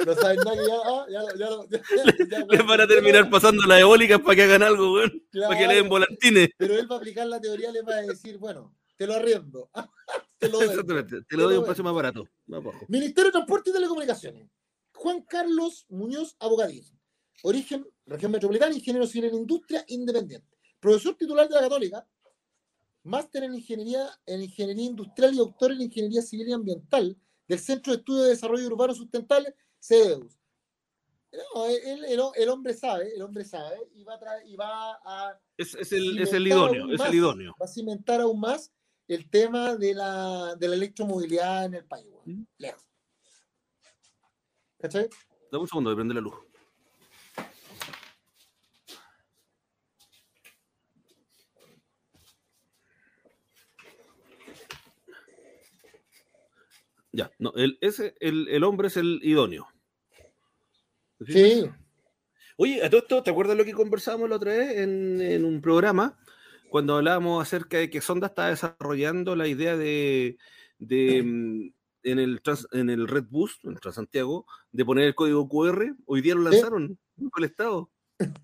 [0.05, 0.75] No saben nada que ya.
[0.85, 4.99] Ah, ya, ya, ya, ya van a terminar pasando las eólicas para que hagan algo,
[5.47, 6.49] para que le den volantines.
[6.57, 9.69] Pero él va a aplicar la teoría, le va a decir, bueno, te lo arriendo.
[10.39, 10.67] te lo doy.
[10.69, 12.27] Exactamente, te lo doy un precio más barato.
[12.87, 14.47] Ministerio de Transporte y Telecomunicaciones.
[14.93, 16.83] Juan Carlos Muñoz Abogadí.
[17.43, 20.47] Origen, región metropolitana, ingeniero civil en industria, independiente.
[20.79, 22.07] Profesor titular de la Católica,
[23.03, 27.17] máster en ingeniería, en ingeniería industrial y doctor en ingeniería civil y ambiental
[27.47, 30.37] del Centro de Estudio de Desarrollo Urbano Sustentable, CEDEUS.
[31.31, 36.33] el, hombre sabe, el hombre sabe, y va a, y va a es, el, es,
[36.33, 37.53] el, idóneo, es el idóneo.
[37.59, 38.71] Va a cimentar aún más
[39.07, 42.07] el tema de la, de la electromovilidad en el país.
[42.25, 42.43] ¿Mm?
[42.57, 42.83] Lejos.
[44.79, 45.09] ¿Cachai?
[45.51, 46.35] Dame un segundo, de prende la luz.
[57.17, 59.67] Ya, no, el, ese, el, el hombre es el idóneo.
[61.25, 61.67] Sí.
[62.57, 65.59] Oye, a todo esto, ¿te acuerdas lo que conversábamos la otra vez en, en un
[65.59, 66.19] programa?
[66.69, 70.37] Cuando hablábamos acerca de que Sonda está desarrollando la idea de,
[70.77, 72.39] de mm, en, el
[72.73, 75.95] en el Red Bus, en Transantiago, de poner el código QR.
[76.05, 77.29] Hoy día lo lanzaron ¿Sí?
[77.35, 77.89] el Estado.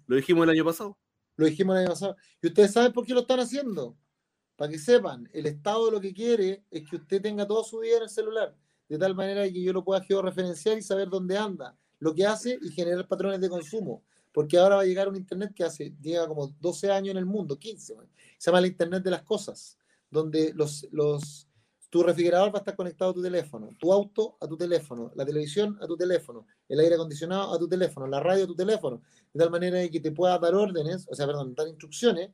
[0.07, 0.97] Lo dijimos el año pasado.
[1.35, 2.15] Lo dijimos el año pasado.
[2.41, 3.95] ¿Y ustedes saben por qué lo están haciendo?
[4.55, 7.97] Para que sepan, el Estado lo que quiere es que usted tenga toda su vida
[7.97, 8.55] en el celular
[8.93, 12.59] de tal manera que yo lo pueda georreferenciar y saber dónde anda, lo que hace
[12.61, 14.03] y generar patrones de consumo.
[14.31, 17.25] Porque ahora va a llegar un Internet que hace, llega como 12 años en el
[17.25, 17.95] mundo, 15,
[18.37, 19.79] se llama el Internet de las cosas,
[20.11, 21.47] donde los, los,
[21.89, 25.25] tu refrigerador va a estar conectado a tu teléfono, tu auto a tu teléfono, la
[25.25, 29.01] televisión a tu teléfono, el aire acondicionado a tu teléfono, la radio a tu teléfono,
[29.33, 32.29] de tal manera que te pueda dar órdenes, o sea, perdón, dar instrucciones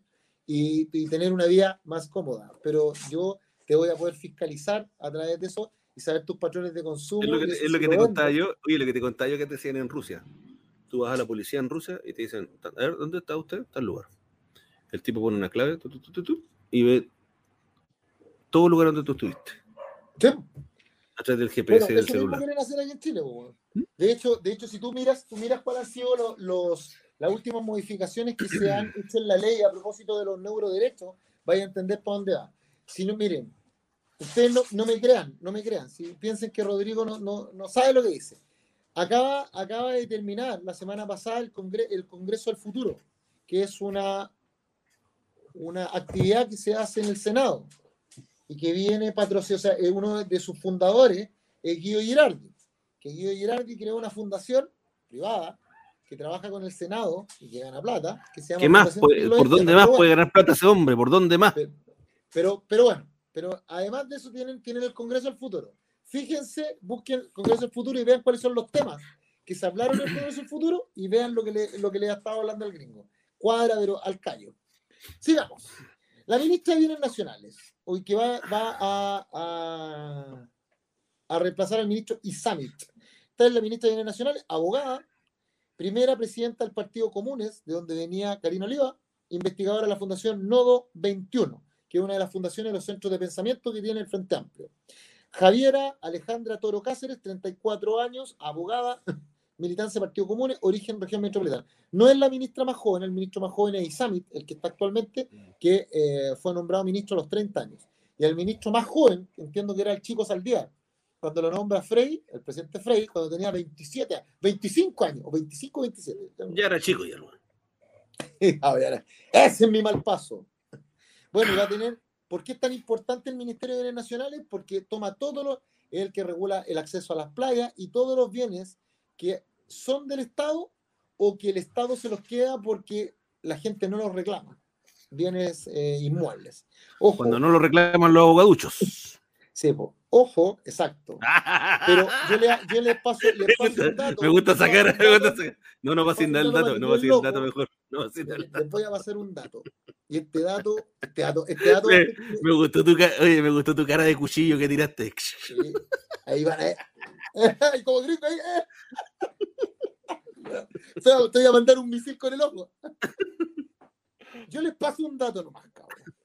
[0.45, 2.51] y, y tener una vida más cómoda.
[2.61, 6.73] Pero yo te voy a poder fiscalizar a través de eso y saber tus patrones
[6.73, 7.23] de consumo.
[7.23, 9.37] Es lo que, es lo que te contaba yo, oye, lo que te contaba yo
[9.37, 10.23] que te decían en Rusia.
[10.87, 13.63] Tú vas a la policía en Rusia y te dicen, a ver, ¿dónde está usted?
[13.63, 14.05] Está el lugar.
[14.93, 17.09] El tipo pone una clave tu, tu, tu, y ve
[18.49, 19.51] todo el lugar donde tú estuviste.
[20.21, 20.27] ¿Sí?
[21.17, 22.39] A través del GPS bueno, del celular.
[22.39, 23.21] quieren hacer ahí en Chile,
[23.73, 23.81] ¿Mm?
[23.97, 27.29] de, hecho, de hecho, si tú miras, tú miras cuáles han sido los, los, las
[27.29, 31.63] últimas modificaciones que se han hecho en la ley a propósito de los neuroderechos, vaya
[31.63, 32.53] a entender para dónde va.
[32.85, 33.53] Si no, miren,
[34.19, 35.89] Ustedes no, no, me crean, no me crean.
[35.89, 38.37] Si piensen que Rodrigo no, no, no sabe lo que dice.
[38.93, 42.97] Acaba, acaba de terminar la semana pasada el, congre el Congreso del Futuro,
[43.47, 44.29] que es una,
[45.53, 47.65] una actividad que se hace en el Senado
[48.47, 51.29] y que viene patrocinado, sea, uno de sus fundadores
[51.63, 52.51] es Guido Girardi,
[52.99, 54.69] que Guido Girardi creó una fundación
[55.07, 55.57] privada
[56.07, 58.93] que trabaja con el Senado y que gana plata, que se llama ¿Qué más?
[58.93, 60.95] Siglo ¿Por XX, dónde pero más bueno, puede ganar plata ese hombre?
[60.95, 61.53] ¿Por dónde más?
[61.53, 61.69] Pe-
[62.33, 65.73] Pero, pero bueno, pero además de eso tienen, tienen el Congreso del Futuro.
[66.03, 69.01] Fíjense, busquen el Congreso del Futuro y vean cuáles son los temas
[69.45, 71.99] que se hablaron en el Congreso del Futuro y vean lo que le, lo que
[71.99, 73.09] le ha estado hablando al gringo.
[73.37, 74.55] Cuadra, pero al callo.
[75.19, 75.67] Sigamos.
[76.25, 80.49] La ministra de Bienes Nacionales, hoy que va, va a, a,
[81.27, 82.73] a reemplazar al ministro Isamit.
[83.31, 85.07] Esta es la ministra de Bienes Nacionales, abogada,
[85.75, 88.99] primera presidenta del Partido Comunes, de donde venía Karina Oliva,
[89.29, 93.11] investigadora de la Fundación Nodo 21, que es una de las fundaciones de los centros
[93.11, 94.69] de pensamiento que tiene el Frente Amplio.
[95.31, 99.01] Javiera Alejandra Toro Cáceres, 34 años, abogada,
[99.57, 101.65] militancia Partido Comunes, origen región metropolitana.
[101.91, 104.69] No es la ministra más joven, el ministro más joven es Isamit, el que está
[104.69, 105.29] actualmente,
[105.59, 107.87] que eh, fue nombrado ministro a los 30 años.
[108.17, 110.71] Y el ministro más joven, entiendo que era el chico Saldívar,
[111.19, 115.79] cuando lo nombra Frey, el presidente Frey, cuando tenía 27, años, 25 años, o 25
[115.79, 116.31] o 27.
[116.53, 117.37] Ya era chico ya, hermano.
[119.33, 120.45] Ese es mi mal paso.
[121.31, 121.99] Bueno, y va a tener.
[122.27, 124.41] ¿Por qué es tan importante el Ministerio de Bienes Nacionales?
[124.49, 125.61] Porque toma todo lo.
[125.91, 128.77] Es el que regula el acceso a las playas y todos los bienes
[129.17, 130.71] que son del Estado
[131.17, 134.59] o que el Estado se los queda porque la gente no los reclama.
[135.09, 136.65] Bienes eh, inmuebles.
[136.99, 139.18] Ojo, Cuando no lo reclaman los abogaduchos.
[139.59, 139.95] Sí, po.
[140.09, 141.19] ojo, exacto.
[141.85, 144.21] Pero yo le, yo le paso, le me, paso un dato.
[144.21, 146.67] me gusta sacar, un me gusta dato, sacar- No, no va sin dar el dato,
[146.67, 147.69] dato no va sin el dato mejor.
[147.89, 148.69] No va sin dar el Les dato.
[148.69, 149.63] voy a pasar un dato.
[150.07, 151.87] Y este dato, este dato, este dato.
[151.89, 152.07] Me,
[152.41, 152.91] me gustó tu
[153.21, 155.13] oye, me gustó tu cara de cuchillo que tiraste.
[155.17, 155.55] Sí,
[156.25, 156.59] ahí van.
[157.33, 158.35] Y como gringo ahí.
[158.37, 158.63] eh.
[160.97, 162.71] O sea, te voy a mandar un misil con el ojo.
[164.47, 166.15] Yo les paso un dato nomás, cabrón.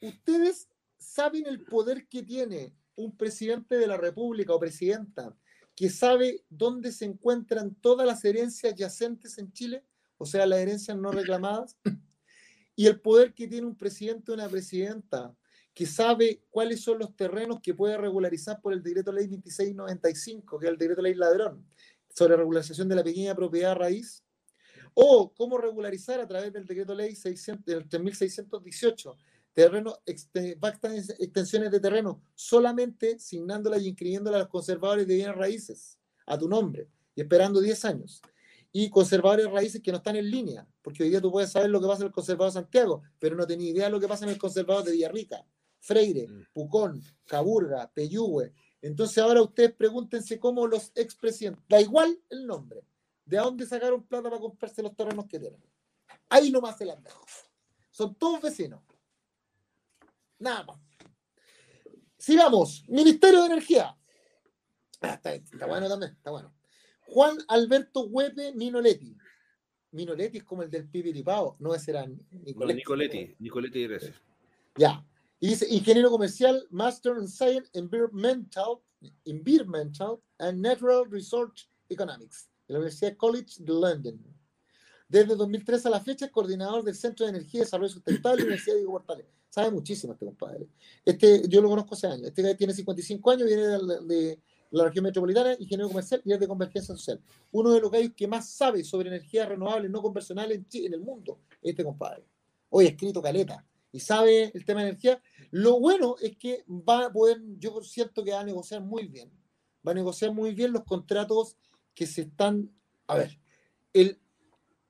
[0.00, 0.68] Ustedes
[1.00, 5.34] saben el poder que tiene un presidente de la República o presidenta
[5.74, 9.82] que sabe dónde se encuentran todas las herencias yacentes en Chile,
[10.18, 11.78] o sea, las herencias no reclamadas,
[12.76, 15.34] y el poder que tiene un presidente o una presidenta
[15.72, 20.66] que sabe cuáles son los terrenos que puede regularizar por el decreto ley 2695, que
[20.66, 21.66] es el decreto ley ladrón,
[22.14, 24.22] sobre regularización de la pequeña propiedad raíz,
[24.92, 29.16] o cómo regularizar a través del decreto ley 600, del 3618
[29.62, 35.34] terrenos, exte- vastas extensiones de terreno, solamente asignándolas y inscribiéndolas a los conservadores de bienes
[35.36, 38.22] raíces a tu nombre y esperando 10 años.
[38.72, 41.70] Y conservadores de raíces que no están en línea, porque hoy día tú puedes saber
[41.70, 44.06] lo que pasa en el conservador de Santiago, pero no tenés idea de lo que
[44.06, 45.44] pasa en el conservador de Villarrica,
[45.80, 46.44] Freire, Mm.
[46.52, 48.52] Pucón, Caburga, Peyúgue.
[48.80, 52.84] Entonces ahora ustedes pregúntense cómo los expresidentes, da igual el nombre,
[53.24, 55.60] de dónde sacaron plata para comprarse los terrenos que tienen.
[56.28, 57.24] Ahí nomás se las dejo.
[57.90, 58.80] Son todos vecinos.
[60.40, 60.80] Nada más.
[62.18, 62.84] Sigamos.
[62.88, 63.96] Ministerio de Energía.
[65.00, 66.52] Ah, está, está bueno también, está bueno.
[67.02, 69.16] Juan Alberto Huepe Minoletti.
[69.92, 72.74] Minoletti es como el del Pipiripao, no ese era No, Nicoletti.
[72.76, 74.14] Nicoletti, Nicoletti era ese.
[74.76, 75.04] Ya.
[75.40, 78.80] Y dice ingeniero comercial, Master in Science Environmental,
[79.24, 84.36] Environmental and Natural Resource Economics de la Universidad College de London.
[85.08, 88.42] Desde 2003 a la fecha es coordinador del Centro de Energía y Desarrollo Sustentable de
[88.42, 89.26] la Universidad de Diego Portales.
[89.50, 90.68] Sabe muchísimo este compadre.
[91.04, 92.28] Este, yo lo conozco hace años.
[92.28, 94.38] Este tiene 55 años, viene de,
[94.70, 97.20] la- región metropolitana, ingeniero comercial y es de convergencia social.
[97.50, 101.40] Uno de los gallos que más sabe sobre energías renovables no convencionales en el mundo,
[101.60, 102.24] este compadre.
[102.68, 105.20] Hoy ha escrito caleta y sabe el tema de energía.
[105.50, 109.32] Lo bueno es que va a poder, yo siento que va a negociar muy bien.
[109.86, 111.56] Va a negociar muy bien los contratos
[111.92, 112.70] que se están.
[113.08, 113.36] A ver,
[113.92, 114.20] el,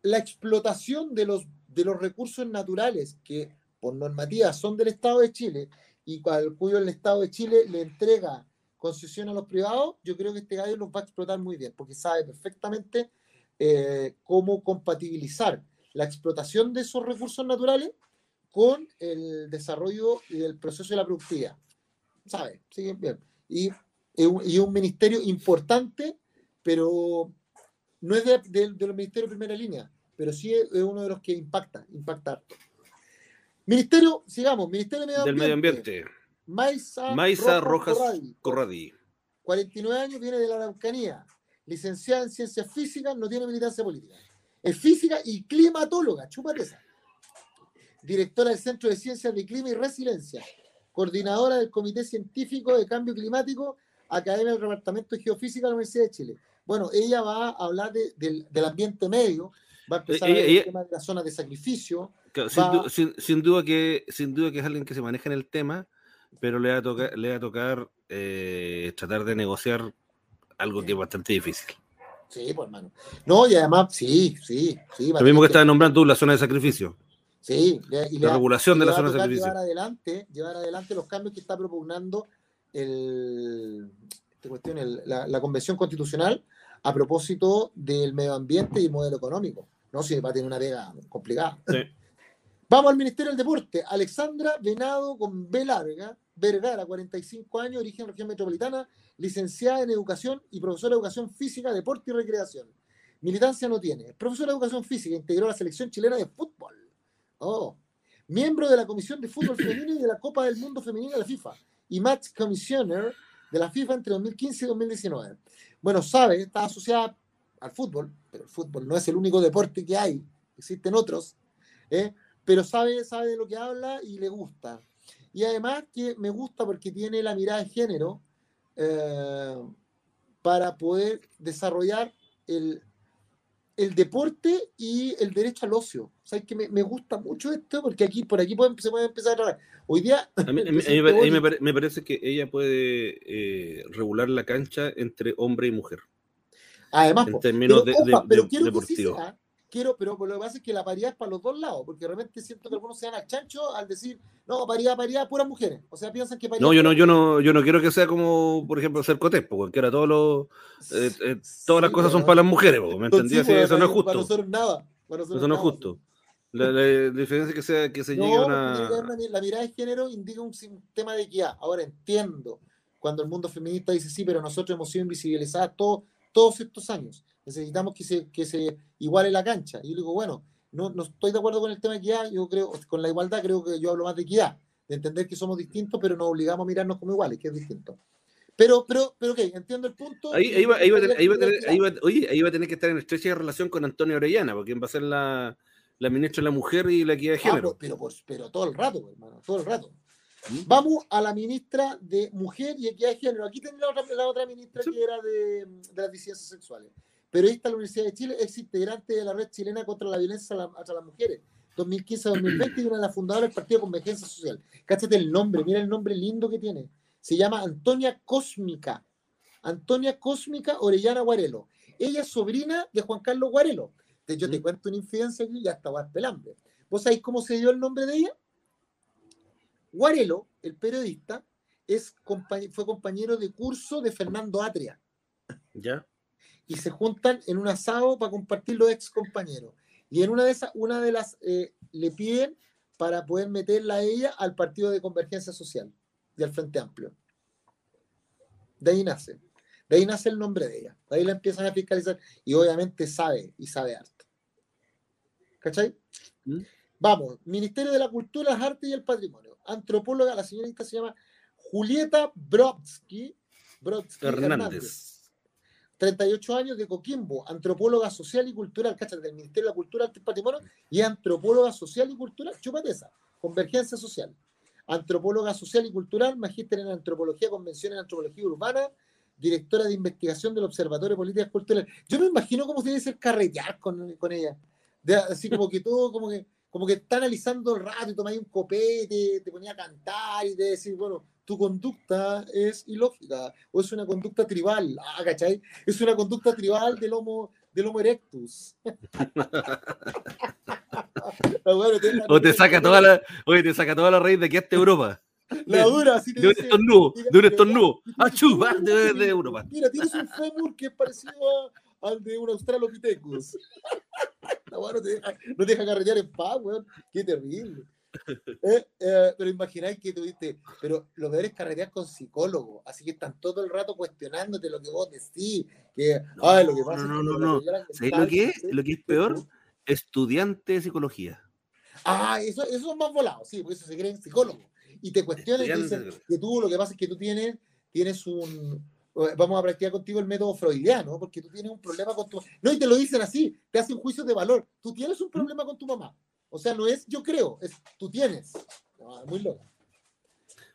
[0.03, 5.33] la explotación de los, de los recursos naturales que por normativa son del Estado de
[5.33, 5.69] Chile
[6.05, 8.47] y al cuyo el Estado de Chile le entrega
[8.77, 11.75] concesión a los privados, yo creo que este gallo los va a explotar muy bien,
[11.77, 13.11] porque sabe perfectamente
[13.59, 15.63] eh, cómo compatibilizar
[15.93, 17.93] la explotación de esos recursos naturales
[18.51, 21.57] con el desarrollo y el proceso de la productividad.
[22.27, 22.63] ¿Sabe?
[22.71, 23.19] Sí, bien.
[23.49, 23.71] Y,
[24.17, 26.19] y un, ministerio importante,
[26.63, 27.33] pero
[28.01, 31.09] no es de, de- de los ministerios de primera línea, pero sí es uno de
[31.11, 32.55] los que impacta, impacta harto.
[33.75, 36.05] Ministerio, sigamos, Ministerio de Medio Del medio Ambiente.
[36.47, 38.37] Maiza, Maiza Rojas Corradi.
[38.41, 38.93] Corradi.
[39.43, 41.25] 49 años, viene de la Araucanía,
[41.67, 44.17] licenciada en ciencias físicas, no tiene militancia política.
[44.61, 46.83] Es física y climatóloga, chúpate esa.
[48.03, 50.45] Directora del Centro de Ciencias de Clima y Resiliencia,
[50.91, 53.77] coordinadora del Comité Científico de Cambio Climático,
[54.09, 56.37] Academia del Departamento de Geofísica de la Universidad de Chile.
[56.67, 59.53] Bueno, ella va a hablar de- del, del ambiente medio,
[59.91, 62.13] va a empezar Ella- a ver ella- el tema de las zonas de sacrificio.
[62.33, 65.03] Claro, sin, Va- du- sin- sin duda que, sin duda que es alguien que se
[65.03, 65.87] maneja en el tema,
[66.39, 69.93] pero le va a tocar, le va a tocar eh, tratar de negociar
[70.59, 71.75] algo que es bastante difícil.
[72.29, 72.93] Sí, pues hermano.
[73.27, 75.13] No, y además, sí, sí, sí.
[75.13, 76.97] Lo mismo que estabas nombrando tú, la zona de sacrificio.
[77.41, 77.81] Sí,
[78.11, 79.47] y la regulación de la zona de sacrificio.
[79.47, 82.27] Llevar adelante, llevar adelante los cambios que está propugnando
[82.73, 83.91] el,
[84.47, 86.45] cuestión, la, Convención Constitucional
[86.83, 89.67] a propósito del medio ambiente y el modelo económico.
[89.93, 91.59] No, si va a tener una vega complicada.
[92.71, 93.83] Vamos al Ministerio del Deporte.
[93.85, 100.61] Alexandra Venado con B larga, Vergara, 45 años, origen región metropolitana, licenciada en Educación y
[100.61, 102.69] profesora de Educación Física, Deporte y Recreación.
[103.23, 104.15] Militancia no tiene.
[104.15, 106.77] Profesora de Educación Física, integró la selección chilena de fútbol.
[107.39, 107.77] Oh.
[108.29, 111.19] Miembro de la Comisión de Fútbol Femenino y de la Copa del Mundo Femenino de
[111.19, 111.51] la FIFA.
[111.89, 113.13] Y Match Commissioner
[113.51, 115.39] de la FIFA entre 2015 y 2019.
[115.83, 117.17] Bueno, sabe, está asociada
[117.59, 120.25] al fútbol, pero el fútbol no es el único deporte que hay,
[120.57, 121.37] existen otros,
[121.91, 122.15] ¿eh?
[122.51, 124.83] Pero sabe, sabe de lo que habla y le gusta.
[125.33, 128.21] Y además que me gusta porque tiene la mirada de género
[128.75, 129.55] eh,
[130.43, 132.13] para poder desarrollar
[132.49, 132.83] el,
[133.77, 136.03] el, deporte y el derecho al ocio.
[136.07, 139.41] O sea, que me, me, gusta mucho esto porque aquí por aquí se puede empezar
[139.41, 139.57] a.
[139.87, 140.29] Hoy día...
[140.35, 140.65] A mí,
[141.61, 146.01] me, parece que ella puede eh, regular la cancha entre hombre y mujer.
[146.91, 147.95] Además, en términos de,
[148.29, 149.39] pero deportivos quiero,
[149.99, 152.41] pero lo que pasa es que la paridad es para los dos lados, porque realmente
[152.41, 155.81] siento que algunos se dan al chancho al decir, no, paridad, paridad, puras mujeres.
[155.91, 156.67] O sea, piensan que paridad.
[156.67, 159.57] No, yo no, yo no, yo no quiero que sea como, por ejemplo, ser cotepo,
[159.57, 160.47] porque era todos los,
[160.93, 161.37] eh, eh,
[161.67, 163.47] todas las cosas son para las mujeres, ¿me entendías?
[163.47, 164.07] Sí, eso no es justo.
[164.07, 164.87] Para nosotros nada.
[165.09, 165.99] eso no es justo.
[166.53, 166.73] La,
[167.13, 168.91] diferencia es que, sea, que se llegue a una...
[169.31, 170.53] La mirada de género indica un
[170.93, 171.57] tema de equidad.
[171.61, 172.59] Ahora entiendo
[172.99, 176.03] cuando el mundo feminista dice, sí, pero nosotros hemos sido invisibilizadas todos,
[176.33, 179.81] todos estos años necesitamos que se, que se iguale la cancha.
[179.83, 182.49] Y yo digo, bueno, no, no estoy de acuerdo con el tema de equidad, yo
[182.49, 185.57] creo, con la igualdad creo que yo hablo más de equidad, de entender que somos
[185.57, 187.99] distintos, pero nos obligamos a mirarnos como iguales, que es distinto.
[188.57, 190.35] Pero, pero, pero, ok, entiendo el punto.
[190.35, 191.37] Ahí, ahí, va, ahí, va, ahí, va,
[191.67, 194.53] ahí, va, oye, ahí va a tener que estar en estrecha relación con Antonio Orellana,
[194.55, 195.57] porque va a ser la,
[195.99, 197.77] la ministra de la Mujer y la Equidad de ah, Género.
[197.79, 199.93] pero, pero, pero, todo el rato, hermano, todo el rato.
[200.51, 200.59] ¿Mm?
[200.67, 203.47] Vamos a la ministra de Mujer y Equidad de Género.
[203.47, 205.65] Aquí tenemos la otra, la otra ministra que era de,
[205.95, 206.93] de las disidencias sexuales
[207.31, 210.57] periodista de la Universidad de Chile, ex integrante de la red chilena contra la violencia
[210.57, 211.41] contra las mujeres,
[211.77, 214.63] 2015-2020, y una de las fundadoras del Partido Convergencia Social.
[214.85, 216.91] Cáchate el nombre, mira el nombre lindo que tiene.
[217.21, 219.05] Se llama Antonia Cósmica.
[219.63, 221.69] Antonia Cósmica Orellana Guarelo.
[221.99, 223.93] Ella es sobrina de Juan Carlos Guarelo.
[224.27, 224.63] Yo te mm.
[224.63, 226.57] cuento una infidencia aquí, ya estaba pelambre.
[226.89, 228.37] ¿Vos sabéis cómo se dio el nombre de ella?
[229.93, 231.45] Guarelo, el periodista,
[231.87, 232.15] es,
[232.73, 235.01] fue compañero de curso de Fernando Atria.
[235.75, 236.07] ¿Ya?
[236.71, 239.75] Y se juntan en un asado para compartir los ex compañeros.
[240.09, 242.57] Y en una de esas, una de las eh, le piden
[242.97, 245.93] para poder meterla a ella al partido de convergencia social
[246.37, 247.13] y al Frente Amplio.
[248.79, 249.41] De ahí nace.
[249.89, 250.97] De ahí nace el nombre de ella.
[251.11, 254.25] De ahí la empiezan a fiscalizar y obviamente sabe y sabe harto.
[255.59, 255.99] ¿Cachai?
[256.45, 256.61] ¿Mm?
[257.01, 259.59] Vamos, Ministerio de la Cultura, las Artes y el Patrimonio.
[259.67, 261.17] Antropóloga, la señorita se llama
[261.57, 263.37] Julieta Brodsky,
[263.81, 265.20] Brodsky Hernández.
[266.01, 269.21] 38 años de Coquimbo, antropóloga social y cultural, ¿cachai?
[269.21, 270.59] Del Ministerio de la Cultura, Arte y Patrimonio,
[270.89, 274.35] y antropóloga social y cultural, chupateza, convergencia social.
[274.87, 278.89] Antropóloga social y cultural, magíster en antropología, convención en antropología urbana,
[279.37, 281.93] directora de investigación del Observatorio de Políticas Culturales.
[282.09, 284.57] Yo me imagino cómo se debe ser carretear con, con ella.
[285.29, 288.47] así como que todo, como que, como que está analizando el rato y tomáis un
[288.47, 293.91] copete, te ponía a cantar y te decir, bueno, tu conducta es ilógica o es
[293.91, 294.97] una conducta tribal.
[295.01, 295.61] Ah, ¿cachai?
[295.85, 298.77] Es una conducta tribal del Homo, del homo erectus.
[301.65, 301.77] Ah,
[302.29, 305.23] o te saca toda la, oye, te saca toda la raíz de que esta Europa.
[305.67, 308.03] La dura, así te de un estornudo, de un estornudo.
[308.19, 308.61] ¡Achú!
[308.81, 309.65] De, de Europa.
[309.71, 311.33] Mira, tienes un fémur que es parecido
[312.03, 313.57] al de un Australopithecus.
[314.73, 316.87] no, te deja, no te deja carretear en paz, weón.
[317.13, 317.85] Qué terrible.
[318.63, 323.13] Eh, eh, pero imagináis que tuviste, pero lo peor es carretear con psicólogo, así que
[323.13, 327.23] están todo el rato cuestionándote lo que vos decís, que, no, lo que pasa no,
[327.23, 327.63] no, no,
[327.93, 328.63] ¿Sabes lo que es?
[328.65, 329.47] Lo que es peor,
[329.87, 331.41] estudiante de psicología.
[332.05, 334.67] Ah, eso, eso son más volados, sí, porque eso se creen psicólogos.
[335.03, 337.57] Y te cuestionan y dicen que tú lo que pasa es que tú tienes,
[337.93, 338.85] tienes un,
[339.37, 342.41] vamos a practicar contigo el método freudiano, porque tú tienes un problema con tu...
[342.63, 344.67] No, y te lo dicen así, te hacen juicio de valor.
[344.81, 345.31] Tú tienes un ¿Mm?
[345.31, 346.15] problema con tu mamá.
[346.51, 348.53] O sea, no es yo creo, es tú tienes.
[349.27, 349.67] muy loco.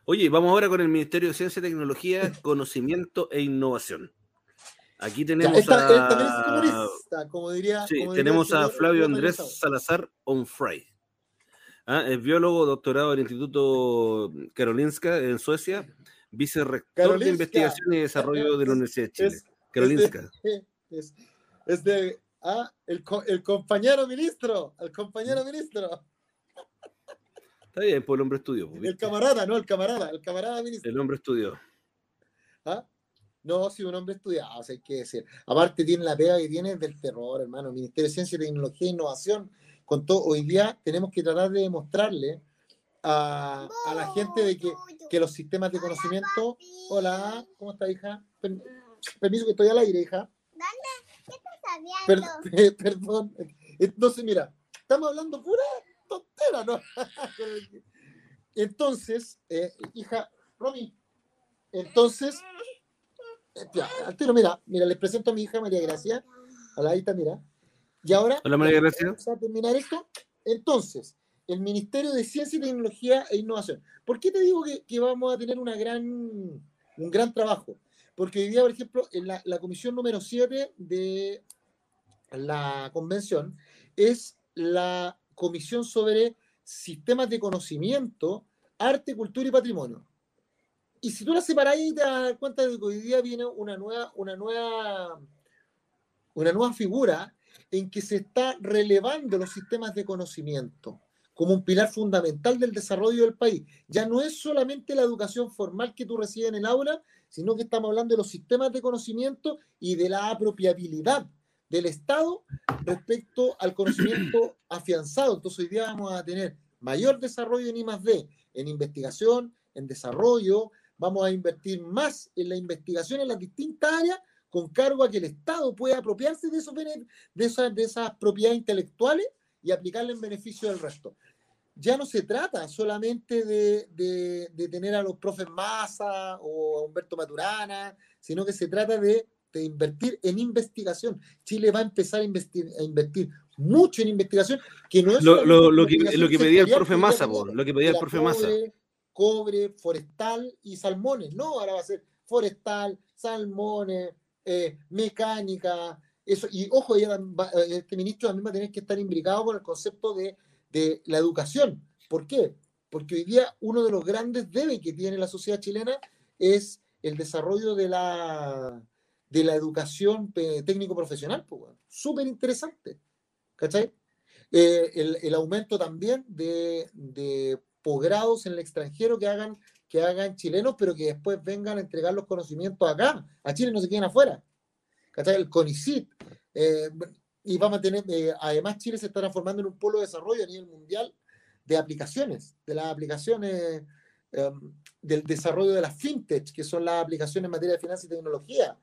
[0.06, 4.12] Oye, vamos ahora con el Ministerio de Ciencia y Tecnología, Conocimiento e Innovación.
[4.98, 6.88] Aquí tenemos a...
[7.28, 10.86] como diría, sí, tenemos a Flavio Andrés Salazar Onfray.
[11.84, 12.04] ¿Ah?
[12.08, 15.86] Es biólogo, doctorado del Instituto Karolinska en Suecia,
[16.30, 19.42] vicerrector de Investigación y Desarrollo de la Universidad de Chile.
[19.72, 20.30] Karolinska.
[21.66, 26.04] Es de ah, el, el compañero ministro, el compañero ministro.
[27.76, 28.70] Está bien, pues el hombre estudió.
[28.70, 30.90] Pues, el camarada, no, el camarada, el camarada ministro.
[30.90, 31.60] El hombre estudió.
[32.64, 32.88] ¿Ah?
[33.42, 35.26] No, si un hombre estudiado, hay que decir.
[35.46, 37.72] Aparte tiene la pega que tiene del terror, hermano.
[37.72, 39.50] Ministerio de Ciencia, Tecnología e Innovación.
[39.84, 42.42] Con todo, hoy día tenemos que tratar de demostrarle
[43.02, 44.72] a, la gente de que,
[45.10, 46.56] que, los sistemas de conocimiento.
[46.88, 48.24] Hola, ¿cómo está, hija?
[49.20, 50.30] Permiso que estoy al aire, hija.
[50.50, 50.95] ¿Dónde?
[52.06, 52.76] ¿Qué estás hablando?
[52.78, 53.34] perdón.
[53.78, 55.62] Entonces, mira, estamos hablando pura
[56.08, 56.80] tontera, ¿no?
[58.54, 60.96] entonces, eh, hija, Romy,
[61.72, 62.40] entonces,
[63.54, 63.66] eh,
[64.04, 66.24] al tiro, mira, mira, les presento a mi hija María Gracia.
[66.76, 67.42] Hola, ahí está, mira.
[68.04, 69.08] Y ahora, Hola, María Gracia.
[69.08, 70.08] Vamos a terminar esto.
[70.44, 71.16] Entonces,
[71.46, 73.82] el Ministerio de Ciencia y Tecnología e Innovación.
[74.04, 77.78] ¿Por qué te digo que, vamos a tener una gran, un gran trabajo?
[78.14, 81.44] Porque hoy día, por ejemplo, en la, la comisión número 7 de
[82.36, 83.56] la convención
[83.96, 88.46] es la comisión sobre sistemas de conocimiento,
[88.78, 90.04] arte, cultura y patrimonio.
[91.00, 93.76] Y si tú la separas y te das cuenta de que hoy día viene una
[93.76, 95.20] nueva, una nueva,
[96.34, 97.34] una nueva figura
[97.70, 101.00] en que se está relevando los sistemas de conocimiento
[101.36, 103.62] como un pilar fundamental del desarrollo del país.
[103.88, 107.64] Ya no es solamente la educación formal que tú recibes en el aula, sino que
[107.64, 111.28] estamos hablando de los sistemas de conocimiento y de la apropiabilidad
[111.68, 112.44] del Estado
[112.84, 115.36] respecto al conocimiento afianzado.
[115.36, 121.24] Entonces hoy día vamos a tener mayor desarrollo en I+D, en investigación, en desarrollo, vamos
[121.24, 124.18] a invertir más en la investigación en las distintas áreas
[124.48, 128.58] con cargo a que el Estado pueda apropiarse de, esos, de, esas, de esas propiedades
[128.58, 129.26] intelectuales
[129.62, 131.16] y aplicarle en beneficio del resto.
[131.74, 133.88] Ya no se trata solamente de,
[134.50, 139.28] de tener a los profes Massa o a Humberto Maturana, sino que se trata de
[139.58, 141.20] de invertir en investigación.
[141.44, 145.44] Chile va a empezar a invertir, a invertir mucho en investigación, que no es lo,
[145.44, 148.48] lo, que, lo que pedía el profe Massa, lo que pedía el profe Massa.
[149.12, 151.32] Cobre, forestal y salmones.
[151.34, 154.10] No, ahora va a ser forestal, salmones,
[154.44, 155.98] eh, mecánica.
[156.24, 160.14] Eso, y ojo, este ministro también va a tener que estar imbricado con el concepto
[160.14, 160.36] de,
[160.70, 161.82] de la educación.
[162.08, 162.54] ¿Por qué?
[162.90, 165.98] Porque hoy día uno de los grandes debes que tiene la sociedad chilena
[166.38, 168.82] es el desarrollo de la,
[169.28, 173.00] de la educación técnico-profesional, pues, súper interesante,
[173.56, 173.92] ¿cachai?
[174.52, 179.58] Eh, el, aumento también de, de, posgrados en el extranjero que hagan,
[179.88, 183.80] que hagan chilenos, pero que después vengan a entregar los conocimientos acá, a Chile no
[183.80, 184.42] se queden afuera,
[185.10, 185.34] ¿cachai?
[185.34, 186.08] El CONICIT,
[186.54, 186.90] eh,
[187.42, 190.42] y vamos a tener, eh, además Chile se está transformando en un polo de desarrollo
[190.42, 191.14] a nivel mundial
[191.64, 193.82] de aplicaciones, de las aplicaciones
[194.32, 198.08] em, del desarrollo de las fintech, que son las aplicaciones en materia de finanzas y
[198.08, 198.76] tecnología,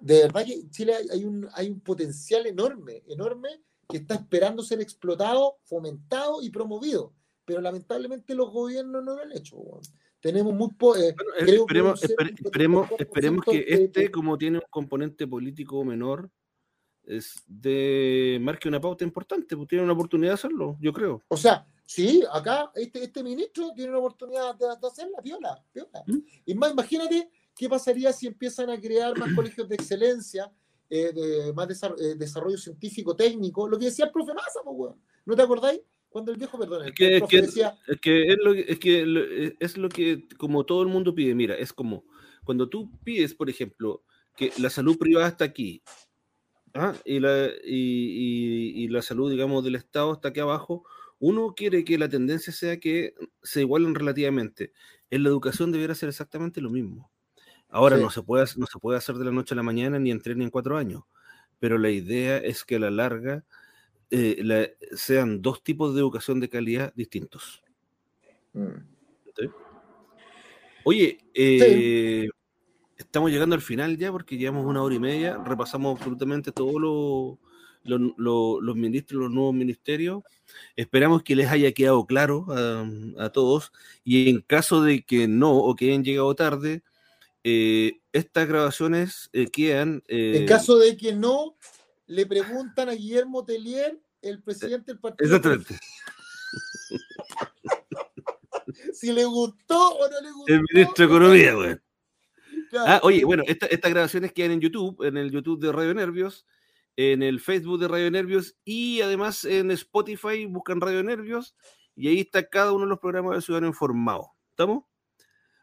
[0.00, 3.48] de verdad que Chile hay un, hay un potencial enorme, enorme,
[3.88, 7.12] que está esperando ser explotado, fomentado y promovido.
[7.44, 9.56] Pero lamentablemente los gobiernos no lo han hecho.
[10.20, 16.28] Tenemos muy eh, esperemos, esperemos, esperemos que este, como tiene un componente político menor,
[17.04, 21.22] es de marque una pauta importante, pues tiene una oportunidad de hacerlo, yo creo.
[21.28, 26.02] O sea, sí, acá este, este ministro tiene una oportunidad de, hacerla, piola, piola.
[26.06, 26.18] ¿Mm?
[26.46, 30.52] Y más, imagínate ¿Qué pasaría si empiezan a crear más colegios de excelencia,
[30.90, 31.68] eh, de más
[31.98, 33.68] eh, desarrollo científico, técnico?
[33.68, 34.60] Lo que decía el profe Massa,
[35.24, 35.80] ¿no te acordáis?
[36.08, 39.56] Cuando el viejo, perdón, es que, es, que, es, que es, lo, es que eh,
[39.58, 42.04] es lo que como todo el mundo pide, mira, es como
[42.44, 44.02] cuando tú pides, por ejemplo,
[44.36, 45.82] que la salud privada está aquí,
[46.74, 46.94] ¿ah?
[47.04, 50.84] y, la, y, y, la salud, digamos, del Estado está aquí abajo,
[51.18, 54.72] uno quiere que la tendencia sea que se igualen relativamente.
[55.10, 57.10] En la educación debiera ser exactamente lo mismo.
[57.68, 60.10] Ahora no, se puede, no se puede hacer de la noche a la mañana ni
[60.10, 61.02] en tres ni en cuatro años,
[61.58, 63.44] pero la idea es que a la larga
[64.10, 67.62] eh, sean dos tipos de educación de calidad distintos.
[68.52, 68.96] Mm.
[70.84, 72.28] Oye, eh,
[72.96, 76.80] estamos llegando al final ya porque llevamos una hora y media, repasamos absolutamente todos
[77.84, 80.22] los ministros, los nuevos ministerios.
[80.76, 82.88] Esperamos que les haya quedado claro a,
[83.18, 83.72] a, todos
[84.04, 86.84] y en caso de que no o que hayan llegado tarde,
[87.48, 90.02] eh, estas grabaciones eh, quedan...
[90.08, 91.56] en eh, caso de que no,
[92.08, 95.28] le preguntan a Guillermo Tellier, el presidente del partido.
[95.28, 95.78] Exactamente.
[98.92, 100.52] si le gustó o no le gustó.
[100.52, 101.76] El ministro de Economía, güey.
[102.84, 106.48] Ah, oye, bueno, estas grabaciones quedan en YouTube, en el YouTube de Radio Nervios,
[106.96, 111.54] en el Facebook de Radio Nervios y además en Spotify buscan Radio Nervios
[111.94, 114.32] y ahí está cada uno de los programas de Ciudadano Informado.
[114.50, 114.82] ¿Estamos?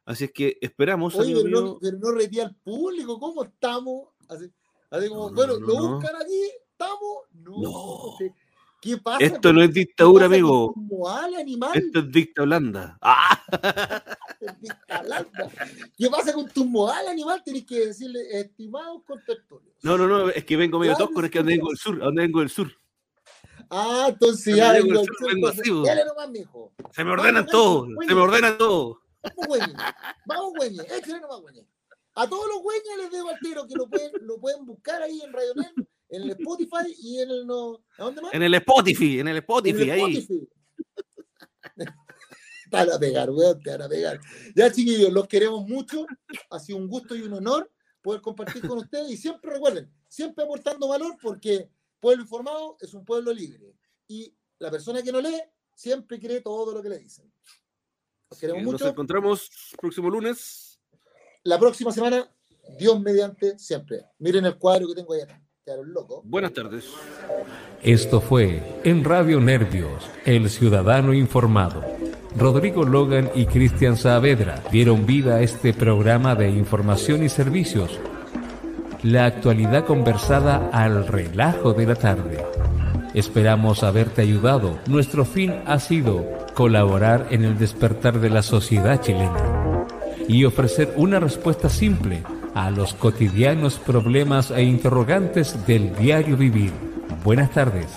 [0.05, 1.15] Así es que esperamos.
[1.15, 2.11] Oye, pero, no, pero no
[2.43, 4.09] al público, ¿cómo estamos?
[4.27, 4.51] Así,
[4.89, 5.95] Así como, No, bueno, no, ¿lo no.
[5.95, 6.41] buscan aquí?
[6.71, 7.17] ¿Estamos?
[7.33, 7.61] No.
[7.61, 8.15] No.
[8.19, 8.33] ¿qué-
[8.81, 9.23] ¿Qué pasa?
[9.23, 10.73] Esto con- no es qué dictadura, amigo.
[10.75, 11.71] tu Moal animal.
[11.73, 12.97] Esto es dicta blanda.
[13.01, 13.41] ¡Ah!
[15.97, 17.41] ¿Qué pasa con tu moal animal?
[17.43, 19.73] Tenés que decirle, estimados contertulios.
[19.83, 21.93] No, no, no, es que vengo medio Claro, tosco, es que ando vengo del sur,
[22.03, 22.71] ando vengo del sur.
[23.69, 26.73] Ah, entonces ya vengo sur, sur, vengo así, dale nomás, mijo.
[26.91, 28.99] Se me ordenan todo, se me ordenan todo.
[29.23, 29.73] Vamos, güeñe.
[30.25, 30.81] Vamos, güeñe.
[30.83, 31.67] Échale nomás, güeñe.
[32.15, 35.19] A todos los güeñes les debo al tiro que lo pueden, lo pueden buscar ahí
[35.21, 37.47] en Radio Net, en el Spotify y en el...
[37.47, 38.33] No, ¿A dónde más?
[38.33, 40.17] En el Spotify, en el En Spotify, el ahí.
[40.17, 40.49] Spotify.
[42.69, 44.19] Te van a pegar, weón, te van a pegar.
[44.55, 46.07] Ya, chiquillos, los queremos mucho.
[46.49, 47.71] Ha sido un gusto y un honor
[48.01, 49.11] poder compartir con ustedes.
[49.11, 51.69] Y siempre recuerden, siempre aportando valor, porque
[51.99, 53.75] pueblo informado es un pueblo libre.
[54.07, 55.39] Y la persona que no lee
[55.75, 57.31] siempre cree todo lo que le dicen.
[58.33, 58.87] Los queremos Nos mucho.
[58.87, 60.79] encontramos próximo lunes.
[61.43, 62.27] La próxima semana,
[62.79, 64.05] Dios mediante, siempre.
[64.17, 65.39] Miren el cuadro que tengo ahí atrás.
[65.63, 66.21] Quedaron locos.
[66.23, 66.85] Buenas tardes.
[67.83, 71.83] Esto fue en Radio Nervios, El Ciudadano Informado.
[72.35, 77.99] Rodrigo Logan y Cristian Saavedra dieron vida a este programa de información y servicios.
[79.03, 82.43] La actualidad conversada al relajo de la tarde.
[83.13, 84.79] Esperamos haberte ayudado.
[84.87, 86.25] Nuestro fin ha sido
[86.55, 89.85] colaborar en el despertar de la sociedad chilena
[90.27, 92.23] y ofrecer una respuesta simple
[92.55, 96.71] a los cotidianos problemas e interrogantes del diario vivir.
[97.23, 97.87] Buenas tardes.